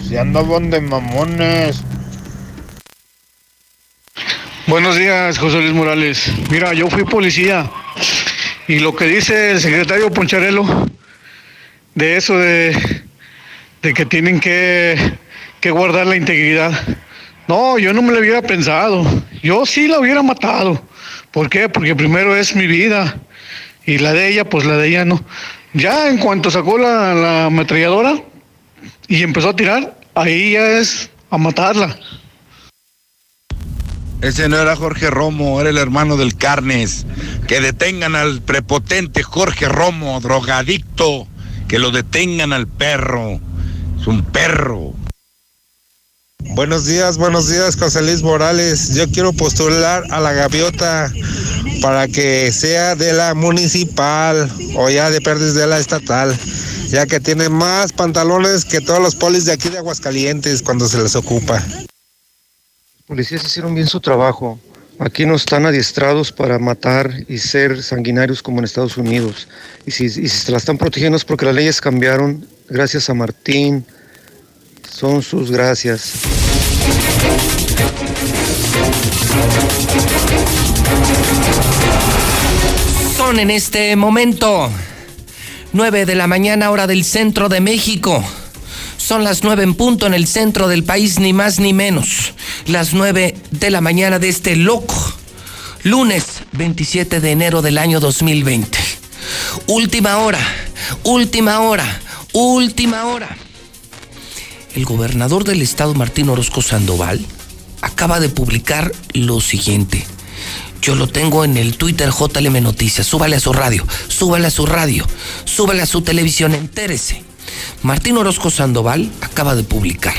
[0.06, 1.82] Si andaban de mamones.
[4.69, 6.31] Buenos días, José Luis Morales.
[6.51, 7.70] Mira, yo fui policía
[8.66, 10.86] y lo que dice el secretario Poncharelo
[11.95, 12.77] de eso de,
[13.81, 14.95] de que tienen que,
[15.62, 16.70] que guardar la integridad.
[17.47, 19.07] No, yo no me lo hubiera pensado.
[19.43, 20.78] Yo sí la hubiera matado.
[21.31, 21.70] ¿Por qué?
[21.70, 23.16] Porque primero es mi vida
[23.86, 25.19] y la de ella, pues la de ella no.
[25.73, 28.16] Ya en cuanto sacó la, la ametralladora
[29.07, 31.99] y empezó a tirar, ahí ya es a matarla.
[34.20, 37.07] Ese no era Jorge Romo, era el hermano del Carnes.
[37.47, 41.28] Que detengan al prepotente Jorge Romo, drogadicto.
[41.69, 43.40] Que lo detengan al perro.
[44.01, 44.95] Es un perro.
[46.40, 48.95] Buenos días, buenos días, José Luis Morales.
[48.95, 51.12] Yo quiero postular a la gaviota
[51.81, 56.36] para que sea de la municipal o ya de perdes de la estatal,
[56.89, 61.01] ya que tiene más pantalones que todos los polis de aquí de Aguascalientes cuando se
[61.01, 61.62] les ocupa.
[63.09, 64.60] Policías hicieron bien su trabajo.
[64.98, 69.48] Aquí no están adiestrados para matar y ser sanguinarios como en Estados Unidos.
[69.86, 72.47] Y si, se la están protegiendo es porque las leyes cambiaron.
[72.68, 73.86] Gracias a Martín.
[74.90, 76.12] Son sus gracias.
[83.16, 84.70] Son en este momento
[85.72, 88.22] 9 de la mañana hora del centro de México.
[89.09, 92.35] Son las 9 en punto en el centro del país, ni más ni menos.
[92.66, 94.94] Las 9 de la mañana de este loco.
[95.82, 98.76] Lunes 27 de enero del año 2020.
[99.66, 100.39] Última hora,
[101.05, 101.86] última hora,
[102.35, 103.35] última hora.
[104.74, 107.24] El gobernador del estado, Martín Orozco Sandoval,
[107.80, 110.06] acaba de publicar lo siguiente.
[110.82, 113.06] Yo lo tengo en el Twitter JLM Noticias.
[113.06, 115.06] Súbale a su radio, súbale a su radio,
[115.47, 117.28] súbale a su televisión, entérese.
[117.82, 120.14] Martín Orozco Sandoval acaba de publicar.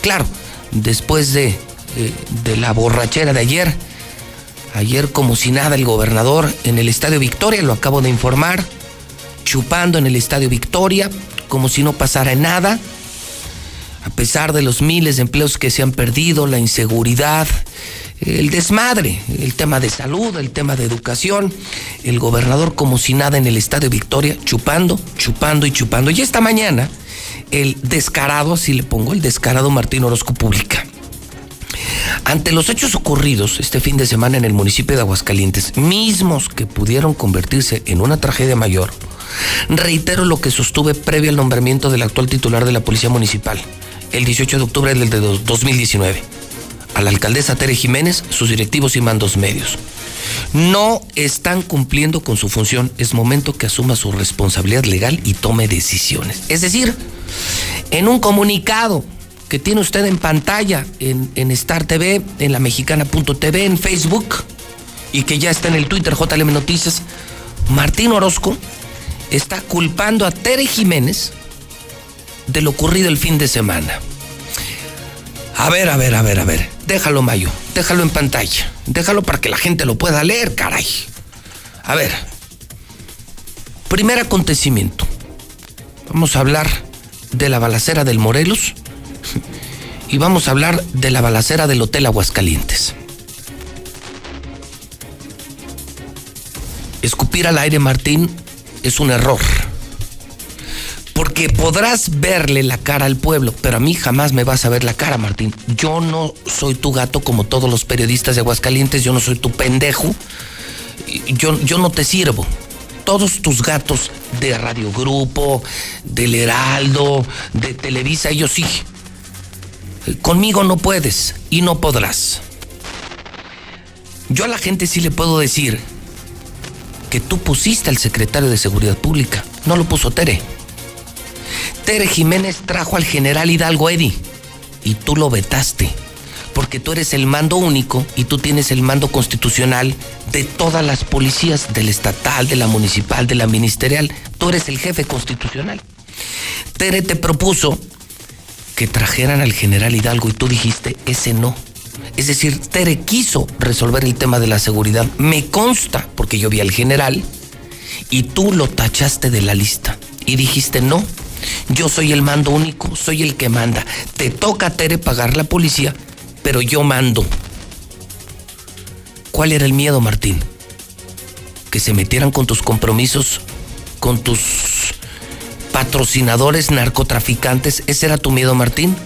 [0.00, 0.26] Claro,
[0.70, 3.74] después de, eh, de la borrachera de ayer,
[4.74, 8.64] ayer como si nada el gobernador en el Estadio Victoria, lo acabo de informar,
[9.44, 11.10] chupando en el Estadio Victoria,
[11.48, 12.78] como si no pasara nada,
[14.04, 17.46] a pesar de los miles de empleos que se han perdido, la inseguridad,
[18.20, 21.52] el desmadre, el tema de salud, el tema de educación,
[22.04, 26.10] el gobernador como si nada en el Estadio Victoria, chupando, chupando y chupando.
[26.10, 26.90] Y esta mañana,
[27.50, 30.84] el descarado, así le pongo, el descarado Martín Orozco publica.
[32.24, 36.66] Ante los hechos ocurridos este fin de semana en el municipio de Aguascalientes, mismos que
[36.66, 38.92] pudieron convertirse en una tragedia mayor,
[39.68, 43.60] reitero lo que sostuve previo al nombramiento del actual titular de la Policía Municipal,
[44.12, 46.39] el 18 de octubre del de 2019
[46.94, 49.78] a la alcaldesa Tere Jiménez, sus directivos y mandos medios.
[50.52, 52.92] No están cumpliendo con su función.
[52.98, 56.42] Es momento que asuma su responsabilidad legal y tome decisiones.
[56.48, 56.94] Es decir,
[57.90, 59.04] en un comunicado
[59.48, 64.44] que tiene usted en pantalla en, Star TV, en la mexicana.tv, en Facebook
[65.12, 67.02] y que ya está en el Twitter JLM Noticias,
[67.68, 68.56] Martín Orozco
[69.30, 71.32] está culpando a Tere Jiménez
[72.46, 74.00] de lo ocurrido el fin de semana.
[75.60, 76.70] A ver, a ver, a ver, a ver.
[76.86, 77.50] Déjalo, Mayo.
[77.74, 78.72] Déjalo en pantalla.
[78.86, 80.86] Déjalo para que la gente lo pueda leer, caray.
[81.84, 82.10] A ver.
[83.86, 85.06] Primer acontecimiento.
[86.08, 86.66] Vamos a hablar
[87.32, 88.74] de la balacera del Morelos
[90.08, 92.94] y vamos a hablar de la balacera del Hotel Aguascalientes.
[97.02, 98.34] Escupir al aire, Martín,
[98.82, 99.40] es un error.
[101.20, 104.84] Porque podrás verle la cara al pueblo, pero a mí jamás me vas a ver
[104.84, 105.54] la cara, Martín.
[105.76, 109.52] Yo no soy tu gato como todos los periodistas de Aguascalientes, yo no soy tu
[109.52, 110.14] pendejo.
[111.26, 112.46] Yo, yo no te sirvo.
[113.04, 114.10] Todos tus gatos
[114.40, 115.62] de Radio Grupo,
[116.04, 118.64] del Heraldo, de Televisa, ellos sí.
[120.22, 122.40] Conmigo no puedes y no podrás.
[124.30, 125.80] Yo a la gente sí le puedo decir
[127.10, 130.40] que tú pusiste al secretario de Seguridad Pública, no lo puso Tere.
[131.84, 134.14] Tere Jiménez trajo al general Hidalgo Eddy
[134.84, 135.90] y tú lo vetaste.
[136.54, 139.94] Porque tú eres el mando único y tú tienes el mando constitucional
[140.32, 144.12] de todas las policías, del estatal, de la municipal, de la ministerial.
[144.36, 145.80] Tú eres el jefe constitucional.
[146.76, 147.78] Tere te propuso
[148.74, 151.54] que trajeran al general Hidalgo y tú dijiste, ese no.
[152.16, 155.06] Es decir, Tere quiso resolver el tema de la seguridad.
[155.18, 157.22] Me consta, porque yo vi al general,
[158.10, 159.98] y tú lo tachaste de la lista.
[160.26, 161.04] Y dijiste, no,
[161.68, 163.84] yo soy el mando único, soy el que manda.
[164.16, 165.94] Te toca Tere pagar la policía,
[166.42, 167.24] pero yo mando.
[169.30, 170.38] ¿Cuál era el miedo, Martín?
[171.70, 173.40] Que se metieran con tus compromisos,
[174.00, 174.40] con tus
[175.72, 177.84] patrocinadores narcotraficantes.
[177.86, 178.96] ¿Ese era tu miedo, Martín?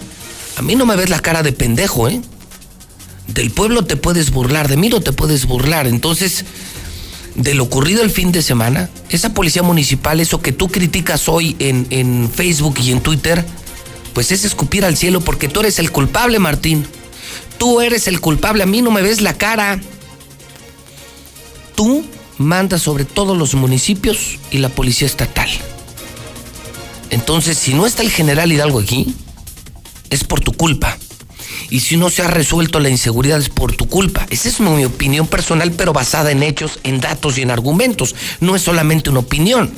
[0.57, 2.21] A mí no me ves la cara de pendejo, ¿eh?
[3.27, 5.87] Del pueblo te puedes burlar, de mí no te puedes burlar.
[5.87, 6.45] Entonces,
[7.35, 11.55] de lo ocurrido el fin de semana, esa policía municipal, eso que tú criticas hoy
[11.59, 13.45] en, en Facebook y en Twitter,
[14.13, 16.87] pues es escupir al cielo porque tú eres el culpable, Martín.
[17.57, 19.79] Tú eres el culpable, a mí no me ves la cara.
[21.75, 22.05] Tú
[22.37, 25.49] mandas sobre todos los municipios y la policía estatal.
[27.09, 29.13] Entonces, si no está el general Hidalgo aquí,
[30.09, 30.97] es por tu culpa.
[31.69, 34.25] Y si no se ha resuelto la inseguridad es por tu culpa.
[34.29, 38.15] Esa es mi opinión personal, pero basada en hechos, en datos y en argumentos.
[38.39, 39.71] No es solamente una opinión.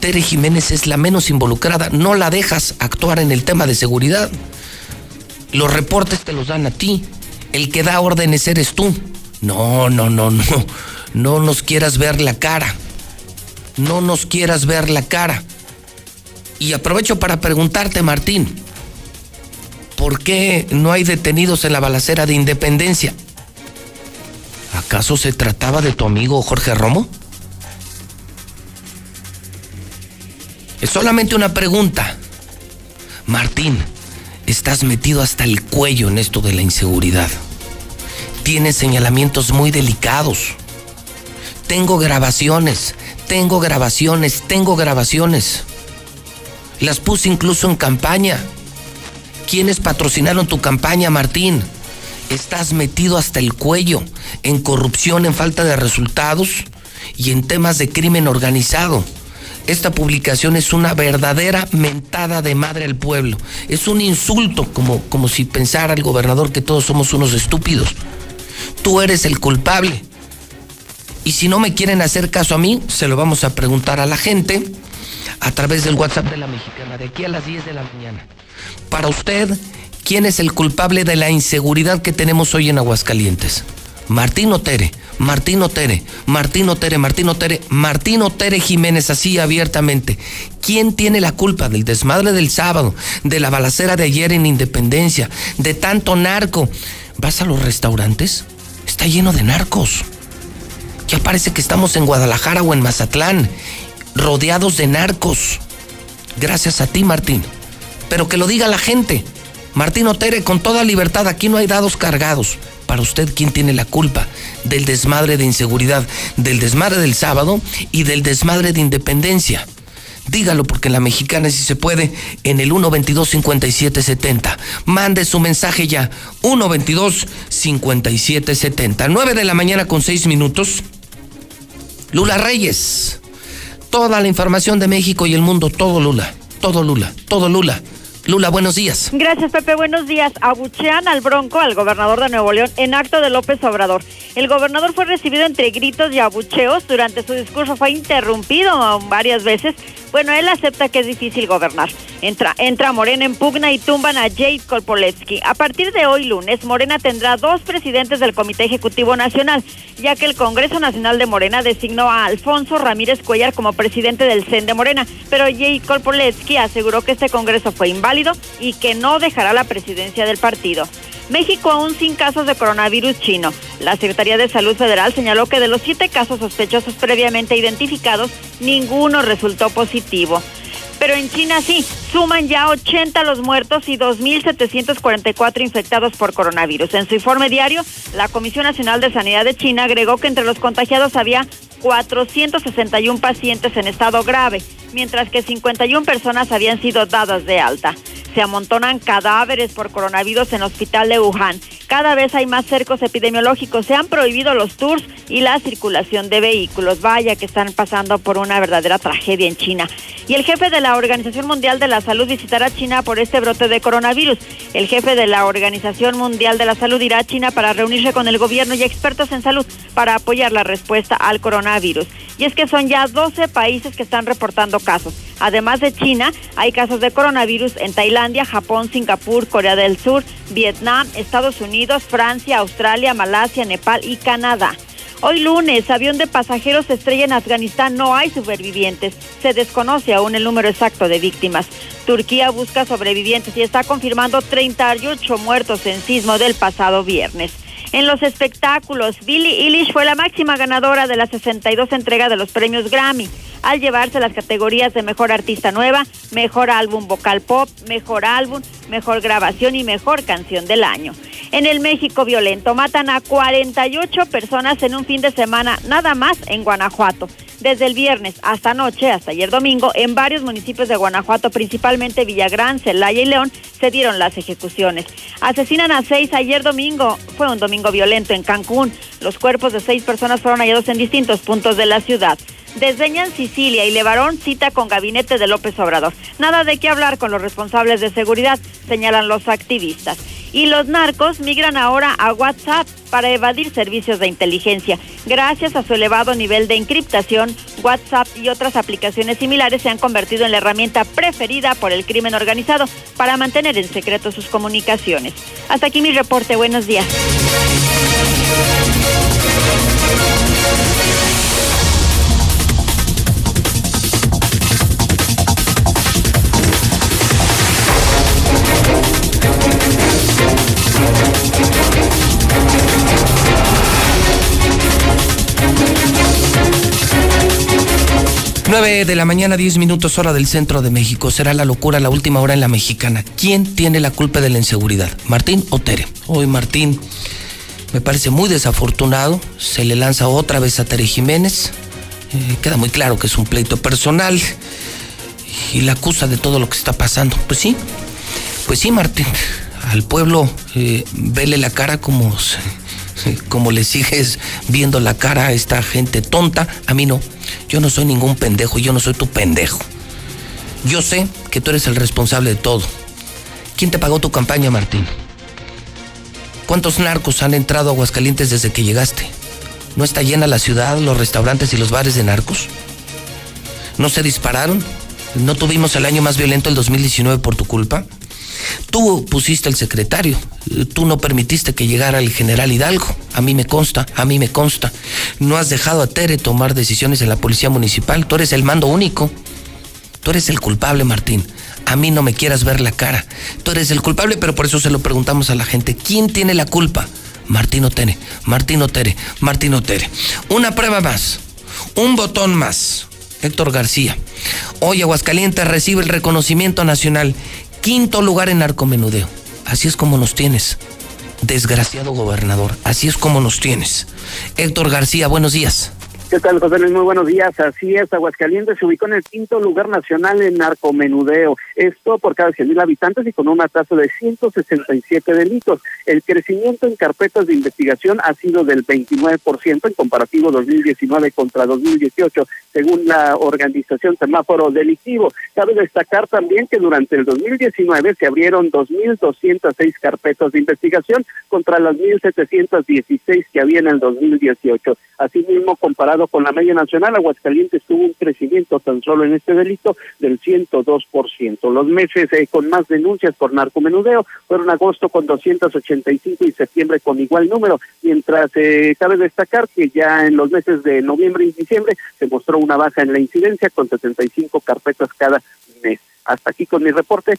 [0.00, 1.88] Tere Jiménez es la menos involucrada.
[1.90, 4.30] No la dejas actuar en el tema de seguridad.
[5.52, 7.04] Los reportes te los dan a ti.
[7.52, 8.94] El que da órdenes eres tú.
[9.40, 10.44] No, no, no, no.
[11.14, 12.74] No nos quieras ver la cara.
[13.76, 15.42] No nos quieras ver la cara.
[16.58, 18.54] Y aprovecho para preguntarte, Martín,
[20.04, 23.14] ¿por qué no hay detenidos en la balacera de Independencia?
[24.74, 27.08] ¿Acaso se trataba de tu amigo Jorge Romo?
[30.82, 32.18] Es solamente una pregunta.
[33.24, 33.78] Martín,
[34.44, 37.30] estás metido hasta el cuello en esto de la inseguridad.
[38.42, 40.50] Tienes señalamientos muy delicados.
[41.66, 42.94] Tengo grabaciones,
[43.26, 45.62] tengo grabaciones, tengo grabaciones.
[46.80, 48.38] Las puse incluso en campaña.
[49.48, 51.62] ¿Quiénes patrocinaron tu campaña, Martín?
[52.30, 54.02] Estás metido hasta el cuello
[54.42, 56.64] en corrupción, en falta de resultados
[57.16, 59.04] y en temas de crimen organizado.
[59.66, 63.36] Esta publicación es una verdadera mentada de madre al pueblo.
[63.68, 67.94] Es un insulto, como, como si pensara el gobernador que todos somos unos estúpidos.
[68.82, 70.02] Tú eres el culpable.
[71.24, 74.06] Y si no me quieren hacer caso a mí, se lo vamos a preguntar a
[74.06, 74.62] la gente
[75.40, 78.26] a través del WhatsApp de la mexicana, de aquí a las 10 de la mañana.
[78.94, 79.58] Para usted,
[80.04, 83.64] ¿quién es el culpable de la inseguridad que tenemos hoy en Aguascalientes?
[84.06, 90.16] Martín Otere, Martín Otere, Martín Otere, Martín Otere, Martín Otere Jiménez, así abiertamente.
[90.60, 92.94] ¿Quién tiene la culpa del desmadre del sábado,
[93.24, 96.68] de la balacera de ayer en Independencia, de tanto narco?
[97.18, 98.44] ¿Vas a los restaurantes?
[98.86, 100.04] Está lleno de narcos.
[101.08, 103.50] Ya parece que estamos en Guadalajara o en Mazatlán,
[104.14, 105.58] rodeados de narcos.
[106.36, 107.42] Gracias a ti, Martín.
[108.14, 109.24] Pero que lo diga la gente.
[109.74, 112.58] Martín Otere, con toda libertad, aquí no hay dados cargados.
[112.86, 114.28] Para usted, ¿quién tiene la culpa
[114.62, 117.60] del desmadre de inseguridad, del desmadre del sábado
[117.90, 119.66] y del desmadre de independencia?
[120.28, 122.12] Dígalo porque en la mexicana si se puede
[122.44, 124.58] en el 122-5770.
[124.84, 126.08] Mande su mensaje ya.
[126.42, 129.08] 122-5770.
[129.10, 130.84] 9 de la mañana con 6 minutos.
[132.12, 133.18] Lula Reyes.
[133.90, 135.68] Toda la información de México y el mundo.
[135.68, 136.32] Todo Lula.
[136.60, 137.12] Todo Lula.
[137.26, 137.82] Todo Lula.
[138.26, 139.10] Lula, buenos días.
[139.12, 139.74] Gracias, Pepe.
[139.74, 140.32] Buenos días.
[140.40, 144.02] Abuchean al Bronco, al gobernador de Nuevo León, en acto de López Obrador.
[144.34, 146.86] El gobernador fue recibido entre gritos y abucheos.
[146.86, 149.74] Durante su discurso fue interrumpido varias veces.
[150.14, 151.90] Bueno, él acepta que es difícil gobernar.
[152.22, 155.40] Entra, entra Morena en pugna y tumban a Jade Kolpoletsky.
[155.44, 159.64] A partir de hoy lunes, Morena tendrá dos presidentes del Comité Ejecutivo Nacional,
[159.96, 164.44] ya que el Congreso Nacional de Morena designó a Alfonso Ramírez Cuellar como presidente del
[164.44, 169.18] CEN de Morena, pero Jade Kolpoletsky aseguró que este Congreso fue inválido y que no
[169.18, 170.86] dejará la presidencia del partido.
[171.28, 173.52] México aún sin casos de coronavirus chino.
[173.80, 178.30] La Secretaría de Salud Federal señaló que de los siete casos sospechosos previamente identificados,
[178.60, 180.42] ninguno resultó positivo.
[180.98, 186.94] Pero en China sí, suman ya 80 los muertos y 2.744 infectados por coronavirus.
[186.94, 187.82] En su informe diario,
[188.14, 191.46] la Comisión Nacional de Sanidad de China agregó que entre los contagiados había
[191.84, 194.62] 461 pacientes en estado grave,
[194.94, 197.94] mientras que 51 personas habían sido dadas de alta.
[198.34, 203.02] Se amontonan cadáveres por coronavirus en el hospital de Wuhan Cada vez hay más cercos
[203.02, 203.86] epidemiológicos.
[203.86, 207.00] Se han prohibido los tours y la circulación de vehículos.
[207.00, 209.88] Vaya que están pasando por una verdadera tragedia en China.
[210.26, 213.68] Y el jefe de la Organización Mundial de la Salud visitará China por este brote
[213.68, 214.38] de coronavirus.
[214.72, 218.26] El jefe de la Organización Mundial de la Salud irá a China para reunirse con
[218.26, 221.73] el gobierno y expertos en salud para apoyar la respuesta al coronavirus.
[222.38, 225.14] Y es que son ya 12 países que están reportando casos.
[225.40, 231.06] Además de China, hay casos de coronavirus en Tailandia, Japón, Singapur, Corea del Sur, Vietnam,
[231.16, 234.74] Estados Unidos, Francia, Australia, Malasia, Nepal y Canadá.
[235.20, 239.14] Hoy lunes, avión de pasajeros estrella en Afganistán, no hay supervivientes.
[239.40, 241.66] Se desconoce aún el número exacto de víctimas.
[242.04, 247.63] Turquía busca sobrevivientes y está confirmando 38 muertos en sismo del pasado viernes.
[247.94, 252.50] En los espectáculos, Billie Eilish fue la máxima ganadora de la 62 entrega de los
[252.50, 253.30] premios Grammy,
[253.62, 259.20] al llevarse las categorías de Mejor Artista Nueva, Mejor Álbum Vocal Pop, Mejor Álbum, Mejor
[259.20, 261.12] Grabación y Mejor Canción del Año.
[261.52, 266.36] En el México violento matan a 48 personas en un fin de semana, nada más
[266.48, 267.28] en Guanajuato.
[267.64, 272.78] Desde el viernes hasta anoche, hasta ayer domingo, en varios municipios de Guanajuato, principalmente Villagrán,
[272.78, 273.50] Celaya y León,
[273.80, 275.06] se dieron las ejecuciones.
[275.40, 277.16] Asesinan a seis ayer domingo.
[277.38, 278.92] Fue un domingo violento en Cancún.
[279.22, 282.38] Los cuerpos de seis personas fueron hallados en distintos puntos de la ciudad.
[282.76, 286.12] Desdeñan Sicilia y Levarón cita con gabinete de López Obrador.
[286.38, 290.18] Nada de qué hablar con los responsables de seguridad, señalan los activistas.
[290.52, 294.98] Y los narcos migran ahora a WhatsApp para evadir servicios de inteligencia.
[295.26, 300.44] Gracias a su elevado nivel de encriptación, WhatsApp y otras aplicaciones similares se han convertido
[300.44, 302.84] en la herramienta preferida por el crimen organizado
[303.16, 305.32] para mantener en secreto sus comunicaciones.
[305.68, 306.54] Hasta aquí mi reporte.
[306.54, 307.06] Buenos días.
[328.80, 331.30] 9 de la mañana, 10 minutos hora del centro de México.
[331.30, 333.24] Será la locura la última hora en la mexicana.
[333.36, 335.16] ¿Quién tiene la culpa de la inseguridad?
[335.28, 336.08] ¿Martín o Tere?
[336.26, 336.98] Hoy Martín
[337.92, 339.40] me parece muy desafortunado.
[339.58, 341.70] Se le lanza otra vez a Tere Jiménez.
[342.32, 344.42] Eh, queda muy claro que es un pleito personal.
[345.72, 347.36] Y la acusa de todo lo que está pasando.
[347.46, 347.76] Pues sí,
[348.66, 349.26] pues sí, Martín.
[349.84, 352.36] Al pueblo eh, vele la cara como,
[353.48, 356.66] como le sigues viendo la cara a esta gente tonta.
[356.88, 357.20] A mí no.
[357.68, 359.80] Yo no soy ningún pendejo, yo no soy tu pendejo.
[360.84, 362.82] Yo sé que tú eres el responsable de todo.
[363.76, 365.06] ¿Quién te pagó tu campaña, Martín?
[366.66, 369.26] ¿Cuántos narcos han entrado a Aguascalientes desde que llegaste?
[369.96, 372.68] ¿No está llena la ciudad, los restaurantes y los bares de narcos?
[373.98, 374.82] ¿No se dispararon?
[375.34, 378.04] ¿No tuvimos el año más violento el 2019 por tu culpa?
[378.90, 380.38] Tú pusiste el secretario,
[380.92, 384.50] tú no permitiste que llegara el general Hidalgo, a mí me consta, a mí me
[384.50, 384.92] consta.
[385.38, 388.86] No has dejado a Tere tomar decisiones en la policía municipal, tú eres el mando
[388.86, 389.30] único.
[390.22, 391.46] Tú eres el culpable, Martín.
[391.84, 393.26] A mí no me quieras ver la cara.
[393.62, 395.94] Tú eres el culpable, pero por eso se lo preguntamos a la gente.
[395.94, 397.06] ¿Quién tiene la culpa?
[397.46, 400.08] Martín Otere, Martín Otere, Martín Otere.
[400.48, 401.40] Una prueba más,
[401.94, 403.06] un botón más.
[403.42, 404.16] Héctor García.
[404.80, 407.34] Hoy Aguascalientes recibe el reconocimiento nacional
[407.84, 409.28] Quinto lugar en narcomenudeo.
[409.66, 410.78] Así es como nos tienes.
[411.42, 412.74] Desgraciado gobernador.
[412.82, 414.06] Así es como nos tienes.
[414.56, 415.92] Héctor García, buenos días.
[416.30, 416.90] ¿Qué tal, José Luis?
[416.90, 417.60] Muy buenos días.
[417.60, 421.56] Así es, Aguascalientes se ubicó en el quinto lugar nacional en narcomenudeo.
[421.76, 425.82] Esto por cada 100.000 habitantes y con una tasa de 167 delitos.
[426.06, 432.48] El crecimiento en carpetas de investigación ha sido del 29% en comparativo 2019 contra 2018,
[432.72, 435.30] según la organización Semáforo Delictivo.
[435.54, 441.94] Cabe destacar también que durante el 2019 se abrieron 2.206 carpetas de investigación contra las
[441.96, 444.96] 1.716 que había en el 2018.
[445.18, 449.96] Asimismo, comparado con la media nacional, Aguascalientes tuvo un crecimiento tan solo en este delito
[450.18, 451.72] del 102%.
[451.72, 457.18] Los meses eh, con más denuncias por narcomenudeo fueron agosto con 285 y septiembre con
[457.20, 461.96] igual número, mientras eh, cabe destacar que ya en los meses de noviembre y diciembre
[462.18, 465.42] se mostró una baja en la incidencia con 75 carpetas cada
[465.82, 466.00] mes.
[466.24, 467.38] Hasta aquí con mi reporte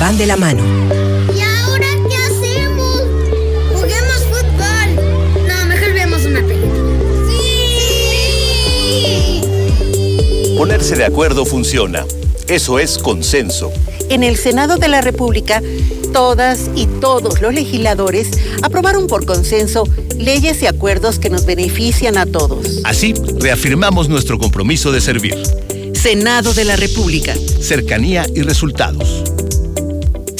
[0.00, 0.62] van de la mano.
[1.34, 3.02] ¿Y ahora qué hacemos?
[3.72, 4.94] Juguemos fútbol.
[5.46, 7.30] No, mejor veamos una película.
[8.90, 9.40] ¡Sí!
[10.56, 12.04] Ponerse de acuerdo funciona.
[12.48, 13.72] Eso es consenso.
[14.08, 15.60] En el Senado de la República,
[16.12, 18.30] todas y todos los legisladores
[18.62, 19.84] aprobaron por consenso
[20.16, 22.80] leyes y acuerdos que nos benefician a todos.
[22.84, 25.34] Así, reafirmamos nuestro compromiso de servir.
[25.94, 27.34] Senado de la República.
[27.60, 29.24] Cercanía y resultados.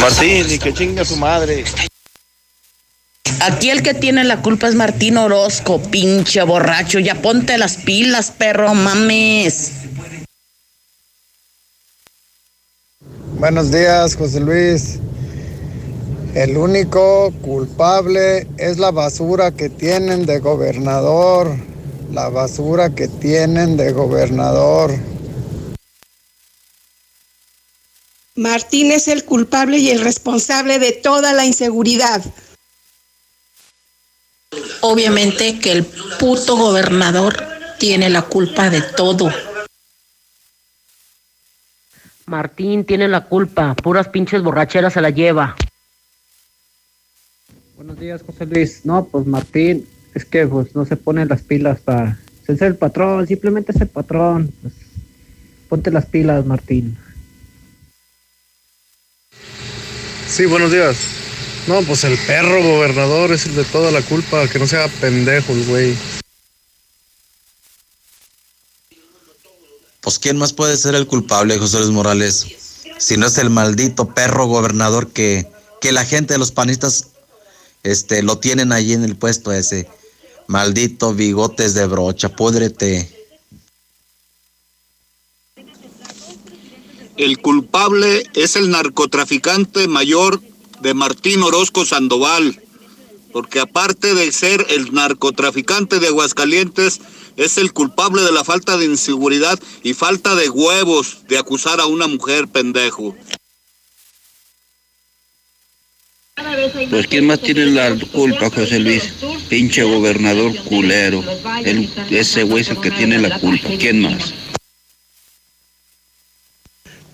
[0.00, 1.64] Martín, y que chinga su madre.
[3.42, 6.98] Aquí el que tiene la culpa es Martín Orozco, pinche borracho.
[6.98, 9.72] Ya ponte las pilas, perro, mames.
[13.38, 14.98] Buenos días, José Luis.
[16.34, 21.56] El único culpable es la basura que tienen de gobernador.
[22.12, 24.94] La basura que tienen de gobernador.
[28.40, 32.24] Martín es el culpable y el responsable de toda la inseguridad.
[34.80, 35.84] Obviamente que el
[36.18, 37.36] puto gobernador
[37.78, 39.30] tiene la culpa de todo.
[42.24, 45.54] Martín tiene la culpa, puras pinches borracheras se la lleva.
[47.76, 48.86] Buenos días, José Luis.
[48.86, 53.26] No, pues Martín, es que pues no se ponen las pilas para ser el patrón,
[53.26, 54.50] simplemente es el patrón.
[54.62, 54.72] Pues,
[55.68, 56.96] ponte las pilas, Martín.
[60.30, 60.96] Sí, buenos días.
[61.66, 65.52] No, pues el perro gobernador es el de toda la culpa, que no sea pendejo
[65.52, 65.96] el güey.
[70.00, 72.46] Pues quién más puede ser el culpable, José Luis Morales,
[72.98, 75.50] si no es el maldito perro gobernador que,
[75.80, 77.08] que la gente de los panistas
[77.82, 79.88] este, lo tienen allí en el puesto ese.
[80.46, 83.19] Maldito bigotes de brocha, púdrete.
[87.20, 90.40] El culpable es el narcotraficante mayor
[90.80, 92.62] de Martín Orozco Sandoval,
[93.30, 97.02] porque aparte de ser el narcotraficante de Aguascalientes,
[97.36, 101.84] es el culpable de la falta de inseguridad y falta de huevos de acusar a
[101.84, 103.14] una mujer pendejo.
[106.88, 109.12] Pues quién más tiene la culpa, José Luis,
[109.50, 111.22] pinche gobernador culero.
[112.08, 113.68] ese güey es el que tiene la culpa.
[113.78, 114.32] ¿Quién más?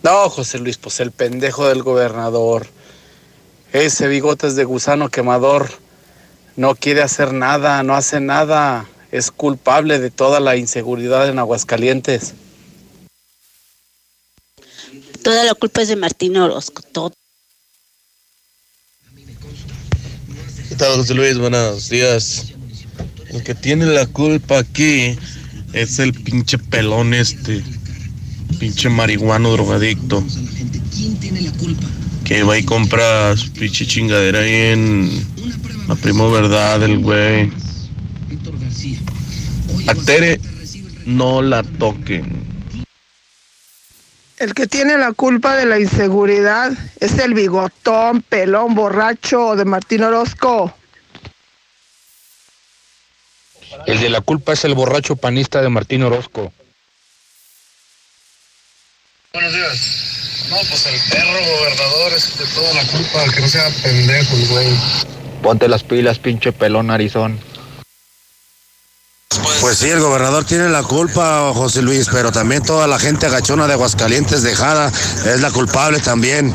[0.07, 2.69] No, José Luis, pues el pendejo del gobernador.
[3.73, 5.69] Ese bigotes de gusano quemador
[6.55, 8.87] no quiere hacer nada, no hace nada.
[9.11, 12.35] Es culpable de toda la inseguridad en Aguascalientes.
[15.25, 17.13] Toda la culpa es de Martín Orozco, todo.
[20.69, 21.37] ¿Qué tal, José Luis?
[21.37, 22.53] Buenos días.
[23.31, 25.19] El que tiene la culpa aquí
[25.73, 27.65] es el pinche pelón este.
[28.59, 30.25] Pinche marihuano drogadicto.
[32.25, 35.27] Que va y compra su pinche chingadera ahí en
[35.89, 37.53] la primo verdad el güey.
[39.87, 40.41] A Tere
[41.05, 42.45] no la toquen.
[44.39, 50.03] El que tiene la culpa de la inseguridad es el bigotón, pelón, borracho de Martín
[50.03, 50.75] Orozco.
[53.87, 56.53] El de la culpa es el borracho panista de Martín Orozco.
[60.51, 64.69] No, pues el perro gobernador es de toda la culpa, que no sea pendejo, güey.
[65.43, 67.41] Ponte las pilas, pinche pelón narizón.
[69.61, 73.67] Pues sí, el gobernador tiene la culpa, José Luis, pero también toda la gente agachona
[73.67, 74.93] de Aguascalientes dejada
[75.25, 76.55] es la culpable también.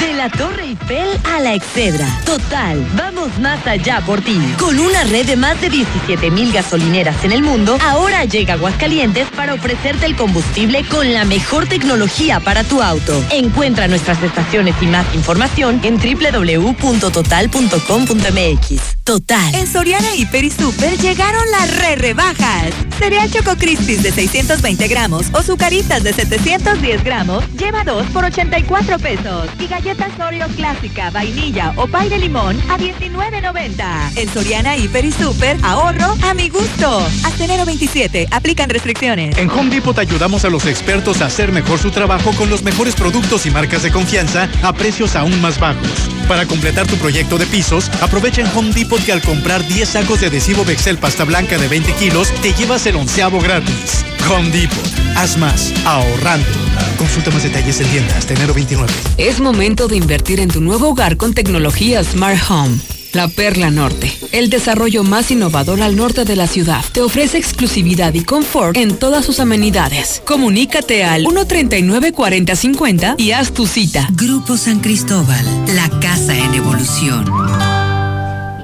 [0.00, 2.06] De la Torre Eiffel a la Excedra.
[2.24, 4.38] Total, vamos más allá por ti.
[4.58, 9.28] Con una red de más de 17 mil gasolineras en el mundo, ahora llega Aguascalientes
[9.36, 13.22] para ofrecerte el combustible con la mejor tecnología para tu auto.
[13.30, 18.80] Encuentra nuestras estaciones y más información en www.total.com.mx.
[19.04, 19.54] Total.
[19.54, 22.70] En Soriana Hiper y Super llegaron las re rebajas.
[22.98, 28.98] Cereal Choco Crispis de 620 gramos o Zucaritas de 710 gramos, lleva 2 por 84
[28.98, 29.48] pesos.
[29.60, 34.16] Y galletas Oreo clásica, vainilla o pay de limón a 19.90.
[34.16, 37.06] En Soriana Hiper y Super, ahorro a mi gusto.
[37.24, 39.36] Hasta enero 27, aplican restricciones.
[39.36, 42.94] En Home Depot ayudamos a los expertos a hacer mejor su trabajo con los mejores
[42.94, 46.08] productos y marcas de confianza a precios aún más bajos.
[46.26, 50.20] Para completar tu proyecto de pisos, aprovecha en Home Depot que al comprar 10 sacos
[50.20, 54.04] de adhesivo Bexel pasta blanca de 20 kilos, te llevas el onceavo gratis.
[54.28, 54.84] Home Depot.
[55.16, 56.46] Haz más, ahorrando.
[56.98, 58.92] Consulta más detalles en tienda hasta enero 29.
[59.16, 62.78] Es momento de invertir en tu nuevo hogar con tecnología Smart Home.
[63.12, 68.14] La Perla Norte, el desarrollo más innovador al norte de la ciudad, te ofrece exclusividad
[68.14, 70.22] y confort en todas sus amenidades.
[70.24, 74.06] Comunícate al 139-4050 y haz tu cita.
[74.12, 75.44] Grupo San Cristóbal,
[75.74, 77.79] la casa en evolución.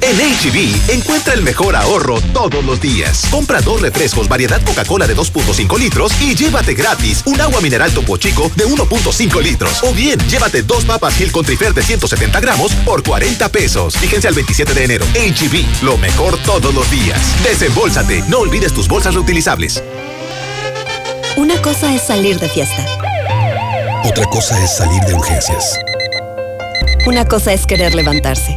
[0.00, 3.26] En HB, encuentra el mejor ahorro todos los días.
[3.30, 8.16] Compra dos refrescos variedad Coca-Cola de 2.5 litros y llévate gratis un agua mineral Topo
[8.16, 9.82] Chico de 1.5 litros.
[9.82, 13.96] O bien, llévate dos papas Gil Trifer de 170 gramos por 40 pesos.
[13.96, 15.06] Fíjense al 27 de enero.
[15.14, 17.20] HB, lo mejor todos los días.
[17.42, 18.22] Desembolsate.
[18.28, 19.82] No olvides tus bolsas reutilizables.
[21.36, 22.84] Una cosa es salir de fiesta.
[24.04, 25.78] Otra cosa es salir de urgencias.
[27.06, 28.56] Una cosa es querer levantarse.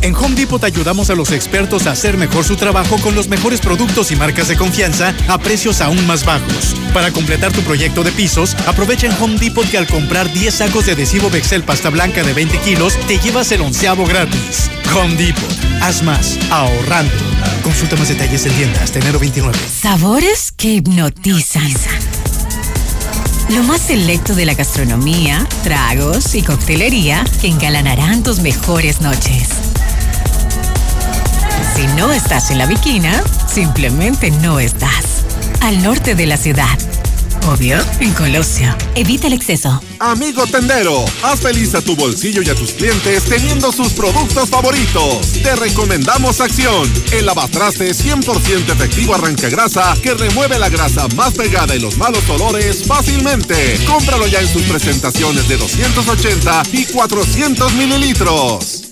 [0.00, 3.60] En Home Depot ayudamos a los expertos a hacer mejor su trabajo con los mejores
[3.60, 6.74] productos y marcas de confianza a precios aún más bajos.
[6.94, 10.86] Para completar tu proyecto de pisos, aprovecha en Home Depot que al comprar 10 sacos
[10.86, 14.70] de adhesivo Bexel pasta blanca de 20 kilos, te llevas el onceavo gratis.
[14.94, 17.12] Home Depot, haz más, ahorrando.
[17.62, 19.58] Consulta más detalles en tienda hasta enero 29.
[19.80, 21.72] Sabores que hipnotizan.
[23.50, 29.48] Lo más selecto de la gastronomía, tragos y coctelería que engalanarán tus mejores noches.
[31.78, 35.24] Si no estás en la Viquina, simplemente no estás.
[35.60, 36.76] Al norte de la ciudad.
[37.46, 38.74] Obvio, en Colosio.
[38.96, 39.80] Evita el exceso.
[40.00, 45.34] Amigo tendero, haz feliz a tu bolsillo y a tus clientes teniendo sus productos favoritos.
[45.40, 51.76] Te recomendamos Acción, el lavatraste 100% efectivo arranca grasa que remueve la grasa más pegada
[51.76, 53.78] y los malos olores fácilmente.
[53.86, 58.77] Cómpralo ya en sus presentaciones de 280 y 400 mililitros.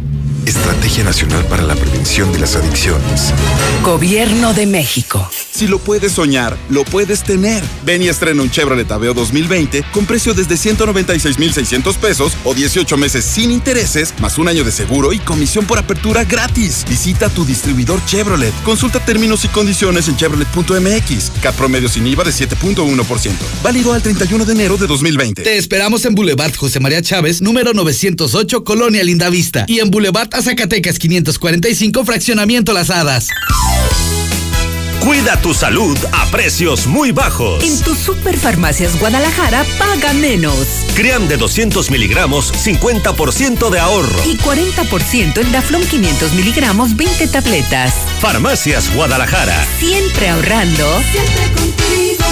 [0.45, 3.33] Estrategia Nacional para la Prevención de las Adicciones.
[3.83, 5.29] Gobierno de México.
[5.51, 7.63] Si lo puedes soñar, lo puedes tener.
[7.85, 13.23] Ven y estrena un Chevrolet Aveo 2020 con precio desde 196,600 pesos o 18 meses
[13.23, 16.85] sin intereses, más un año de seguro y comisión por apertura gratis.
[16.89, 18.53] Visita tu distribuidor Chevrolet.
[18.63, 21.31] Consulta términos y condiciones en chevrolet.mx.
[21.41, 23.31] Cap promedio sin IVA de 7.1%.
[23.63, 25.43] Válido al 31 de enero de 2020.
[25.43, 29.65] Te esperamos en Boulevard José María Chávez, número 908, Colonia Lindavista.
[29.67, 33.27] Y en Boulevard a Zacatecas 545, Fraccionamiento Las Hadas.
[35.01, 37.63] Cuida tu salud a precios muy bajos.
[37.63, 40.67] En tus superfarmacias Guadalajara paga menos.
[40.95, 44.21] Crean de 200 miligramos, 50% de ahorro.
[44.25, 47.95] Y 40% en Daflón 500 miligramos, 20 tabletas.
[48.19, 49.65] Farmacias Guadalajara.
[49.79, 51.01] Siempre ahorrando.
[51.11, 52.25] Siempre contigo.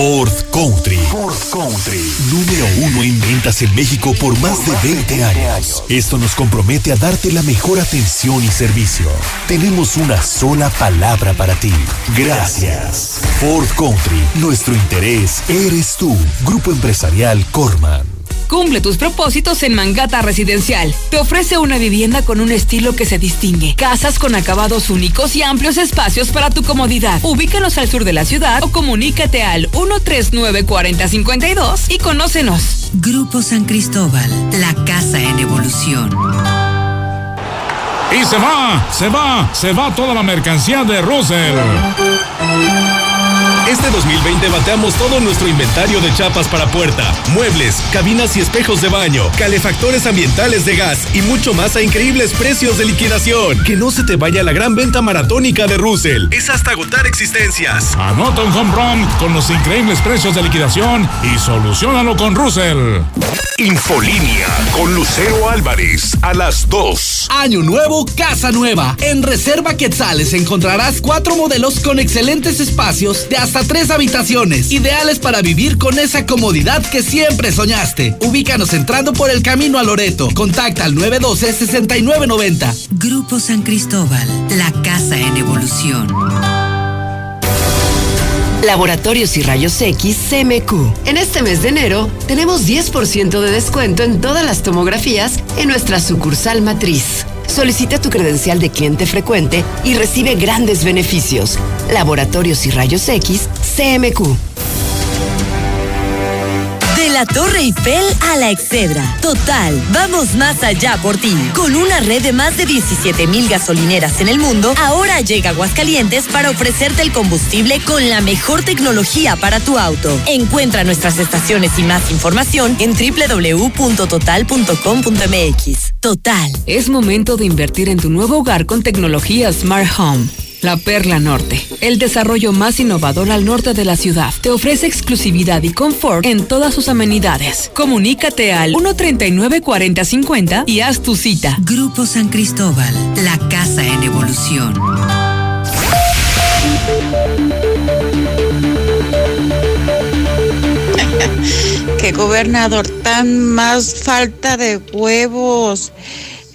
[0.00, 0.96] Ford Country.
[1.10, 2.00] Ford Country.
[2.30, 5.84] Número uno en ventas en México por más de 20 años.
[5.90, 9.10] Esto nos compromete a darte la mejor atención y servicio.
[9.46, 11.74] Tenemos una sola palabra para ti.
[12.16, 13.20] Gracias.
[13.40, 14.24] Ford Country.
[14.36, 16.16] Nuestro interés eres tú.
[16.46, 18.19] Grupo Empresarial Corman.
[18.50, 20.92] Cumple tus propósitos en Mangata Residencial.
[21.08, 23.76] Te ofrece una vivienda con un estilo que se distingue.
[23.76, 27.20] Casas con acabados únicos y amplios espacios para tu comodidad.
[27.22, 32.90] Ubícanos al sur de la ciudad o comunícate al 139-4052 y conócenos.
[32.94, 34.28] Grupo San Cristóbal,
[34.58, 36.10] la casa en evolución.
[38.10, 41.54] Y se va, se va, se va toda la mercancía de Russell.
[43.68, 48.88] Este 2020 bateamos todo nuestro inventario de chapas para puerta, muebles, cabinas y espejos de
[48.88, 53.62] baño, calefactores ambientales de gas y mucho más a increíbles precios de liquidación.
[53.64, 56.28] Que no se te vaya la gran venta maratónica de Russell.
[56.32, 57.94] Es hasta agotar existencias.
[57.96, 63.02] Anota un home run con los increíbles precios de liquidación y solucionalo con Russell.
[63.58, 67.28] Infolínea con Lucero Álvarez a las 2.
[67.30, 68.96] Año nuevo, casa nueva.
[69.02, 75.40] En Reserva Quetzales encontrarás cuatro modelos con excelentes espacios de hasta tres habitaciones, ideales para
[75.40, 78.16] vivir con esa comodidad que siempre soñaste.
[78.20, 80.28] Ubícanos entrando por el camino a Loreto.
[80.34, 82.88] Contacta al 912-6990.
[82.92, 86.08] Grupo San Cristóbal, la casa en evolución.
[88.64, 91.06] Laboratorios y Rayos X CMQ.
[91.06, 95.98] En este mes de enero tenemos 10% de descuento en todas las tomografías en nuestra
[95.98, 97.24] sucursal matriz.
[97.50, 101.58] Solicita tu credencial de cliente frecuente y recibe grandes beneficios.
[101.92, 104.20] Laboratorios y Rayos X CMQ.
[107.20, 109.18] La Torre Eiffel a la Excedra.
[109.20, 111.36] Total, vamos más allá por ti.
[111.54, 116.28] Con una red de más de 17 mil gasolineras en el mundo, ahora llega Aguascalientes
[116.28, 120.18] para ofrecerte el combustible con la mejor tecnología para tu auto.
[120.28, 125.92] Encuentra nuestras estaciones y más información en www.total.com.mx.
[126.00, 126.52] Total.
[126.64, 130.49] Es momento de invertir en tu nuevo hogar con tecnología Smart Home.
[130.62, 135.62] La Perla Norte, el desarrollo más innovador al norte de la ciudad, te ofrece exclusividad
[135.62, 137.70] y confort en todas sus amenidades.
[137.74, 141.56] Comunícate al 139-4050 y haz tu cita.
[141.60, 144.74] Grupo San Cristóbal, la casa en evolución.
[151.98, 155.92] Qué gobernador tan más falta de huevos.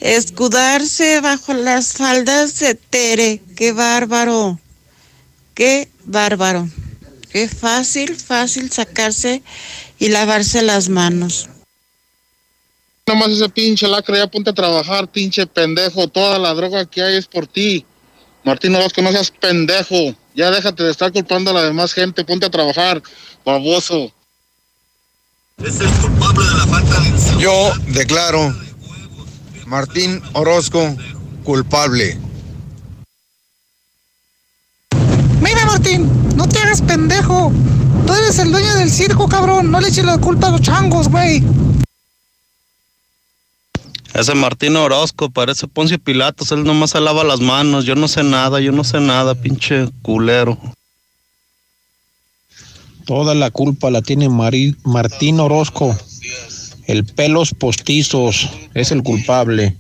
[0.06, 3.42] Escudarse bajo las faldas de Tere.
[3.56, 4.60] Qué bárbaro.
[5.56, 6.70] Qué bárbaro.
[7.32, 9.42] Qué fácil, fácil sacarse
[9.98, 11.50] y lavarse las manos.
[13.08, 16.08] Nomás ese pinche lacra, ya ponte a trabajar, pinche pendejo.
[16.08, 17.84] Toda la droga que hay es por ti.
[18.44, 20.16] Martín Orozco, no seas pendejo.
[20.36, 22.24] Ya déjate de estar culpando a la demás gente.
[22.24, 23.02] Ponte a trabajar,
[23.44, 24.14] baboso.
[25.64, 28.65] Es el culpable de la falta de Yo declaro
[29.66, 30.96] Martín Orozco
[31.44, 32.18] culpable.
[35.42, 37.52] Mira, Martín, no te hagas pendejo.
[38.06, 39.72] Tú eres el dueño del circo, cabrón.
[39.72, 41.44] No le eches la culpa a los changos, güey.
[44.14, 47.84] Ese Martín Orozco parece Poncio Pilatos, él nomás se lava las manos.
[47.86, 50.58] Yo no sé nada, yo no sé nada, pinche culero.
[53.06, 55.96] Toda la culpa la tiene Mari- Martín Orozco.
[56.88, 59.76] El pelos postizos es el culpable.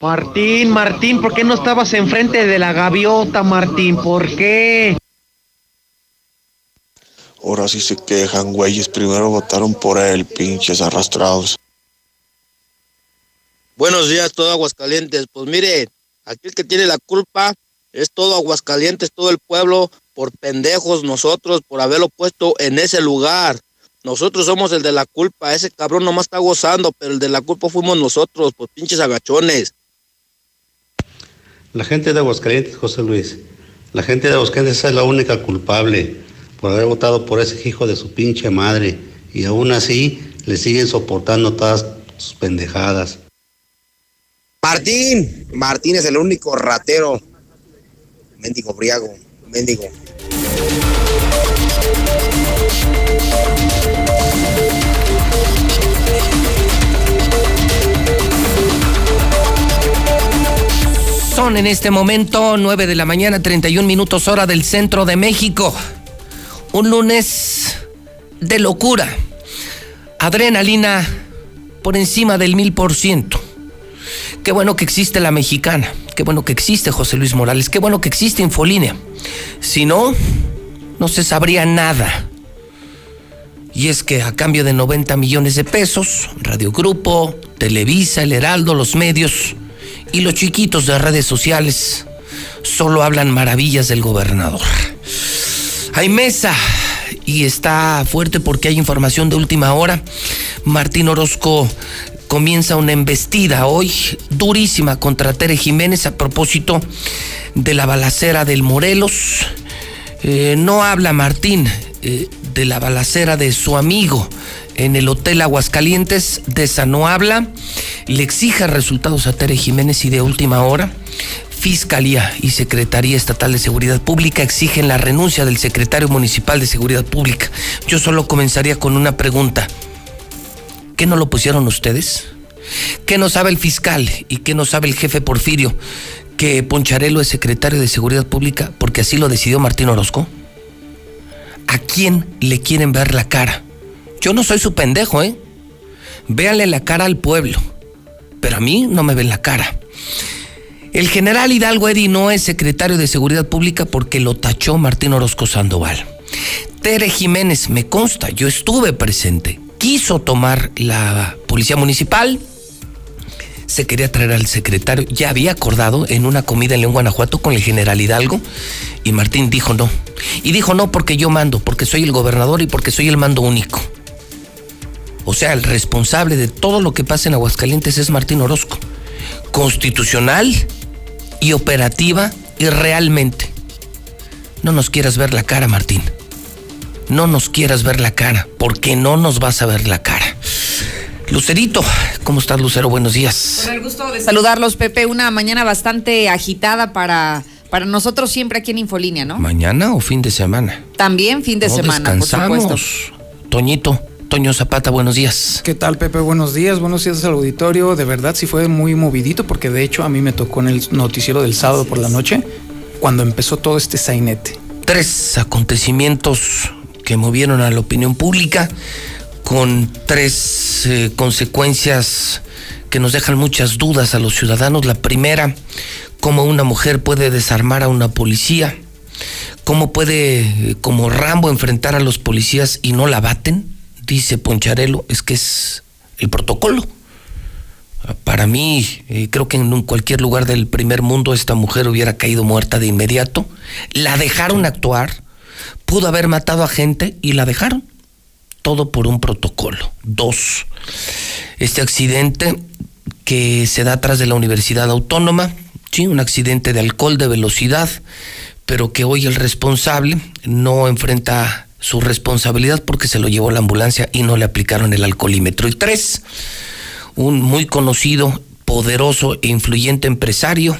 [0.00, 3.96] Martín, Martín, ¿por qué no estabas enfrente de la gaviota, Martín?
[3.96, 4.96] ¿Por qué?
[7.42, 8.88] Ahora sí se quejan, güeyes.
[8.88, 11.56] Primero votaron por él, pinches arrastrados.
[13.76, 15.26] Buenos días, todo Aguascalientes.
[15.32, 15.88] Pues mire,
[16.24, 17.54] aquí el que tiene la culpa
[17.92, 23.60] es todo Aguascalientes, todo el pueblo, por pendejos nosotros, por haberlo puesto en ese lugar.
[24.06, 25.52] Nosotros somos el de la culpa.
[25.52, 29.74] Ese cabrón nomás está gozando, pero el de la culpa fuimos nosotros, por pinches agachones.
[31.72, 33.38] La gente de Aguascalientes, José Luis,
[33.92, 36.14] la gente de Aguascalientes es la única culpable
[36.60, 38.96] por haber votado por ese hijo de su pinche madre
[39.34, 41.84] y aún así le siguen soportando todas
[42.16, 43.18] sus pendejadas.
[44.62, 47.20] Martín, Martín es el único ratero.
[48.38, 49.12] Mendigo briago,
[49.48, 49.90] mendigo.
[61.36, 65.76] Son en este momento 9 de la mañana, 31 minutos hora del centro de México.
[66.72, 67.76] Un lunes
[68.40, 69.14] de locura.
[70.18, 71.06] Adrenalina
[71.82, 73.38] por encima del mil por ciento.
[74.44, 75.92] Qué bueno que existe la mexicana.
[76.16, 77.68] Qué bueno que existe José Luis Morales.
[77.68, 78.96] Qué bueno que existe Infolínea.
[79.60, 80.14] Si no,
[80.98, 82.30] no se sabría nada.
[83.74, 88.72] Y es que a cambio de 90 millones de pesos, Radio Grupo, Televisa, El Heraldo,
[88.72, 89.54] los medios
[90.16, 92.06] y los chiquitos de redes sociales
[92.62, 94.62] solo hablan maravillas del gobernador.
[95.92, 96.54] Hay mesa
[97.26, 100.02] y está fuerte porque hay información de última hora.
[100.64, 101.68] Martín Orozco
[102.28, 103.92] comienza una embestida hoy
[104.30, 106.80] durísima contra Tere Jiménez a propósito
[107.54, 109.46] de la balacera del Morelos.
[110.22, 111.68] Eh, no habla Martín
[112.02, 114.28] eh, de la balacera de su amigo
[114.74, 117.48] en el Hotel Aguascalientes, de esa no habla,
[118.06, 120.92] le exige resultados a Tere Jiménez y de última hora
[121.58, 127.04] Fiscalía y Secretaría Estatal de Seguridad Pública exigen la renuncia del secretario municipal de Seguridad
[127.04, 127.50] Pública.
[127.88, 129.66] Yo solo comenzaría con una pregunta.
[130.96, 132.26] ¿Qué no lo pusieron ustedes?
[133.06, 135.74] ¿Qué no sabe el fiscal y qué no sabe el jefe Porfirio?
[136.36, 140.26] Que Poncharelo es secretario de Seguridad Pública porque así lo decidió Martín Orozco.
[141.66, 143.62] ¿A quién le quieren ver la cara?
[144.20, 145.36] Yo no soy su pendejo, ¿eh?
[146.28, 147.60] Véanle la cara al pueblo,
[148.40, 149.78] pero a mí no me ven la cara.
[150.92, 155.46] El general Hidalgo Edi no es secretario de Seguridad Pública porque lo tachó Martín Orozco
[155.46, 156.06] Sandoval.
[156.80, 162.40] Tere Jiménez, me consta, yo estuve presente, quiso tomar la policía municipal,
[163.76, 167.52] se quería traer al secretario, ya había acordado en una comida en León, Guanajuato con
[167.52, 168.40] el general Hidalgo
[169.04, 169.90] y Martín dijo no.
[170.42, 173.42] Y dijo no porque yo mando, porque soy el gobernador y porque soy el mando
[173.42, 173.78] único.
[175.26, 178.78] O sea, el responsable de todo lo que pasa en Aguascalientes es Martín Orozco.
[179.52, 180.54] Constitucional
[181.42, 183.50] y operativa y realmente.
[184.62, 186.00] No nos quieras ver la cara, Martín.
[187.10, 190.25] No nos quieras ver la cara, porque no nos vas a ver la cara.
[191.30, 191.82] Lucerito,
[192.24, 192.88] ¿cómo estás, Lucero?
[192.88, 193.62] Buenos días.
[193.64, 195.06] Con el gusto de saludarlos, Pepe.
[195.06, 199.38] Una mañana bastante agitada para, para nosotros siempre aquí en Infolínea, ¿no?
[199.38, 200.84] ¿Mañana o fin de semana?
[200.96, 202.62] También fin de No semana, por descansamos.
[202.62, 203.14] supuesto.
[203.48, 205.62] Toñito, Toño Zapata, buenos días.
[205.64, 206.18] ¿Qué tal, Pepe?
[206.20, 207.96] Buenos días, buenos días al auditorio.
[207.96, 210.88] De verdad sí fue muy movidito porque de hecho a mí me tocó en el
[210.92, 212.42] noticiero del sábado por la noche
[213.00, 214.58] cuando empezó todo este sainete.
[214.84, 216.70] Tres acontecimientos
[217.04, 218.68] que movieron a la opinión pública
[219.46, 222.42] con tres eh, consecuencias
[222.90, 224.84] que nos dejan muchas dudas a los ciudadanos.
[224.86, 225.54] La primera,
[226.18, 228.76] cómo una mujer puede desarmar a una policía,
[229.62, 233.68] cómo puede, eh, como Rambo, enfrentar a los policías y no la baten,
[234.04, 235.84] dice Poncharelo, es que es
[236.18, 236.84] el protocolo.
[238.24, 242.42] Para mí, eh, creo que en cualquier lugar del primer mundo esta mujer hubiera caído
[242.42, 243.48] muerta de inmediato.
[243.92, 245.22] La dejaron actuar,
[245.84, 247.84] pudo haber matado a gente y la dejaron.
[248.66, 249.92] Todo por un protocolo.
[250.02, 250.66] Dos,
[251.58, 252.58] este accidente
[253.22, 255.52] que se da atrás de la Universidad Autónoma,
[255.92, 257.88] sí, un accidente de alcohol, de velocidad,
[258.64, 264.08] pero que hoy el responsable no enfrenta su responsabilidad porque se lo llevó la ambulancia
[264.10, 265.68] y no le aplicaron el alcoholímetro.
[265.68, 266.22] Y tres,
[267.14, 270.76] un muy conocido, poderoso e influyente empresario,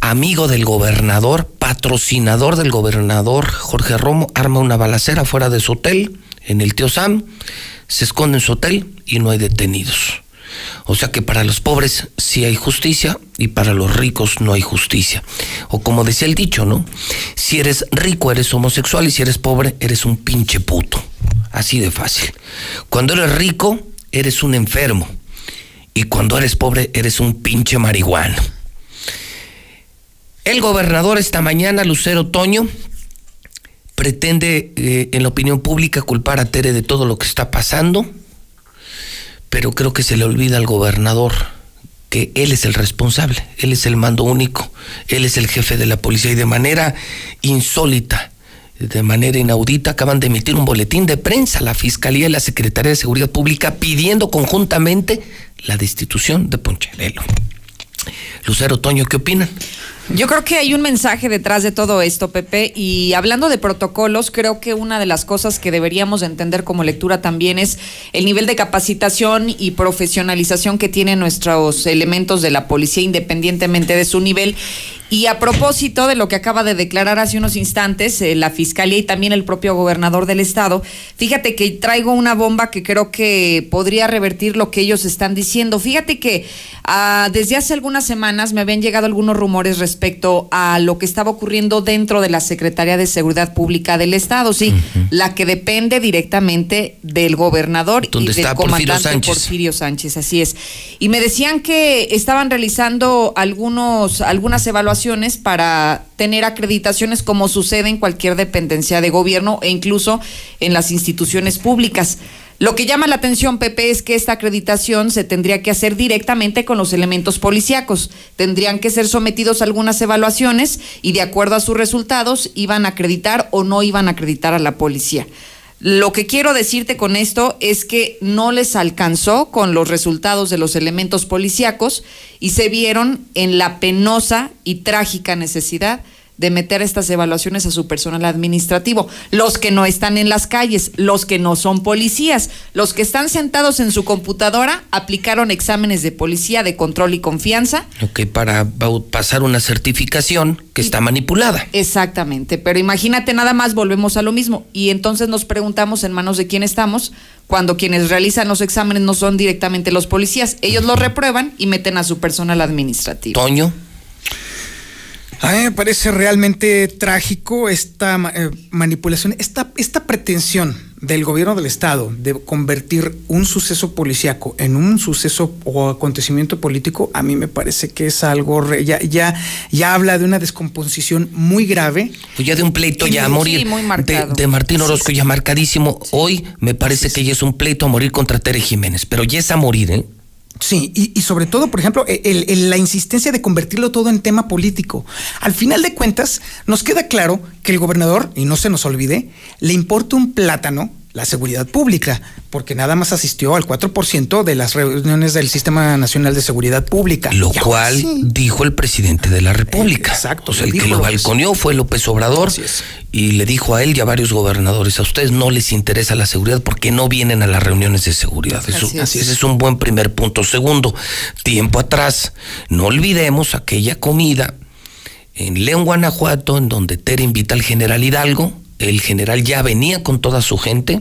[0.00, 6.18] amigo del gobernador, patrocinador del gobernador Jorge Romo, arma una balacera fuera de su hotel,
[6.46, 7.24] en el Tío Sam,
[7.88, 10.22] se esconde en su hotel y no hay detenidos.
[10.84, 14.60] O sea que para los pobres sí hay justicia y para los ricos no hay
[14.60, 15.22] justicia.
[15.68, 16.84] O como decía el dicho, ¿no?
[17.34, 21.02] Si eres rico eres homosexual y si eres pobre eres un pinche puto.
[21.50, 22.32] Así de fácil.
[22.88, 23.78] Cuando eres rico
[24.10, 25.08] eres un enfermo
[25.94, 28.36] y cuando eres pobre eres un pinche marihuano.
[30.44, 32.66] El gobernador esta mañana, Lucero Toño,
[34.02, 38.04] pretende eh, en la opinión pública culpar a Tere de todo lo que está pasando,
[39.48, 41.32] pero creo que se le olvida al gobernador
[42.08, 44.72] que él es el responsable, él es el mando único,
[45.06, 46.96] él es el jefe de la policía y de manera
[47.42, 48.32] insólita,
[48.80, 52.90] de manera inaudita, acaban de emitir un boletín de prensa la Fiscalía y la Secretaría
[52.90, 55.22] de Seguridad Pública pidiendo conjuntamente
[55.58, 57.22] la destitución de Poncharelo.
[58.44, 59.48] Lucero Toño, ¿qué opinan?
[60.08, 64.32] Yo creo que hay un mensaje detrás de todo esto, Pepe, y hablando de protocolos,
[64.32, 67.78] creo que una de las cosas que deberíamos entender como lectura también es
[68.12, 74.04] el nivel de capacitación y profesionalización que tienen nuestros elementos de la policía independientemente de
[74.04, 74.56] su nivel.
[75.08, 78.96] Y a propósito de lo que acaba de declarar hace unos instantes eh, la Fiscalía
[78.96, 80.82] y también el propio gobernador del estado,
[81.16, 85.78] fíjate que traigo una bomba que creo que podría revertir lo que ellos están diciendo.
[85.78, 86.46] Fíjate que
[86.84, 91.30] ah, desde hace algunas semanas me habían llegado algunos rumores respecto a lo que estaba
[91.30, 94.74] ocurriendo dentro de la Secretaría de Seguridad Pública del estado, sí,
[95.10, 99.34] la que depende directamente del gobernador y del Porfirio comandante Sánchez.
[99.34, 100.56] Porfirio Sánchez, así es.
[100.98, 107.98] Y me decían que estaban realizando algunos, algunas evaluaciones para tener acreditaciones como sucede en
[107.98, 110.20] cualquier dependencia de gobierno e incluso
[110.60, 112.18] en las instituciones públicas.
[112.62, 116.64] Lo que llama la atención, Pepe, es que esta acreditación se tendría que hacer directamente
[116.64, 118.12] con los elementos policíacos.
[118.36, 122.90] Tendrían que ser sometidos a algunas evaluaciones y de acuerdo a sus resultados iban a
[122.90, 125.26] acreditar o no iban a acreditar a la policía.
[125.80, 130.58] Lo que quiero decirte con esto es que no les alcanzó con los resultados de
[130.58, 132.04] los elementos policíacos
[132.38, 136.04] y se vieron en la penosa y trágica necesidad
[136.42, 139.08] de meter estas evaluaciones a su personal administrativo.
[139.30, 143.28] Los que no están en las calles, los que no son policías, los que están
[143.28, 147.86] sentados en su computadora, aplicaron exámenes de policía de control y confianza.
[148.02, 148.66] Ok, para
[149.12, 151.68] pasar una certificación que está manipulada.
[151.72, 154.66] Exactamente, pero imagínate nada más, volvemos a lo mismo.
[154.72, 157.12] Y entonces nos preguntamos en manos de quién estamos
[157.46, 160.56] cuando quienes realizan los exámenes no son directamente los policías.
[160.60, 163.40] Ellos los reprueban y meten a su personal administrativo.
[163.40, 163.72] Toño.
[165.42, 171.56] A mí me parece realmente trágico esta ma- eh, manipulación, esta, esta pretensión del gobierno
[171.56, 177.34] del Estado de convertir un suceso policíaco en un suceso o acontecimiento político, a mí
[177.34, 179.34] me parece que es algo, re- ya, ya,
[179.72, 182.12] ya habla de una descomposición muy grave.
[182.36, 183.66] Pues ya de un pleito ya a sí, morir.
[183.66, 185.98] muy de, de Martín Orozco ya marcadísimo.
[186.12, 189.40] Hoy me parece que ya es un pleito a morir contra Tere Jiménez, pero ya
[189.40, 190.06] es a morir, ¿eh?
[190.62, 194.20] Sí, y, y sobre todo, por ejemplo, el- el- la insistencia de convertirlo todo en
[194.20, 195.04] tema político.
[195.40, 199.30] Al final de cuentas, nos queda claro que el gobernador, y no se nos olvide,
[199.58, 204.74] le importa un plátano la seguridad pública, porque nada más asistió al 4% de las
[204.74, 207.30] reuniones del Sistema Nacional de Seguridad Pública.
[207.32, 208.22] Lo cual sí.
[208.24, 210.12] dijo el presidente de la República.
[210.12, 210.52] Exacto.
[210.52, 212.50] O sea, el que lo balconeó fue López Obrador
[213.10, 216.24] y le dijo a él y a varios gobernadores, a ustedes no les interesa la
[216.24, 218.62] seguridad porque no vienen a las reuniones de seguridad.
[218.66, 219.16] Eso- Así es.
[219.16, 220.44] ese es un buen primer punto.
[220.44, 220.94] Segundo,
[221.44, 222.32] tiempo atrás,
[222.70, 224.54] no olvidemos aquella comida
[225.34, 228.61] en León, Guanajuato, en donde Tere invita al general Hidalgo.
[228.88, 231.00] El general ya venía con toda su gente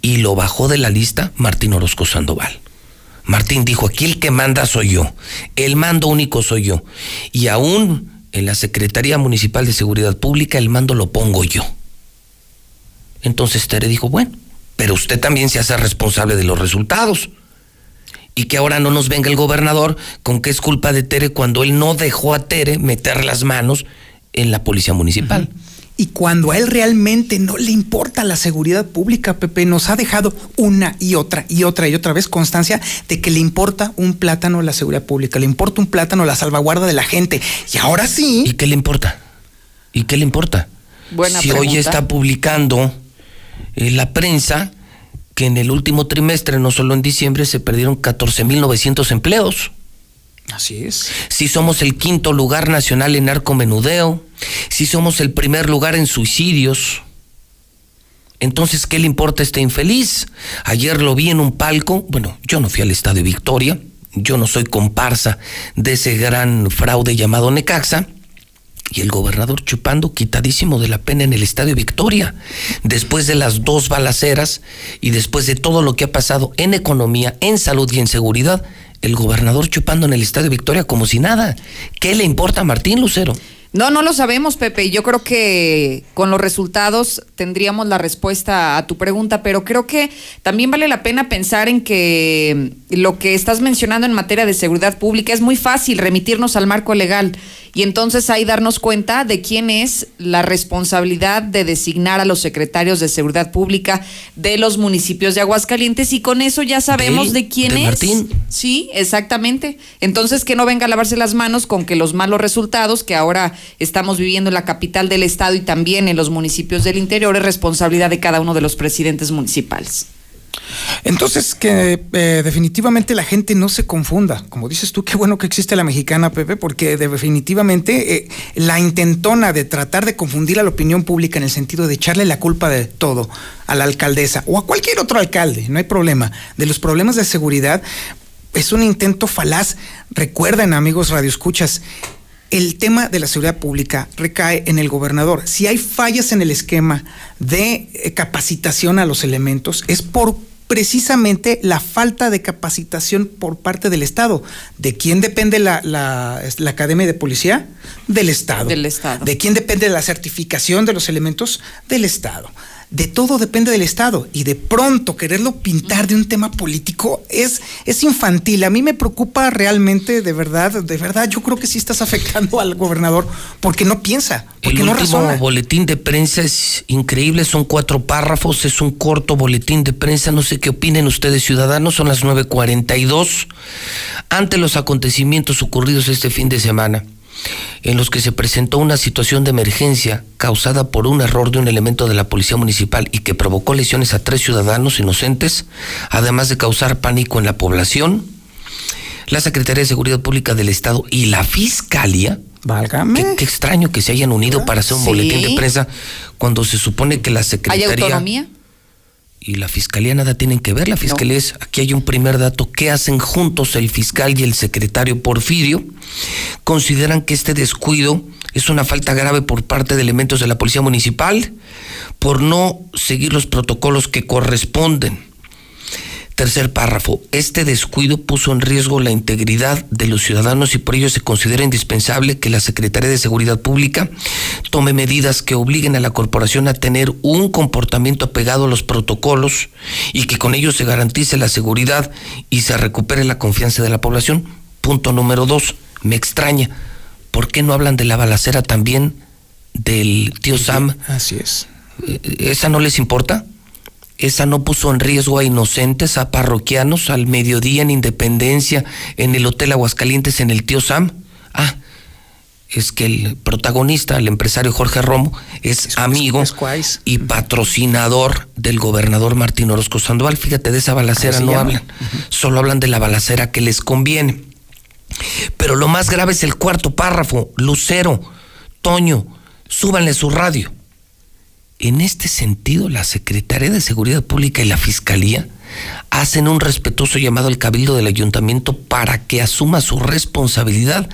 [0.00, 2.60] y lo bajó de la lista Martín Orozco Sandoval.
[3.24, 5.14] Martín dijo, aquí el que manda soy yo,
[5.54, 6.82] el mando único soy yo.
[7.30, 11.64] Y aún en la Secretaría Municipal de Seguridad Pública el mando lo pongo yo.
[13.22, 14.32] Entonces Tere dijo, bueno,
[14.76, 17.30] pero usted también se hace responsable de los resultados.
[18.34, 21.62] Y que ahora no nos venga el gobernador con que es culpa de Tere cuando
[21.62, 23.84] él no dejó a Tere meter las manos
[24.32, 25.50] en la policía municipal.
[25.96, 30.34] Y cuando a él realmente no le importa la seguridad pública, Pepe, nos ha dejado
[30.56, 34.62] una y otra y otra y otra vez constancia de que le importa un plátano
[34.62, 37.40] la seguridad pública, le importa un plátano la salvaguarda de la gente.
[37.72, 38.44] Y ahora sí.
[38.46, 39.18] ¿Y qué le importa?
[39.92, 40.68] ¿Y qué le importa?
[41.10, 42.92] Buena si hoy está publicando
[43.74, 44.72] eh, la prensa
[45.34, 49.72] que en el último trimestre, no solo en diciembre, se perdieron 14.900 empleos.
[50.50, 51.10] Así es.
[51.28, 54.24] Si somos el quinto lugar nacional en narcomenudeo,
[54.68, 57.02] si somos el primer lugar en suicidios,
[58.42, 60.26] entonces, ¿qué le importa este infeliz?
[60.64, 63.78] Ayer lo vi en un palco, bueno, yo no fui al Estadio Victoria,
[64.14, 65.38] yo no soy comparsa
[65.76, 68.08] de ese gran fraude llamado Necaxa,
[68.92, 72.34] y el gobernador chupando quitadísimo de la pena en el Estadio Victoria,
[72.82, 74.60] después de las dos balaceras
[75.00, 78.64] y después de todo lo que ha pasado en economía, en salud y en seguridad,
[79.00, 81.56] el gobernador chupando en el Estadio Victoria como si nada.
[82.00, 83.34] ¿Qué le importa a Martín Lucero?
[83.72, 84.90] No, no lo sabemos, Pepe.
[84.90, 90.10] Yo creo que con los resultados tendríamos la respuesta a tu pregunta, pero creo que
[90.42, 94.98] también vale la pena pensar en que lo que estás mencionando en materia de seguridad
[94.98, 97.32] pública es muy fácil remitirnos al marco legal
[97.74, 103.00] y entonces ahí darnos cuenta de quién es la responsabilidad de designar a los secretarios
[103.00, 104.04] de seguridad pública
[104.36, 107.84] de los municipios de Aguascalientes y con eso ya sabemos De- de, quién de es.
[107.86, 108.28] Martín.
[108.48, 109.78] Sí, exactamente.
[110.00, 113.54] Entonces que no venga a lavarse las manos con que los malos resultados que ahora
[113.78, 117.42] estamos viviendo en la capital del estado y también en los municipios del interior es
[117.42, 120.06] responsabilidad de cada uno de los presidentes municipales.
[121.04, 124.44] Entonces, que eh, definitivamente la gente no se confunda.
[124.48, 129.52] Como dices tú, qué bueno que existe la mexicana, Pepe, porque definitivamente eh, la intentona
[129.52, 132.68] de tratar de confundir a la opinión pública en el sentido de echarle la culpa
[132.68, 133.28] de todo
[133.66, 137.24] a la alcaldesa o a cualquier otro alcalde, no hay problema, de los problemas de
[137.24, 137.82] seguridad,
[138.54, 139.76] es un intento falaz.
[140.10, 141.80] Recuerden, amigos radioescuchas,
[142.52, 145.42] el tema de la seguridad pública recae en el gobernador.
[145.46, 147.02] Si hay fallas en el esquema
[147.40, 150.36] de eh, capacitación a los elementos, es por
[150.68, 154.42] precisamente la falta de capacitación por parte del Estado.
[154.78, 157.66] ¿De quién depende la, la- la Academia de Policía?
[158.08, 158.68] Del Estado.
[158.68, 159.24] Del Estado.
[159.24, 161.60] ¿De quién depende la certificación de los elementos?
[161.88, 162.50] Del Estado.
[162.92, 164.28] De todo depende del Estado.
[164.34, 168.64] Y de pronto quererlo pintar de un tema político es, es infantil.
[168.64, 172.60] A mí me preocupa realmente, de verdad, de verdad, yo creo que sí estás afectando
[172.60, 173.26] al gobernador
[173.60, 175.36] porque no piensa, porque el no último razona.
[175.36, 180.42] boletín de prensa es increíble, son cuatro párrafos, es un corto boletín de prensa, no
[180.42, 183.48] sé qué opinen ustedes ciudadanos, son las 9.42,
[184.28, 187.04] ante los acontecimientos ocurridos este fin de semana,
[187.82, 191.68] en los que se presentó una situación de emergencia causada por un error de un
[191.68, 195.64] elemento de la Policía Municipal y que provocó lesiones a tres ciudadanos inocentes,
[196.10, 198.24] además de causar pánico en la población,
[199.28, 203.20] la Secretaría de Seguridad Pública del Estado y la Fiscalía Válgame.
[203.20, 205.08] Qué, qué extraño que se hayan unido para hacer un Sí.
[205.08, 205.88] boletín de prensa
[206.38, 208.46] cuando se supone que la ¿Hay Secretaría autonomía?
[209.44, 210.88] Y la Fiscalía nada tienen que ver.
[210.88, 214.54] La Fiscalía es, aquí hay un primer dato, ¿qué hacen juntos el fiscal y el
[214.54, 215.84] secretario Porfirio?
[216.64, 218.22] Consideran que este descuido
[218.54, 221.52] es una falta grave por parte de elementos de la Policía Municipal
[222.18, 225.31] por no seguir los protocolos que corresponden.
[226.42, 227.20] Tercer párrafo.
[227.30, 231.62] Este descuido puso en riesgo la integridad de los ciudadanos y por ello se considera
[231.62, 234.10] indispensable que la Secretaría de Seguridad Pública
[234.70, 239.68] tome medidas que obliguen a la corporación a tener un comportamiento apegado a los protocolos
[240.12, 242.10] y que con ello se garantice la seguridad
[242.50, 244.44] y se recupere la confianza de la población.
[244.80, 245.76] Punto número dos.
[246.02, 246.70] Me extraña.
[247.30, 249.14] ¿Por qué no hablan de la balacera también
[249.74, 250.96] del tío Sam?
[251.06, 251.68] Así es.
[252.04, 253.44] Eh, ¿Esa no les importa?
[254.22, 258.84] Esa no puso en riesgo a inocentes, a parroquianos, al mediodía en Independencia,
[259.16, 261.10] en el Hotel Aguascalientes, en el Tío Sam.
[261.52, 261.74] Ah,
[262.70, 265.32] es que el protagonista, el empresario Jorge Romo,
[265.62, 266.44] es, amigo
[267.04, 270.36] y patrocinador del gobernador Martín Orozco Sandoval.
[270.36, 271.82] Fíjate, de esa balacera no hablan,
[272.28, 274.40] solo hablan de la balacera que les conviene.
[275.56, 277.50] Pero lo más grave es el cuarto párrafo.
[277.56, 278.20] Lucero,
[278.82, 279.26] Toño,
[279.68, 280.72] súbanle su radio.
[281.82, 285.48] En este sentido, la Secretaría de Seguridad Pública y la Fiscalía
[286.10, 291.10] hacen un respetuoso llamado al Cabildo del Ayuntamiento para que asuma su responsabilidad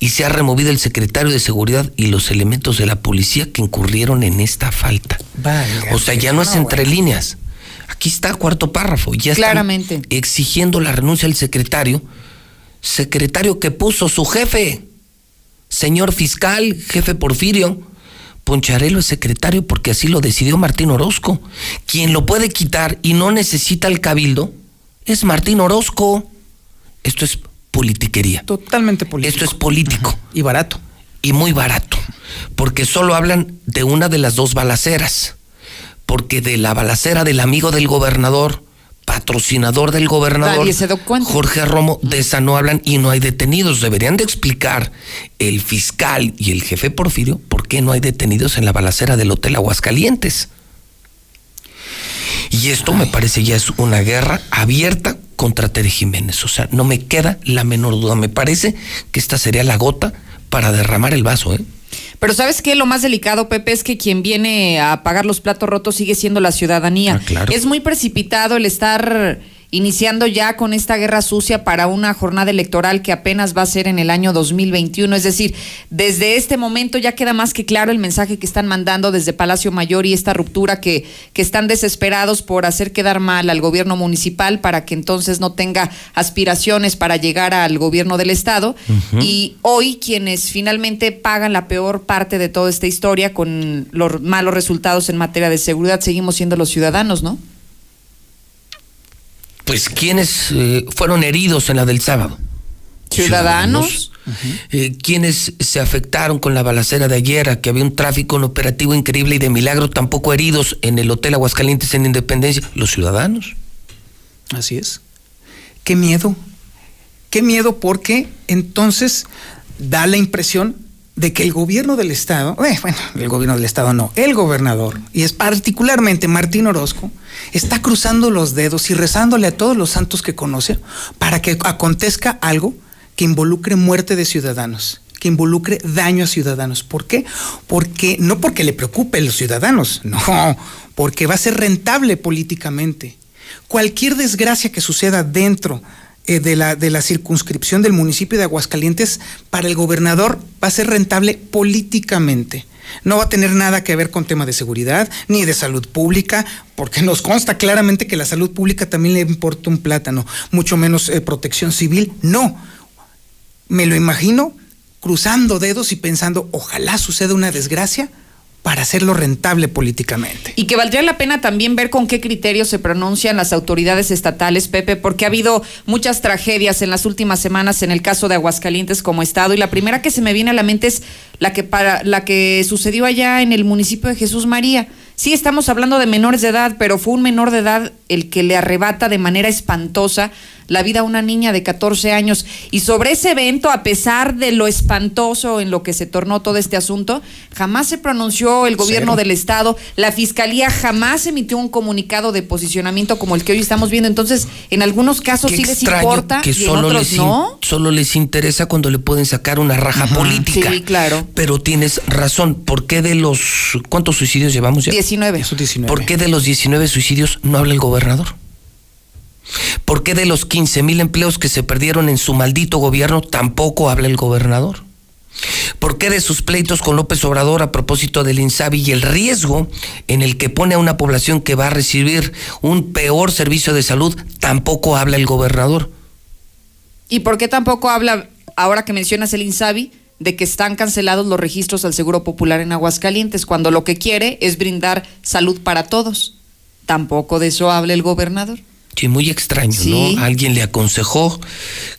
[0.00, 4.24] y sea removido el secretario de Seguridad y los elementos de la policía que incurrieron
[4.24, 5.18] en esta falta.
[5.92, 7.36] O sea, ya no es entre líneas.
[7.86, 9.14] Aquí está cuarto párrafo.
[9.14, 10.02] Ya están Claramente.
[10.10, 12.02] exigiendo la renuncia del secretario.
[12.80, 14.82] Secretario que puso su jefe.
[15.68, 17.82] Señor fiscal, jefe Porfirio.
[18.48, 21.38] Poncharelo es secretario porque así lo decidió Martín Orozco.
[21.84, 24.54] Quien lo puede quitar y no necesita el cabildo
[25.04, 26.26] es Martín Orozco.
[27.02, 27.38] Esto es
[27.70, 28.42] politiquería.
[28.46, 29.34] Totalmente político.
[29.34, 30.18] Esto es político.
[30.32, 30.80] Y barato.
[31.20, 31.98] Y muy barato.
[32.56, 35.34] Porque solo hablan de una de las dos balaceras.
[36.06, 38.64] Porque de la balacera del amigo del gobernador,
[39.08, 41.30] patrocinador del gobernador, Nadie se dio cuenta.
[41.30, 43.80] Jorge Romo, de esa no hablan y no hay detenidos.
[43.80, 44.92] Deberían de explicar
[45.38, 49.30] el fiscal y el jefe Porfirio por qué no hay detenidos en la balacera del
[49.30, 50.50] Hotel Aguascalientes.
[52.50, 56.44] Y esto me parece ya es una guerra abierta contra Tere Jiménez.
[56.44, 58.14] O sea, no me queda la menor duda.
[58.14, 58.74] Me parece
[59.10, 60.12] que esta sería la gota
[60.50, 61.60] para derramar el vaso, ¿eh?
[62.18, 62.74] Pero ¿sabes qué?
[62.74, 66.40] Lo más delicado, Pepe, es que quien viene a pagar los platos rotos sigue siendo
[66.40, 67.20] la ciudadanía.
[67.20, 67.52] Ah, claro.
[67.52, 69.38] Es muy precipitado el estar
[69.70, 73.86] iniciando ya con esta guerra sucia para una jornada electoral que apenas va a ser
[73.86, 75.14] en el año 2021.
[75.14, 75.54] Es decir,
[75.90, 79.70] desde este momento ya queda más que claro el mensaje que están mandando desde Palacio
[79.70, 81.04] Mayor y esta ruptura que,
[81.34, 85.90] que están desesperados por hacer quedar mal al gobierno municipal para que entonces no tenga
[86.14, 88.74] aspiraciones para llegar al gobierno del Estado.
[89.20, 94.54] Y hoy quienes finalmente pagan la peor parte de toda esta historia con los malos
[94.54, 97.38] resultados en materia de seguridad seguimos siendo los ciudadanos, ¿no?
[99.68, 102.38] Pues quienes eh, fueron heridos en la del sábado.
[103.10, 104.12] Ciudadanos.
[104.70, 108.94] Eh, quienes se afectaron con la balacera de ayer, que había un tráfico en operativo
[108.94, 113.56] increíble y de milagro, tampoco heridos en el Hotel Aguascalientes en Independencia, los ciudadanos.
[114.54, 115.00] Así es.
[115.84, 116.34] Qué miedo.
[117.30, 119.26] Qué miedo porque entonces
[119.78, 120.76] da la impresión
[121.18, 125.00] de que el gobierno del estado, eh, bueno, el gobierno del estado no, el gobernador,
[125.12, 127.10] y es particularmente Martín Orozco,
[127.52, 130.78] está cruzando los dedos y rezándole a todos los santos que conoce
[131.18, 132.72] para que acontezca algo
[133.16, 136.84] que involucre muerte de ciudadanos, que involucre daño a ciudadanos.
[136.84, 137.24] ¿Por qué?
[137.66, 140.20] Porque no porque le preocupe a los ciudadanos, no,
[140.94, 143.18] porque va a ser rentable políticamente.
[143.66, 145.82] Cualquier desgracia que suceda dentro
[146.28, 149.18] eh, de, la, de la circunscripción del municipio de Aguascalientes,
[149.50, 152.66] para el gobernador va a ser rentable políticamente.
[153.04, 156.46] No va a tener nada que ver con tema de seguridad ni de salud pública,
[156.76, 161.08] porque nos consta claramente que la salud pública también le importa un plátano, mucho menos
[161.08, 162.12] eh, protección civil.
[162.22, 162.56] No,
[163.68, 164.54] me lo imagino
[165.00, 168.10] cruzando dedos y pensando, ojalá suceda una desgracia
[168.68, 170.52] para hacerlo rentable políticamente.
[170.54, 174.68] Y que valdría la pena también ver con qué criterios se pronuncian las autoridades estatales,
[174.68, 179.02] Pepe, porque ha habido muchas tragedias en las últimas semanas en el caso de Aguascalientes
[179.02, 179.54] como estado.
[179.54, 181.02] Y la primera que se me viene a la mente es
[181.38, 184.88] la que para la que sucedió allá en el municipio de Jesús María.
[185.14, 188.42] Sí, estamos hablando de menores de edad, pero fue un menor de edad el que
[188.42, 190.32] le arrebata de manera espantosa
[190.68, 192.46] la vida a una niña de 14 años.
[192.70, 196.58] Y sobre ese evento, a pesar de lo espantoso en lo que se tornó todo
[196.58, 197.22] este asunto,
[197.54, 203.18] jamás se pronunció el gobierno del Estado, la Fiscalía jamás emitió un comunicado de posicionamiento
[203.18, 204.08] como el que hoy estamos viendo.
[204.08, 207.58] Entonces, en algunos casos Qué sí les importa que y en solo otros les, no.
[207.62, 210.70] solo les interesa cuando le pueden sacar una raja política.
[210.70, 211.26] Sí, claro.
[211.34, 212.54] Pero tienes razón.
[212.54, 213.78] ¿Por qué de los.
[213.88, 214.92] ¿Cuántos suicidios llevamos ya?
[214.92, 215.42] 19.
[215.86, 217.80] ¿Por qué de los 19 suicidios no habla el
[219.84, 223.90] ¿Por qué de los 15 mil empleos que se perdieron en su maldito gobierno tampoco
[223.90, 224.84] habla el gobernador?
[225.78, 229.68] ¿Por qué de sus pleitos con López Obrador a propósito del INSABI y el riesgo
[230.08, 233.82] en el que pone a una población que va a recibir un peor servicio de
[233.82, 235.90] salud tampoco habla el gobernador?
[237.08, 241.38] ¿Y por qué tampoco habla, ahora que mencionas el INSABI, de que están cancelados los
[241.38, 246.37] registros al Seguro Popular en Aguascalientes, cuando lo que quiere es brindar salud para todos?
[246.88, 248.58] Tampoco de eso habla el gobernador.
[248.96, 250.14] Sí, muy extraño, Sí.
[250.16, 250.22] ¿no?
[250.24, 251.38] Alguien le aconsejó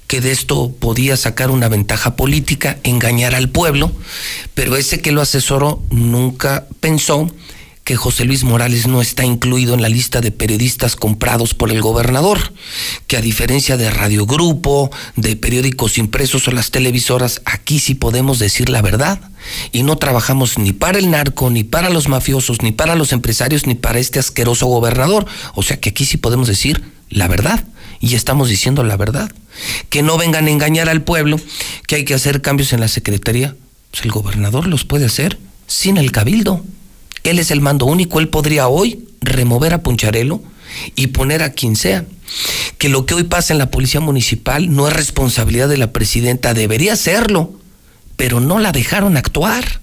[0.07, 3.91] que de esto podía sacar una ventaja política, engañar al pueblo,
[4.55, 7.29] pero ese que lo asesoró nunca pensó
[7.89, 11.81] que José Luis Morales no está incluido en la lista de periodistas comprados por el
[11.81, 12.53] gobernador,
[13.07, 18.37] que a diferencia de Radio Grupo, de periódicos impresos o las televisoras, aquí sí podemos
[18.37, 19.19] decir la verdad
[19.71, 23.65] y no trabajamos ni para el narco, ni para los mafiosos, ni para los empresarios,
[23.65, 25.25] ni para este asqueroso gobernador.
[25.55, 27.65] O sea que aquí sí podemos decir la verdad
[27.99, 29.31] y estamos diciendo la verdad.
[29.89, 31.39] Que no vengan a engañar al pueblo,
[31.87, 33.55] que hay que hacer cambios en la Secretaría.
[33.89, 36.63] Pues el gobernador los puede hacer sin el cabildo.
[37.29, 40.41] Él es el mando único, él podría hoy remover a Puncharelo
[40.95, 42.05] y poner a quien sea.
[42.77, 46.53] Que lo que hoy pasa en la policía municipal no es responsabilidad de la presidenta,
[46.53, 47.53] debería serlo,
[48.15, 49.81] pero no la dejaron actuar.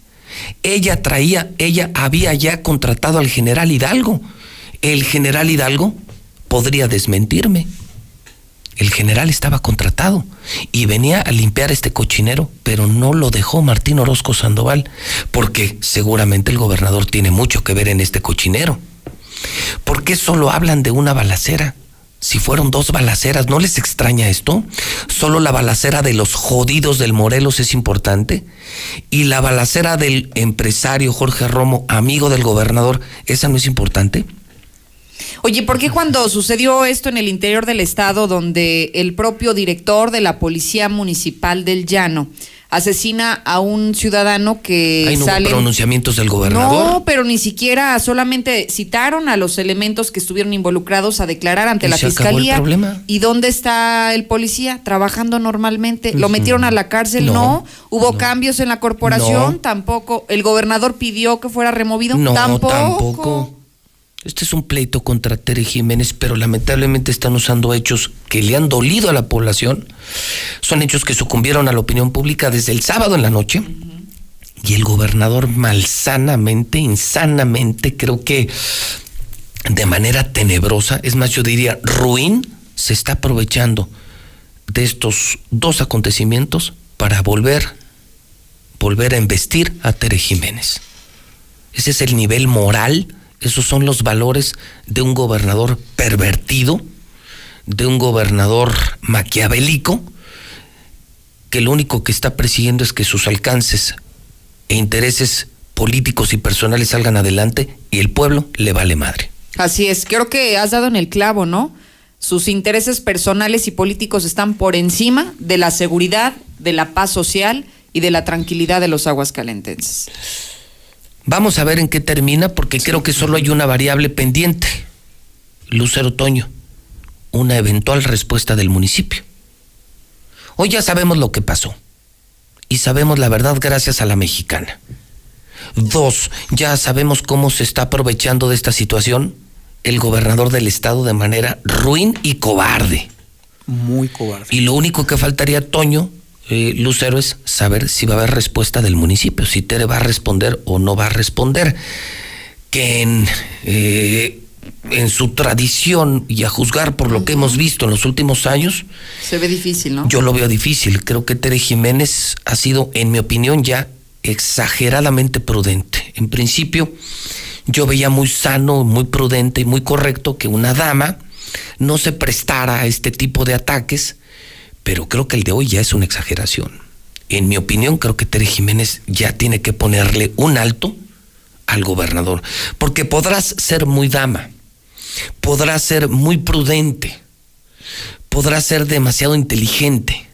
[0.62, 4.20] Ella traía, ella había ya contratado al general Hidalgo.
[4.82, 5.94] El general Hidalgo
[6.48, 7.66] podría desmentirme.
[8.76, 10.24] El general estaba contratado
[10.72, 14.88] y venía a limpiar este cochinero, pero no lo dejó Martín Orozco Sandoval,
[15.30, 18.78] porque seguramente el gobernador tiene mucho que ver en este cochinero.
[19.84, 21.74] ¿Por qué solo hablan de una balacera?
[22.18, 24.64] Si fueron dos balaceras, ¿no les extraña esto?
[25.06, 28.44] Solo la balacera de los jodidos del Morelos es importante.
[29.10, 34.24] Y la balacera del empresario Jorge Romo, amigo del gobernador, ¿esa no es importante?
[35.42, 40.10] Oye, ¿por qué cuando sucedió esto en el interior del estado, donde el propio director
[40.10, 42.28] de la Policía Municipal del Llano
[42.68, 45.48] asesina a un ciudadano que Hay no hubo sale...
[45.48, 46.86] pronunciamientos del gobernador.
[46.92, 51.86] No, pero ni siquiera solamente citaron a los elementos que estuvieron involucrados a declarar ante
[51.86, 52.56] Y la se acabó el fiscalía.
[52.56, 53.02] problema.
[53.06, 54.80] ¿Y dónde está el policía?
[54.82, 56.12] Trabajando normalmente.
[56.14, 57.26] ¿Lo metieron a la cárcel?
[57.26, 57.32] No.
[57.34, 59.60] No, ¿Hubo cambios en la corporación?
[59.60, 60.26] Tampoco.
[60.28, 62.16] ¿El gobernador pidió que fuera removido?
[62.18, 62.68] No, tampoco.
[62.72, 63.52] tampoco.
[64.26, 68.68] Este es un pleito contra Tere Jiménez, pero lamentablemente están usando hechos que le han
[68.68, 69.86] dolido a la población.
[70.60, 73.62] Son hechos que sucumbieron a la opinión pública desde el sábado en la noche.
[74.64, 78.48] Y el gobernador malsanamente, insanamente, creo que
[79.70, 82.44] de manera tenebrosa, es más, yo diría ruin,
[82.74, 83.88] se está aprovechando
[84.66, 87.76] de estos dos acontecimientos para volver,
[88.80, 90.80] volver a investir a Tere Jiménez.
[91.72, 93.06] Ese es el nivel moral,
[93.40, 94.54] esos son los valores
[94.86, 96.80] de un gobernador pervertido,
[97.66, 100.02] de un gobernador maquiavélico,
[101.50, 103.94] que lo único que está persiguiendo es que sus alcances
[104.68, 109.30] e intereses políticos y personales salgan adelante y el pueblo le vale madre.
[109.58, 111.74] Así es, creo que has dado en el clavo, ¿no?
[112.18, 117.66] Sus intereses personales y políticos están por encima de la seguridad, de la paz social
[117.92, 120.08] y de la tranquilidad de los aguascalentenses.
[121.26, 124.68] Vamos a ver en qué termina, porque creo que solo hay una variable pendiente.
[125.68, 126.48] Lucero Toño,
[127.32, 129.22] una eventual respuesta del municipio.
[130.54, 131.74] Hoy ya sabemos lo que pasó.
[132.68, 134.78] Y sabemos la verdad gracias a la mexicana.
[135.74, 139.34] Dos, ya sabemos cómo se está aprovechando de esta situación
[139.82, 143.08] el gobernador del estado de manera ruin y cobarde.
[143.66, 144.46] Muy cobarde.
[144.50, 146.10] Y lo único que faltaría, Toño,
[146.48, 150.00] eh, Lucero, es saber si va a haber respuesta del municipio, si Tere va a
[150.00, 151.76] responder o no va a responder.
[152.70, 153.26] Que en,
[153.64, 154.40] eh,
[154.90, 158.84] en su tradición y a juzgar por lo que hemos visto en los últimos años,
[159.22, 160.08] Se ve difícil, ¿no?
[160.08, 161.04] yo lo veo difícil.
[161.04, 163.88] Creo que Tere Jiménez ha sido, en mi opinión, ya
[164.22, 166.12] exageradamente prudente.
[166.16, 166.92] En principio,
[167.66, 171.18] yo veía muy sano, muy prudente y muy correcto que una dama
[171.78, 174.16] no se prestara a este tipo de ataques,
[174.86, 176.70] pero creo que el de hoy ya es una exageración.
[177.28, 180.94] En mi opinión, creo que Tere Jiménez ya tiene que ponerle un alto
[181.66, 182.40] al gobernador,
[182.78, 184.48] porque podrás ser muy dama,
[185.40, 187.18] podrás ser muy prudente,
[188.28, 190.24] podrás ser demasiado inteligente,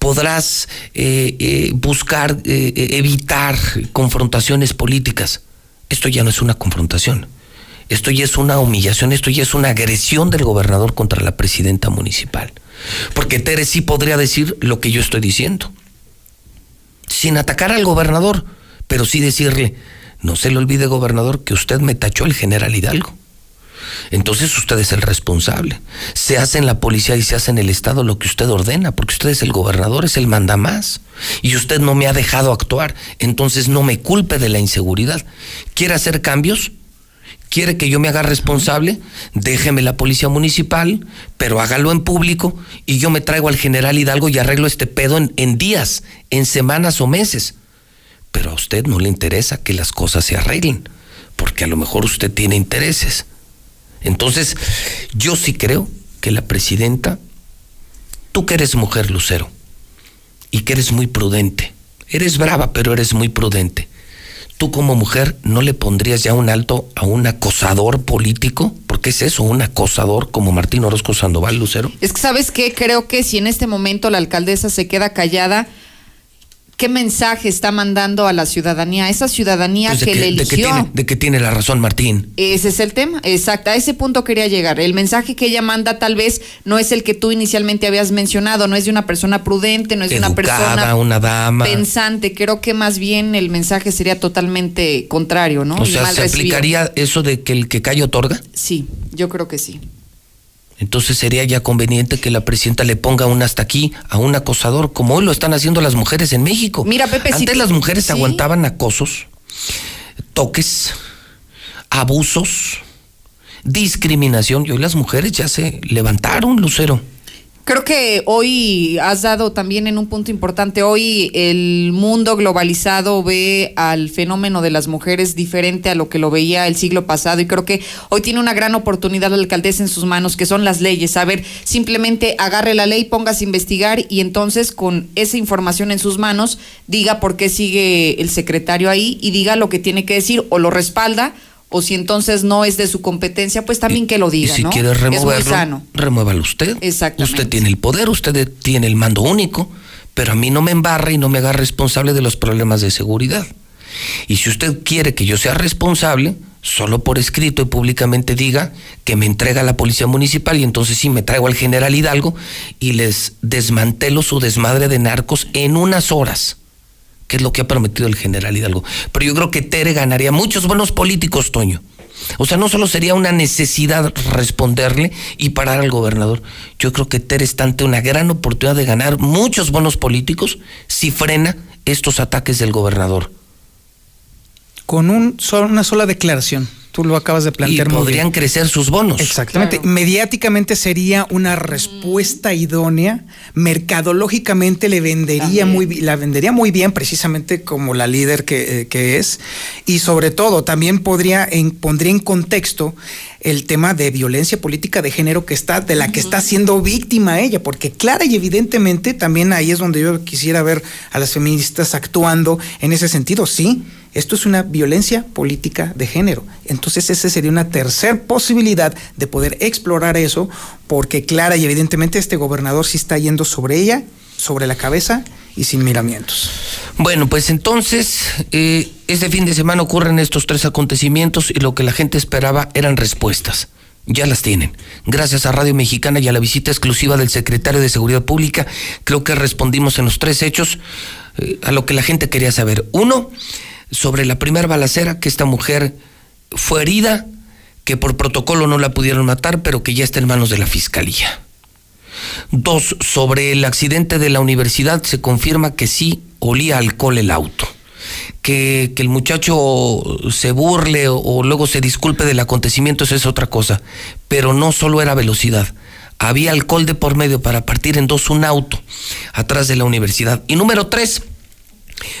[0.00, 3.56] podrás eh, eh, buscar eh, evitar
[3.92, 5.42] confrontaciones políticas.
[5.88, 7.28] Esto ya no es una confrontación.
[7.88, 11.90] Esto ya es una humillación, esto ya es una agresión del gobernador contra la presidenta
[11.90, 12.52] municipal.
[13.14, 15.72] Porque Tere sí podría decir lo que yo estoy diciendo.
[17.06, 18.44] Sin atacar al gobernador,
[18.86, 19.74] pero sí decirle,
[20.20, 23.14] no se le olvide, gobernador, que usted me tachó el general Hidalgo.
[24.10, 25.80] Entonces usted es el responsable.
[26.14, 28.92] Se hace en la policía y se hace en el Estado lo que usted ordena,
[28.92, 31.00] porque usted es el gobernador, es el mandamás.
[31.42, 35.24] Y usted no me ha dejado actuar, entonces no me culpe de la inseguridad.
[35.74, 36.72] ¿Quiere hacer cambios?
[37.48, 38.98] Quiere que yo me haga responsable,
[39.34, 44.28] déjeme la policía municipal, pero hágalo en público y yo me traigo al general Hidalgo
[44.28, 47.54] y arreglo este pedo en, en, días, en semanas o meses.
[48.30, 50.88] Pero a usted no le interesa que las cosas se arreglen,
[51.36, 53.26] porque a lo mejor usted tiene intereses.
[54.02, 54.56] Entonces,
[55.14, 55.88] yo sí creo
[56.20, 57.18] que la presidenta,
[58.32, 59.50] tú que eres mujer, Lucero,
[60.50, 61.72] y que eres muy prudente,
[62.08, 63.88] eres brava, pero eres muy prudente
[64.58, 68.74] tú como mujer no le pondrías ya un alto a un acosador político?
[68.86, 71.90] Porque es eso, un acosador como Martín Orozco Sandoval, Lucero.
[72.00, 72.74] Es que, ¿sabes qué?
[72.74, 75.68] Creo que si en este momento la alcaldesa se queda callada,
[76.78, 79.08] ¿Qué mensaje está mandando a la ciudadanía?
[79.08, 80.44] Esa ciudadanía pues que, le eligió.
[80.44, 82.32] De que, tiene, de que tiene la razón Martín.
[82.36, 83.70] Ese es el tema, exacto.
[83.70, 84.78] A ese punto quería llegar.
[84.78, 88.68] El mensaje que ella manda tal vez no es el que tú inicialmente habías mencionado,
[88.68, 91.64] no es de una persona prudente, no es de una persona una dama.
[91.64, 92.32] pensante.
[92.32, 95.82] Creo que más bien el mensaje sería totalmente contrario, ¿no?
[95.82, 98.40] O sea, ¿se aplicaría eso de que el que cae otorga?
[98.54, 99.80] Sí, yo creo que sí.
[100.78, 104.92] Entonces sería ya conveniente que la presidenta le ponga un hasta aquí a un acosador,
[104.92, 106.84] como hoy lo están haciendo las mujeres en México.
[106.84, 109.26] Mira, Pepe, Antes las mujeres aguantaban acosos,
[110.34, 110.92] toques,
[111.90, 112.78] abusos,
[113.64, 117.00] discriminación, y hoy las mujeres ya se levantaron, Lucero.
[117.68, 120.82] Creo que hoy has dado también en un punto importante.
[120.82, 126.30] Hoy el mundo globalizado ve al fenómeno de las mujeres diferente a lo que lo
[126.30, 129.90] veía el siglo pasado y creo que hoy tiene una gran oportunidad la alcaldesa en
[129.90, 131.18] sus manos, que son las leyes.
[131.18, 135.98] A ver, simplemente agarre la ley, póngase a investigar y entonces con esa información en
[135.98, 140.14] sus manos diga por qué sigue el secretario ahí y diga lo que tiene que
[140.14, 141.34] decir o lo respalda
[141.70, 144.52] o si entonces no es de su competencia, pues también que lo diga.
[144.52, 144.70] Y si ¿no?
[144.70, 146.76] quiere removerlo, remuévalo usted.
[146.80, 147.32] Exactamente.
[147.32, 149.68] Usted tiene el poder, usted tiene el mando único,
[150.14, 152.90] pero a mí no me embarre y no me haga responsable de los problemas de
[152.90, 153.46] seguridad.
[154.26, 158.72] Y si usted quiere que yo sea responsable, solo por escrito y públicamente diga
[159.04, 162.34] que me entrega a la policía municipal y entonces sí me traigo al general Hidalgo
[162.80, 166.56] y les desmantelo su desmadre de narcos en unas horas
[167.28, 168.82] que es lo que ha prometido el general Hidalgo.
[169.12, 171.80] Pero yo creo que Tere ganaría muchos buenos políticos, Toño.
[172.38, 176.42] O sea, no solo sería una necesidad responderle y parar al gobernador.
[176.78, 180.58] Yo creo que Tere está ante una gran oportunidad de ganar muchos buenos políticos
[180.88, 183.30] si frena estos ataques del gobernador.
[184.86, 187.88] Con un, una sola declaración tú lo acabas de plantear.
[187.88, 189.20] Y podrían crecer sus bonos.
[189.20, 189.80] Exactamente.
[189.82, 193.24] Mediáticamente sería una respuesta idónea.
[193.54, 199.40] Mercadológicamente le vendería muy, la vendería muy bien, precisamente como la líder que, eh, es.
[199.86, 202.94] Y sobre todo, también podría en, pondría en contexto
[203.40, 207.40] el tema de violencia política de género que está, de la que está siendo víctima
[207.40, 211.94] ella, porque clara y evidentemente también ahí es donde yo quisiera ver a las feministas
[211.94, 213.46] actuando en ese sentido.
[213.46, 213.84] Sí,
[214.14, 216.44] esto es una violencia política de género.
[216.64, 220.48] Entonces, esa sería una tercera posibilidad de poder explorar eso,
[220.86, 224.02] porque clara y evidentemente este gobernador sí está yendo sobre ella,
[224.36, 225.24] sobre la cabeza
[225.56, 226.50] y sin miramientos.
[226.96, 228.20] Bueno, pues entonces,
[228.52, 232.68] eh, este fin de semana ocurren estos tres acontecimientos y lo que la gente esperaba
[232.74, 233.68] eran respuestas.
[234.06, 234.74] Ya las tienen.
[235.04, 238.66] Gracias a Radio Mexicana y a la visita exclusiva del secretario de Seguridad Pública,
[239.04, 240.78] creo que respondimos en los tres hechos
[241.36, 242.86] eh, a lo que la gente quería saber.
[242.92, 243.30] Uno,
[243.90, 245.94] sobre la primera balacera, que esta mujer
[246.52, 247.26] fue herida,
[247.84, 250.66] que por protocolo no la pudieron matar, pero que ya está en manos de la
[250.66, 251.40] fiscalía.
[252.50, 257.66] Dos, sobre el accidente de la universidad se confirma que sí olía alcohol el auto.
[258.42, 263.46] Que, el muchacho se burle o, o, luego se disculpe del acontecimiento, eso es otra
[263.46, 263.80] cosa.
[264.28, 265.74] Pero no solo era velocidad,
[266.18, 268.80] había alcohol de por medio para partir en dos un auto
[269.32, 270.42] atrás de la universidad.
[270.46, 271.22] Y número tres,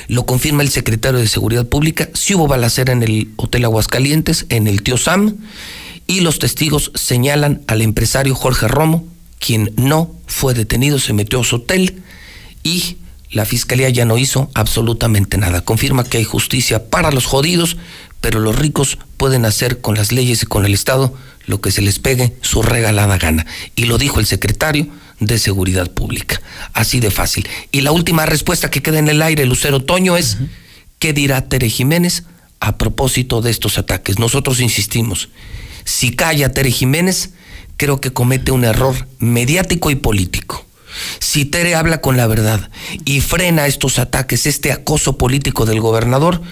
[0.08, 2.08] lo confirma el secretario de Seguridad Pública.
[2.14, 5.36] Si hubo balacera en el Hotel Aguascalientes, en el Tío Sam,
[6.06, 9.06] y los testigos señalan al empresario Jorge Romo,
[9.38, 12.02] quien no fue detenido, se metió a su hotel
[12.62, 12.96] y
[13.30, 15.60] la fiscalía ya no hizo absolutamente nada.
[15.60, 17.76] Confirma que hay justicia para los jodidos,
[18.20, 21.14] pero los ricos pueden hacer con las leyes y con el Estado
[21.46, 23.46] lo que se les pegue su regalada gana.
[23.76, 24.88] Y lo dijo el secretario
[25.20, 26.40] de Seguridad Pública.
[26.72, 27.48] Así de fácil.
[27.72, 30.38] Y la última respuesta que queda en el aire, Lucero Toño, es,
[30.98, 32.24] ¿qué dirá Tere Jiménez
[32.60, 34.18] a propósito de estos ataques?
[34.18, 35.28] Nosotros insistimos,
[35.84, 37.30] si calla Tere Jiménez,
[37.76, 40.64] creo que comete un error mediático y político.
[41.20, 42.70] Si Tere habla con la verdad
[43.04, 46.42] y frena estos ataques, este acoso político del gobernador,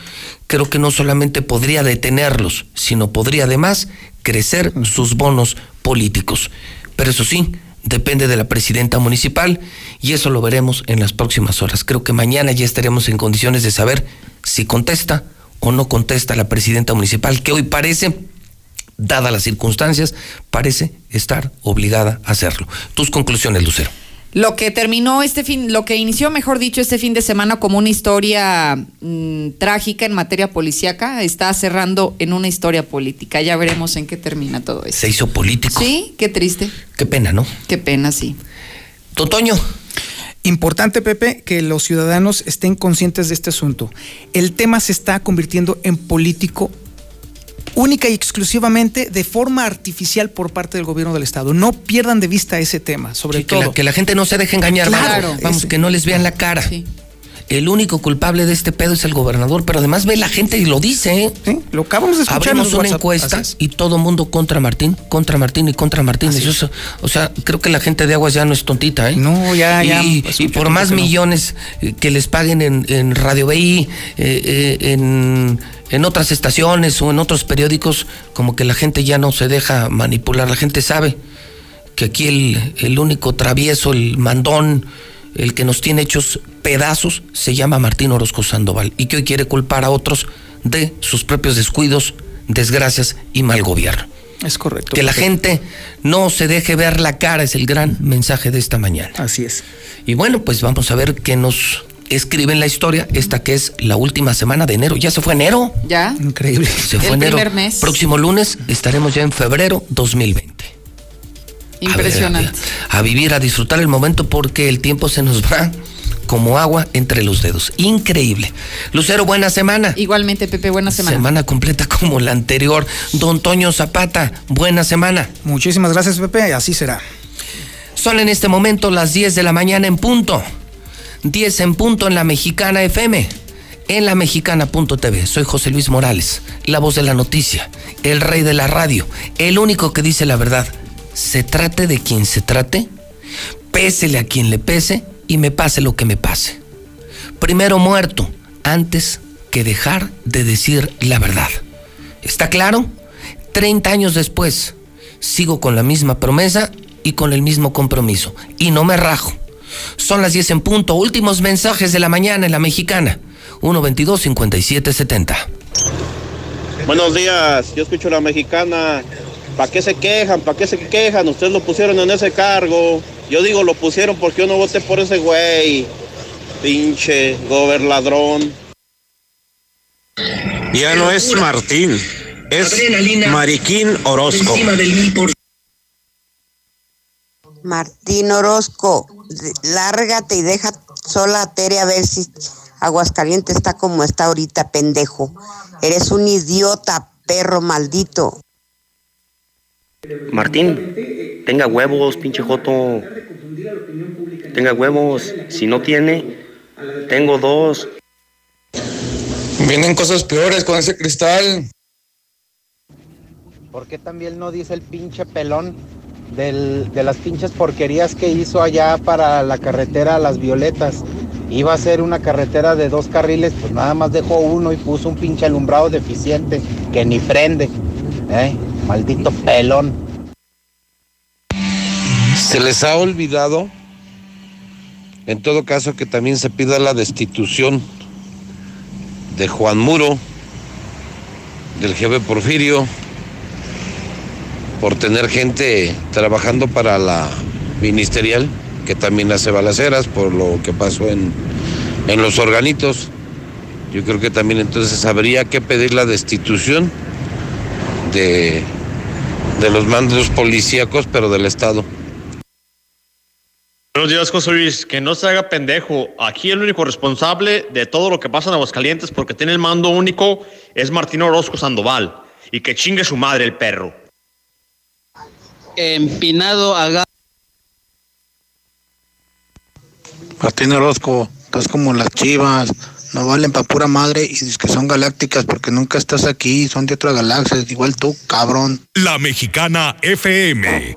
[0.46, 3.88] creo que no solamente podría detenerlos, sino podría además
[4.22, 6.50] crecer sus bonos políticos.
[6.94, 7.52] Pero eso sí,
[7.86, 9.60] depende de la presidenta municipal
[10.00, 11.84] y eso lo veremos en las próximas horas.
[11.84, 14.06] Creo que mañana ya estaremos en condiciones de saber
[14.42, 15.24] si contesta
[15.60, 18.18] o no contesta la presidenta municipal, que hoy parece,
[18.98, 20.14] dadas las circunstancias,
[20.50, 22.68] parece estar obligada a hacerlo.
[22.94, 23.90] Tus conclusiones, Lucero.
[24.32, 27.78] Lo que terminó este fin, lo que inició, mejor dicho, este fin de semana como
[27.78, 33.40] una historia mm, trágica en materia policíaca, está cerrando en una historia política.
[33.40, 34.98] Ya veremos en qué termina todo eso.
[34.98, 35.80] Se hizo político.
[35.80, 36.70] Sí, qué triste.
[36.96, 37.46] Qué pena, ¿no?
[37.66, 38.36] Qué pena, sí.
[39.14, 39.58] Totoño.
[40.42, 43.90] Importante, Pepe, que los ciudadanos estén conscientes de este asunto.
[44.32, 46.70] El tema se está convirtiendo en político
[47.74, 51.54] única y exclusivamente de forma artificial por parte del gobierno del estado.
[51.54, 53.66] No pierdan de vista ese tema, sobre Sí, que, todo.
[53.68, 54.88] la, que la gente no se deje engañar.
[54.88, 55.68] Claro, vamos, vamos, ese.
[55.68, 56.62] que no les vean la cara.
[57.48, 60.64] El único culpable de este pedo es el gobernador, pero además ve la gente y
[60.64, 61.32] lo dice.
[61.44, 61.60] ¿eh?
[61.70, 65.68] lo acabamos de escuchar Abrimos una WhatsApp, encuesta y todo mundo contra Martín, contra Martín
[65.68, 66.30] y contra Martín.
[67.02, 69.16] O sea, creo que la gente de Aguas ya no es tontita, ¿eh?
[69.16, 72.84] No, ya, ya, Y, pues, y por más que millones eh, que les paguen en,
[72.88, 78.64] en Radio BI, eh, eh, en, en otras estaciones o en otros periódicos, como que
[78.64, 80.48] la gente ya no se deja manipular.
[80.50, 81.16] La gente sabe
[81.94, 84.86] que aquí el, el único travieso, el mandón,
[85.38, 89.44] el que nos tiene hechos pedazos, se llama Martín Orozco Sandoval y que hoy quiere
[89.44, 90.26] culpar a otros
[90.64, 92.14] de sus propios descuidos,
[92.48, 94.06] desgracias y mal gobierno.
[94.44, 94.94] Es correcto.
[94.94, 95.60] Que la gente
[96.02, 99.12] no se deje ver la cara es el gran mensaje de esta mañana.
[99.16, 99.64] Así es.
[100.04, 103.72] Y bueno, pues vamos a ver qué nos escribe en la historia, esta que es
[103.78, 104.96] la última semana de enero.
[104.96, 105.72] Ya se fue enero.
[105.88, 106.14] Ya.
[106.20, 106.66] Increíble.
[106.66, 107.36] Se fue El enero.
[107.36, 107.76] primer mes.
[107.76, 110.75] Próximo lunes estaremos ya en febrero 2020.
[111.76, 112.58] A ver, Impresionante.
[112.90, 115.70] A, a vivir, a disfrutar el momento porque el tiempo se nos va
[116.26, 117.72] como agua entre los dedos.
[117.76, 118.52] Increíble.
[118.92, 119.94] Lucero, buena semana.
[119.96, 121.16] Igualmente, Pepe, buena semana.
[121.16, 122.86] Semana completa como la anterior.
[123.12, 125.28] Don Toño Zapata, buena semana.
[125.44, 126.52] Muchísimas gracias, Pepe.
[126.52, 127.00] Así será.
[127.94, 130.42] Son en este momento las 10 de la mañana en punto.
[131.22, 133.28] 10 en punto en la Mexicana FM.
[133.88, 135.26] En la mexicana.tv.
[135.26, 137.70] Soy José Luis Morales, la voz de la noticia,
[138.02, 139.06] el rey de la radio,
[139.38, 140.66] el único que dice la verdad.
[141.16, 142.88] Se trate de quien se trate,
[143.72, 146.60] pésele a quien le pese y me pase lo que me pase.
[147.38, 148.28] Primero muerto,
[148.64, 149.20] antes
[149.50, 151.48] que dejar de decir la verdad.
[152.20, 152.84] ¿Está claro?
[153.52, 154.74] 30 años después,
[155.18, 156.70] sigo con la misma promesa
[157.02, 158.34] y con el mismo compromiso.
[158.58, 159.32] Y no me rajo.
[159.96, 160.96] Son las 10 en punto.
[160.96, 163.20] Últimos mensajes de la mañana en la mexicana.
[163.62, 165.34] 122-5770.
[166.86, 169.02] Buenos días, yo escucho la mexicana.
[169.56, 170.40] ¿Para qué se quejan?
[170.42, 171.28] ¿Para qué se quejan?
[171.28, 173.02] Ustedes lo pusieron en ese cargo.
[173.30, 175.86] Yo digo, lo pusieron porque yo no voté por ese güey.
[176.62, 178.52] Pinche gobernadrón.
[180.72, 181.98] Ya no es Martín,
[182.50, 184.54] es Mariquín Orozco.
[187.62, 189.06] Martín Orozco,
[189.62, 190.72] lárgate y deja
[191.04, 192.26] sola a Tere a ver si
[192.80, 195.32] Aguascalientes está como está ahorita, pendejo.
[195.82, 198.40] Eres un idiota, perro maldito.
[200.32, 200.80] Martín,
[201.44, 203.04] tenga huevos, pinche Joto.
[204.52, 205.34] Tenga huevos.
[205.48, 206.24] Si no tiene,
[207.08, 207.88] tengo dos.
[209.68, 211.68] Vienen cosas peores con ese cristal.
[213.70, 215.74] ¿Por qué también no dice el pinche pelón
[216.34, 221.04] del- de las pinches porquerías que hizo allá para la carretera Las Violetas?
[221.50, 225.08] Iba a ser una carretera de dos carriles, pues nada más dejó uno y puso
[225.10, 226.60] un pinche alumbrado deficiente
[226.92, 227.68] que ni prende.
[228.30, 228.56] ¿eh?
[228.86, 229.92] Maldito pelón.
[232.36, 233.68] Se les ha olvidado,
[235.26, 237.82] en todo caso, que también se pida la destitución
[239.36, 240.18] de Juan Muro,
[241.80, 242.86] del jefe Porfirio,
[244.80, 247.28] por tener gente trabajando para la
[247.80, 248.48] ministerial,
[248.86, 251.32] que también hace balaceras por lo que pasó en,
[252.06, 253.08] en los organitos.
[253.92, 256.90] Yo creo que también entonces habría que pedir la destitución
[258.12, 258.62] de,
[259.60, 261.84] de los mandos policíacos, pero del Estado.
[263.94, 264.84] Buenos días, José Luis.
[264.84, 266.08] Que no se haga pendejo.
[266.18, 269.88] Aquí el único responsable de todo lo que pasa en Aguascalientes porque tiene el mando
[269.88, 272.14] único es Martín Orozco Sandoval.
[272.50, 273.94] Y que chingue su madre el perro.
[275.76, 277.04] empinado a
[280.42, 282.70] Martín Orozco, estás como las chivas,
[283.16, 286.84] no valen pa' pura madre y dices que son galácticas porque nunca estás aquí, son
[286.84, 288.78] de otra galaxia, igual tú, cabrón.
[288.92, 290.96] La Mexicana FM.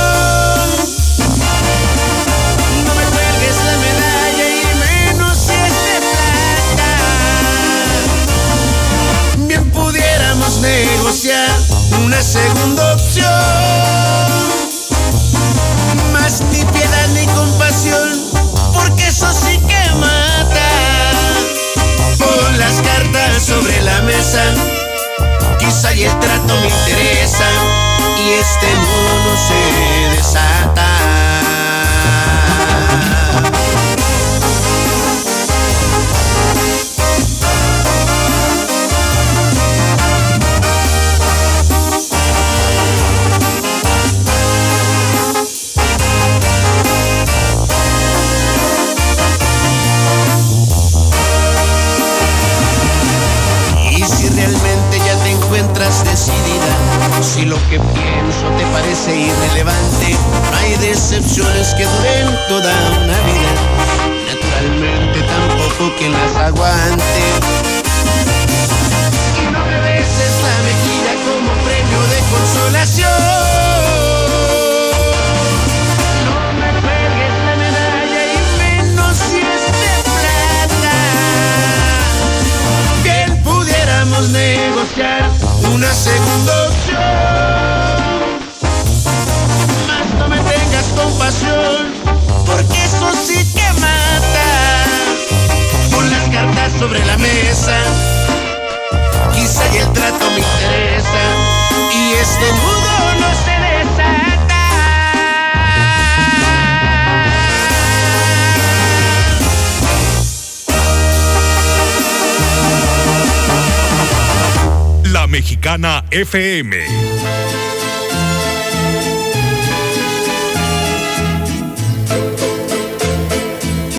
[10.61, 11.49] Negociar
[12.03, 13.27] una segunda opción.
[16.13, 18.19] Más ni piedad ni compasión,
[18.73, 20.69] porque eso sí que mata.
[22.19, 24.43] Pon las cartas sobre la mesa
[25.59, 27.45] quizá y el trato me interesa
[28.17, 30.87] y este mono se desata.
[57.71, 63.53] Que pienso te parece irrelevante, no hay decepciones que duren toda una vida.
[64.27, 67.23] Naturalmente tampoco que las aguante.
[69.39, 73.21] Y no me beses la mejilla como premio de consolación.
[76.27, 80.97] No me pegues la medalla y menos si es de plata.
[83.01, 85.23] Bien pudiéramos negociar
[85.73, 86.30] una segunda
[115.03, 117.80] La Mexicana FM.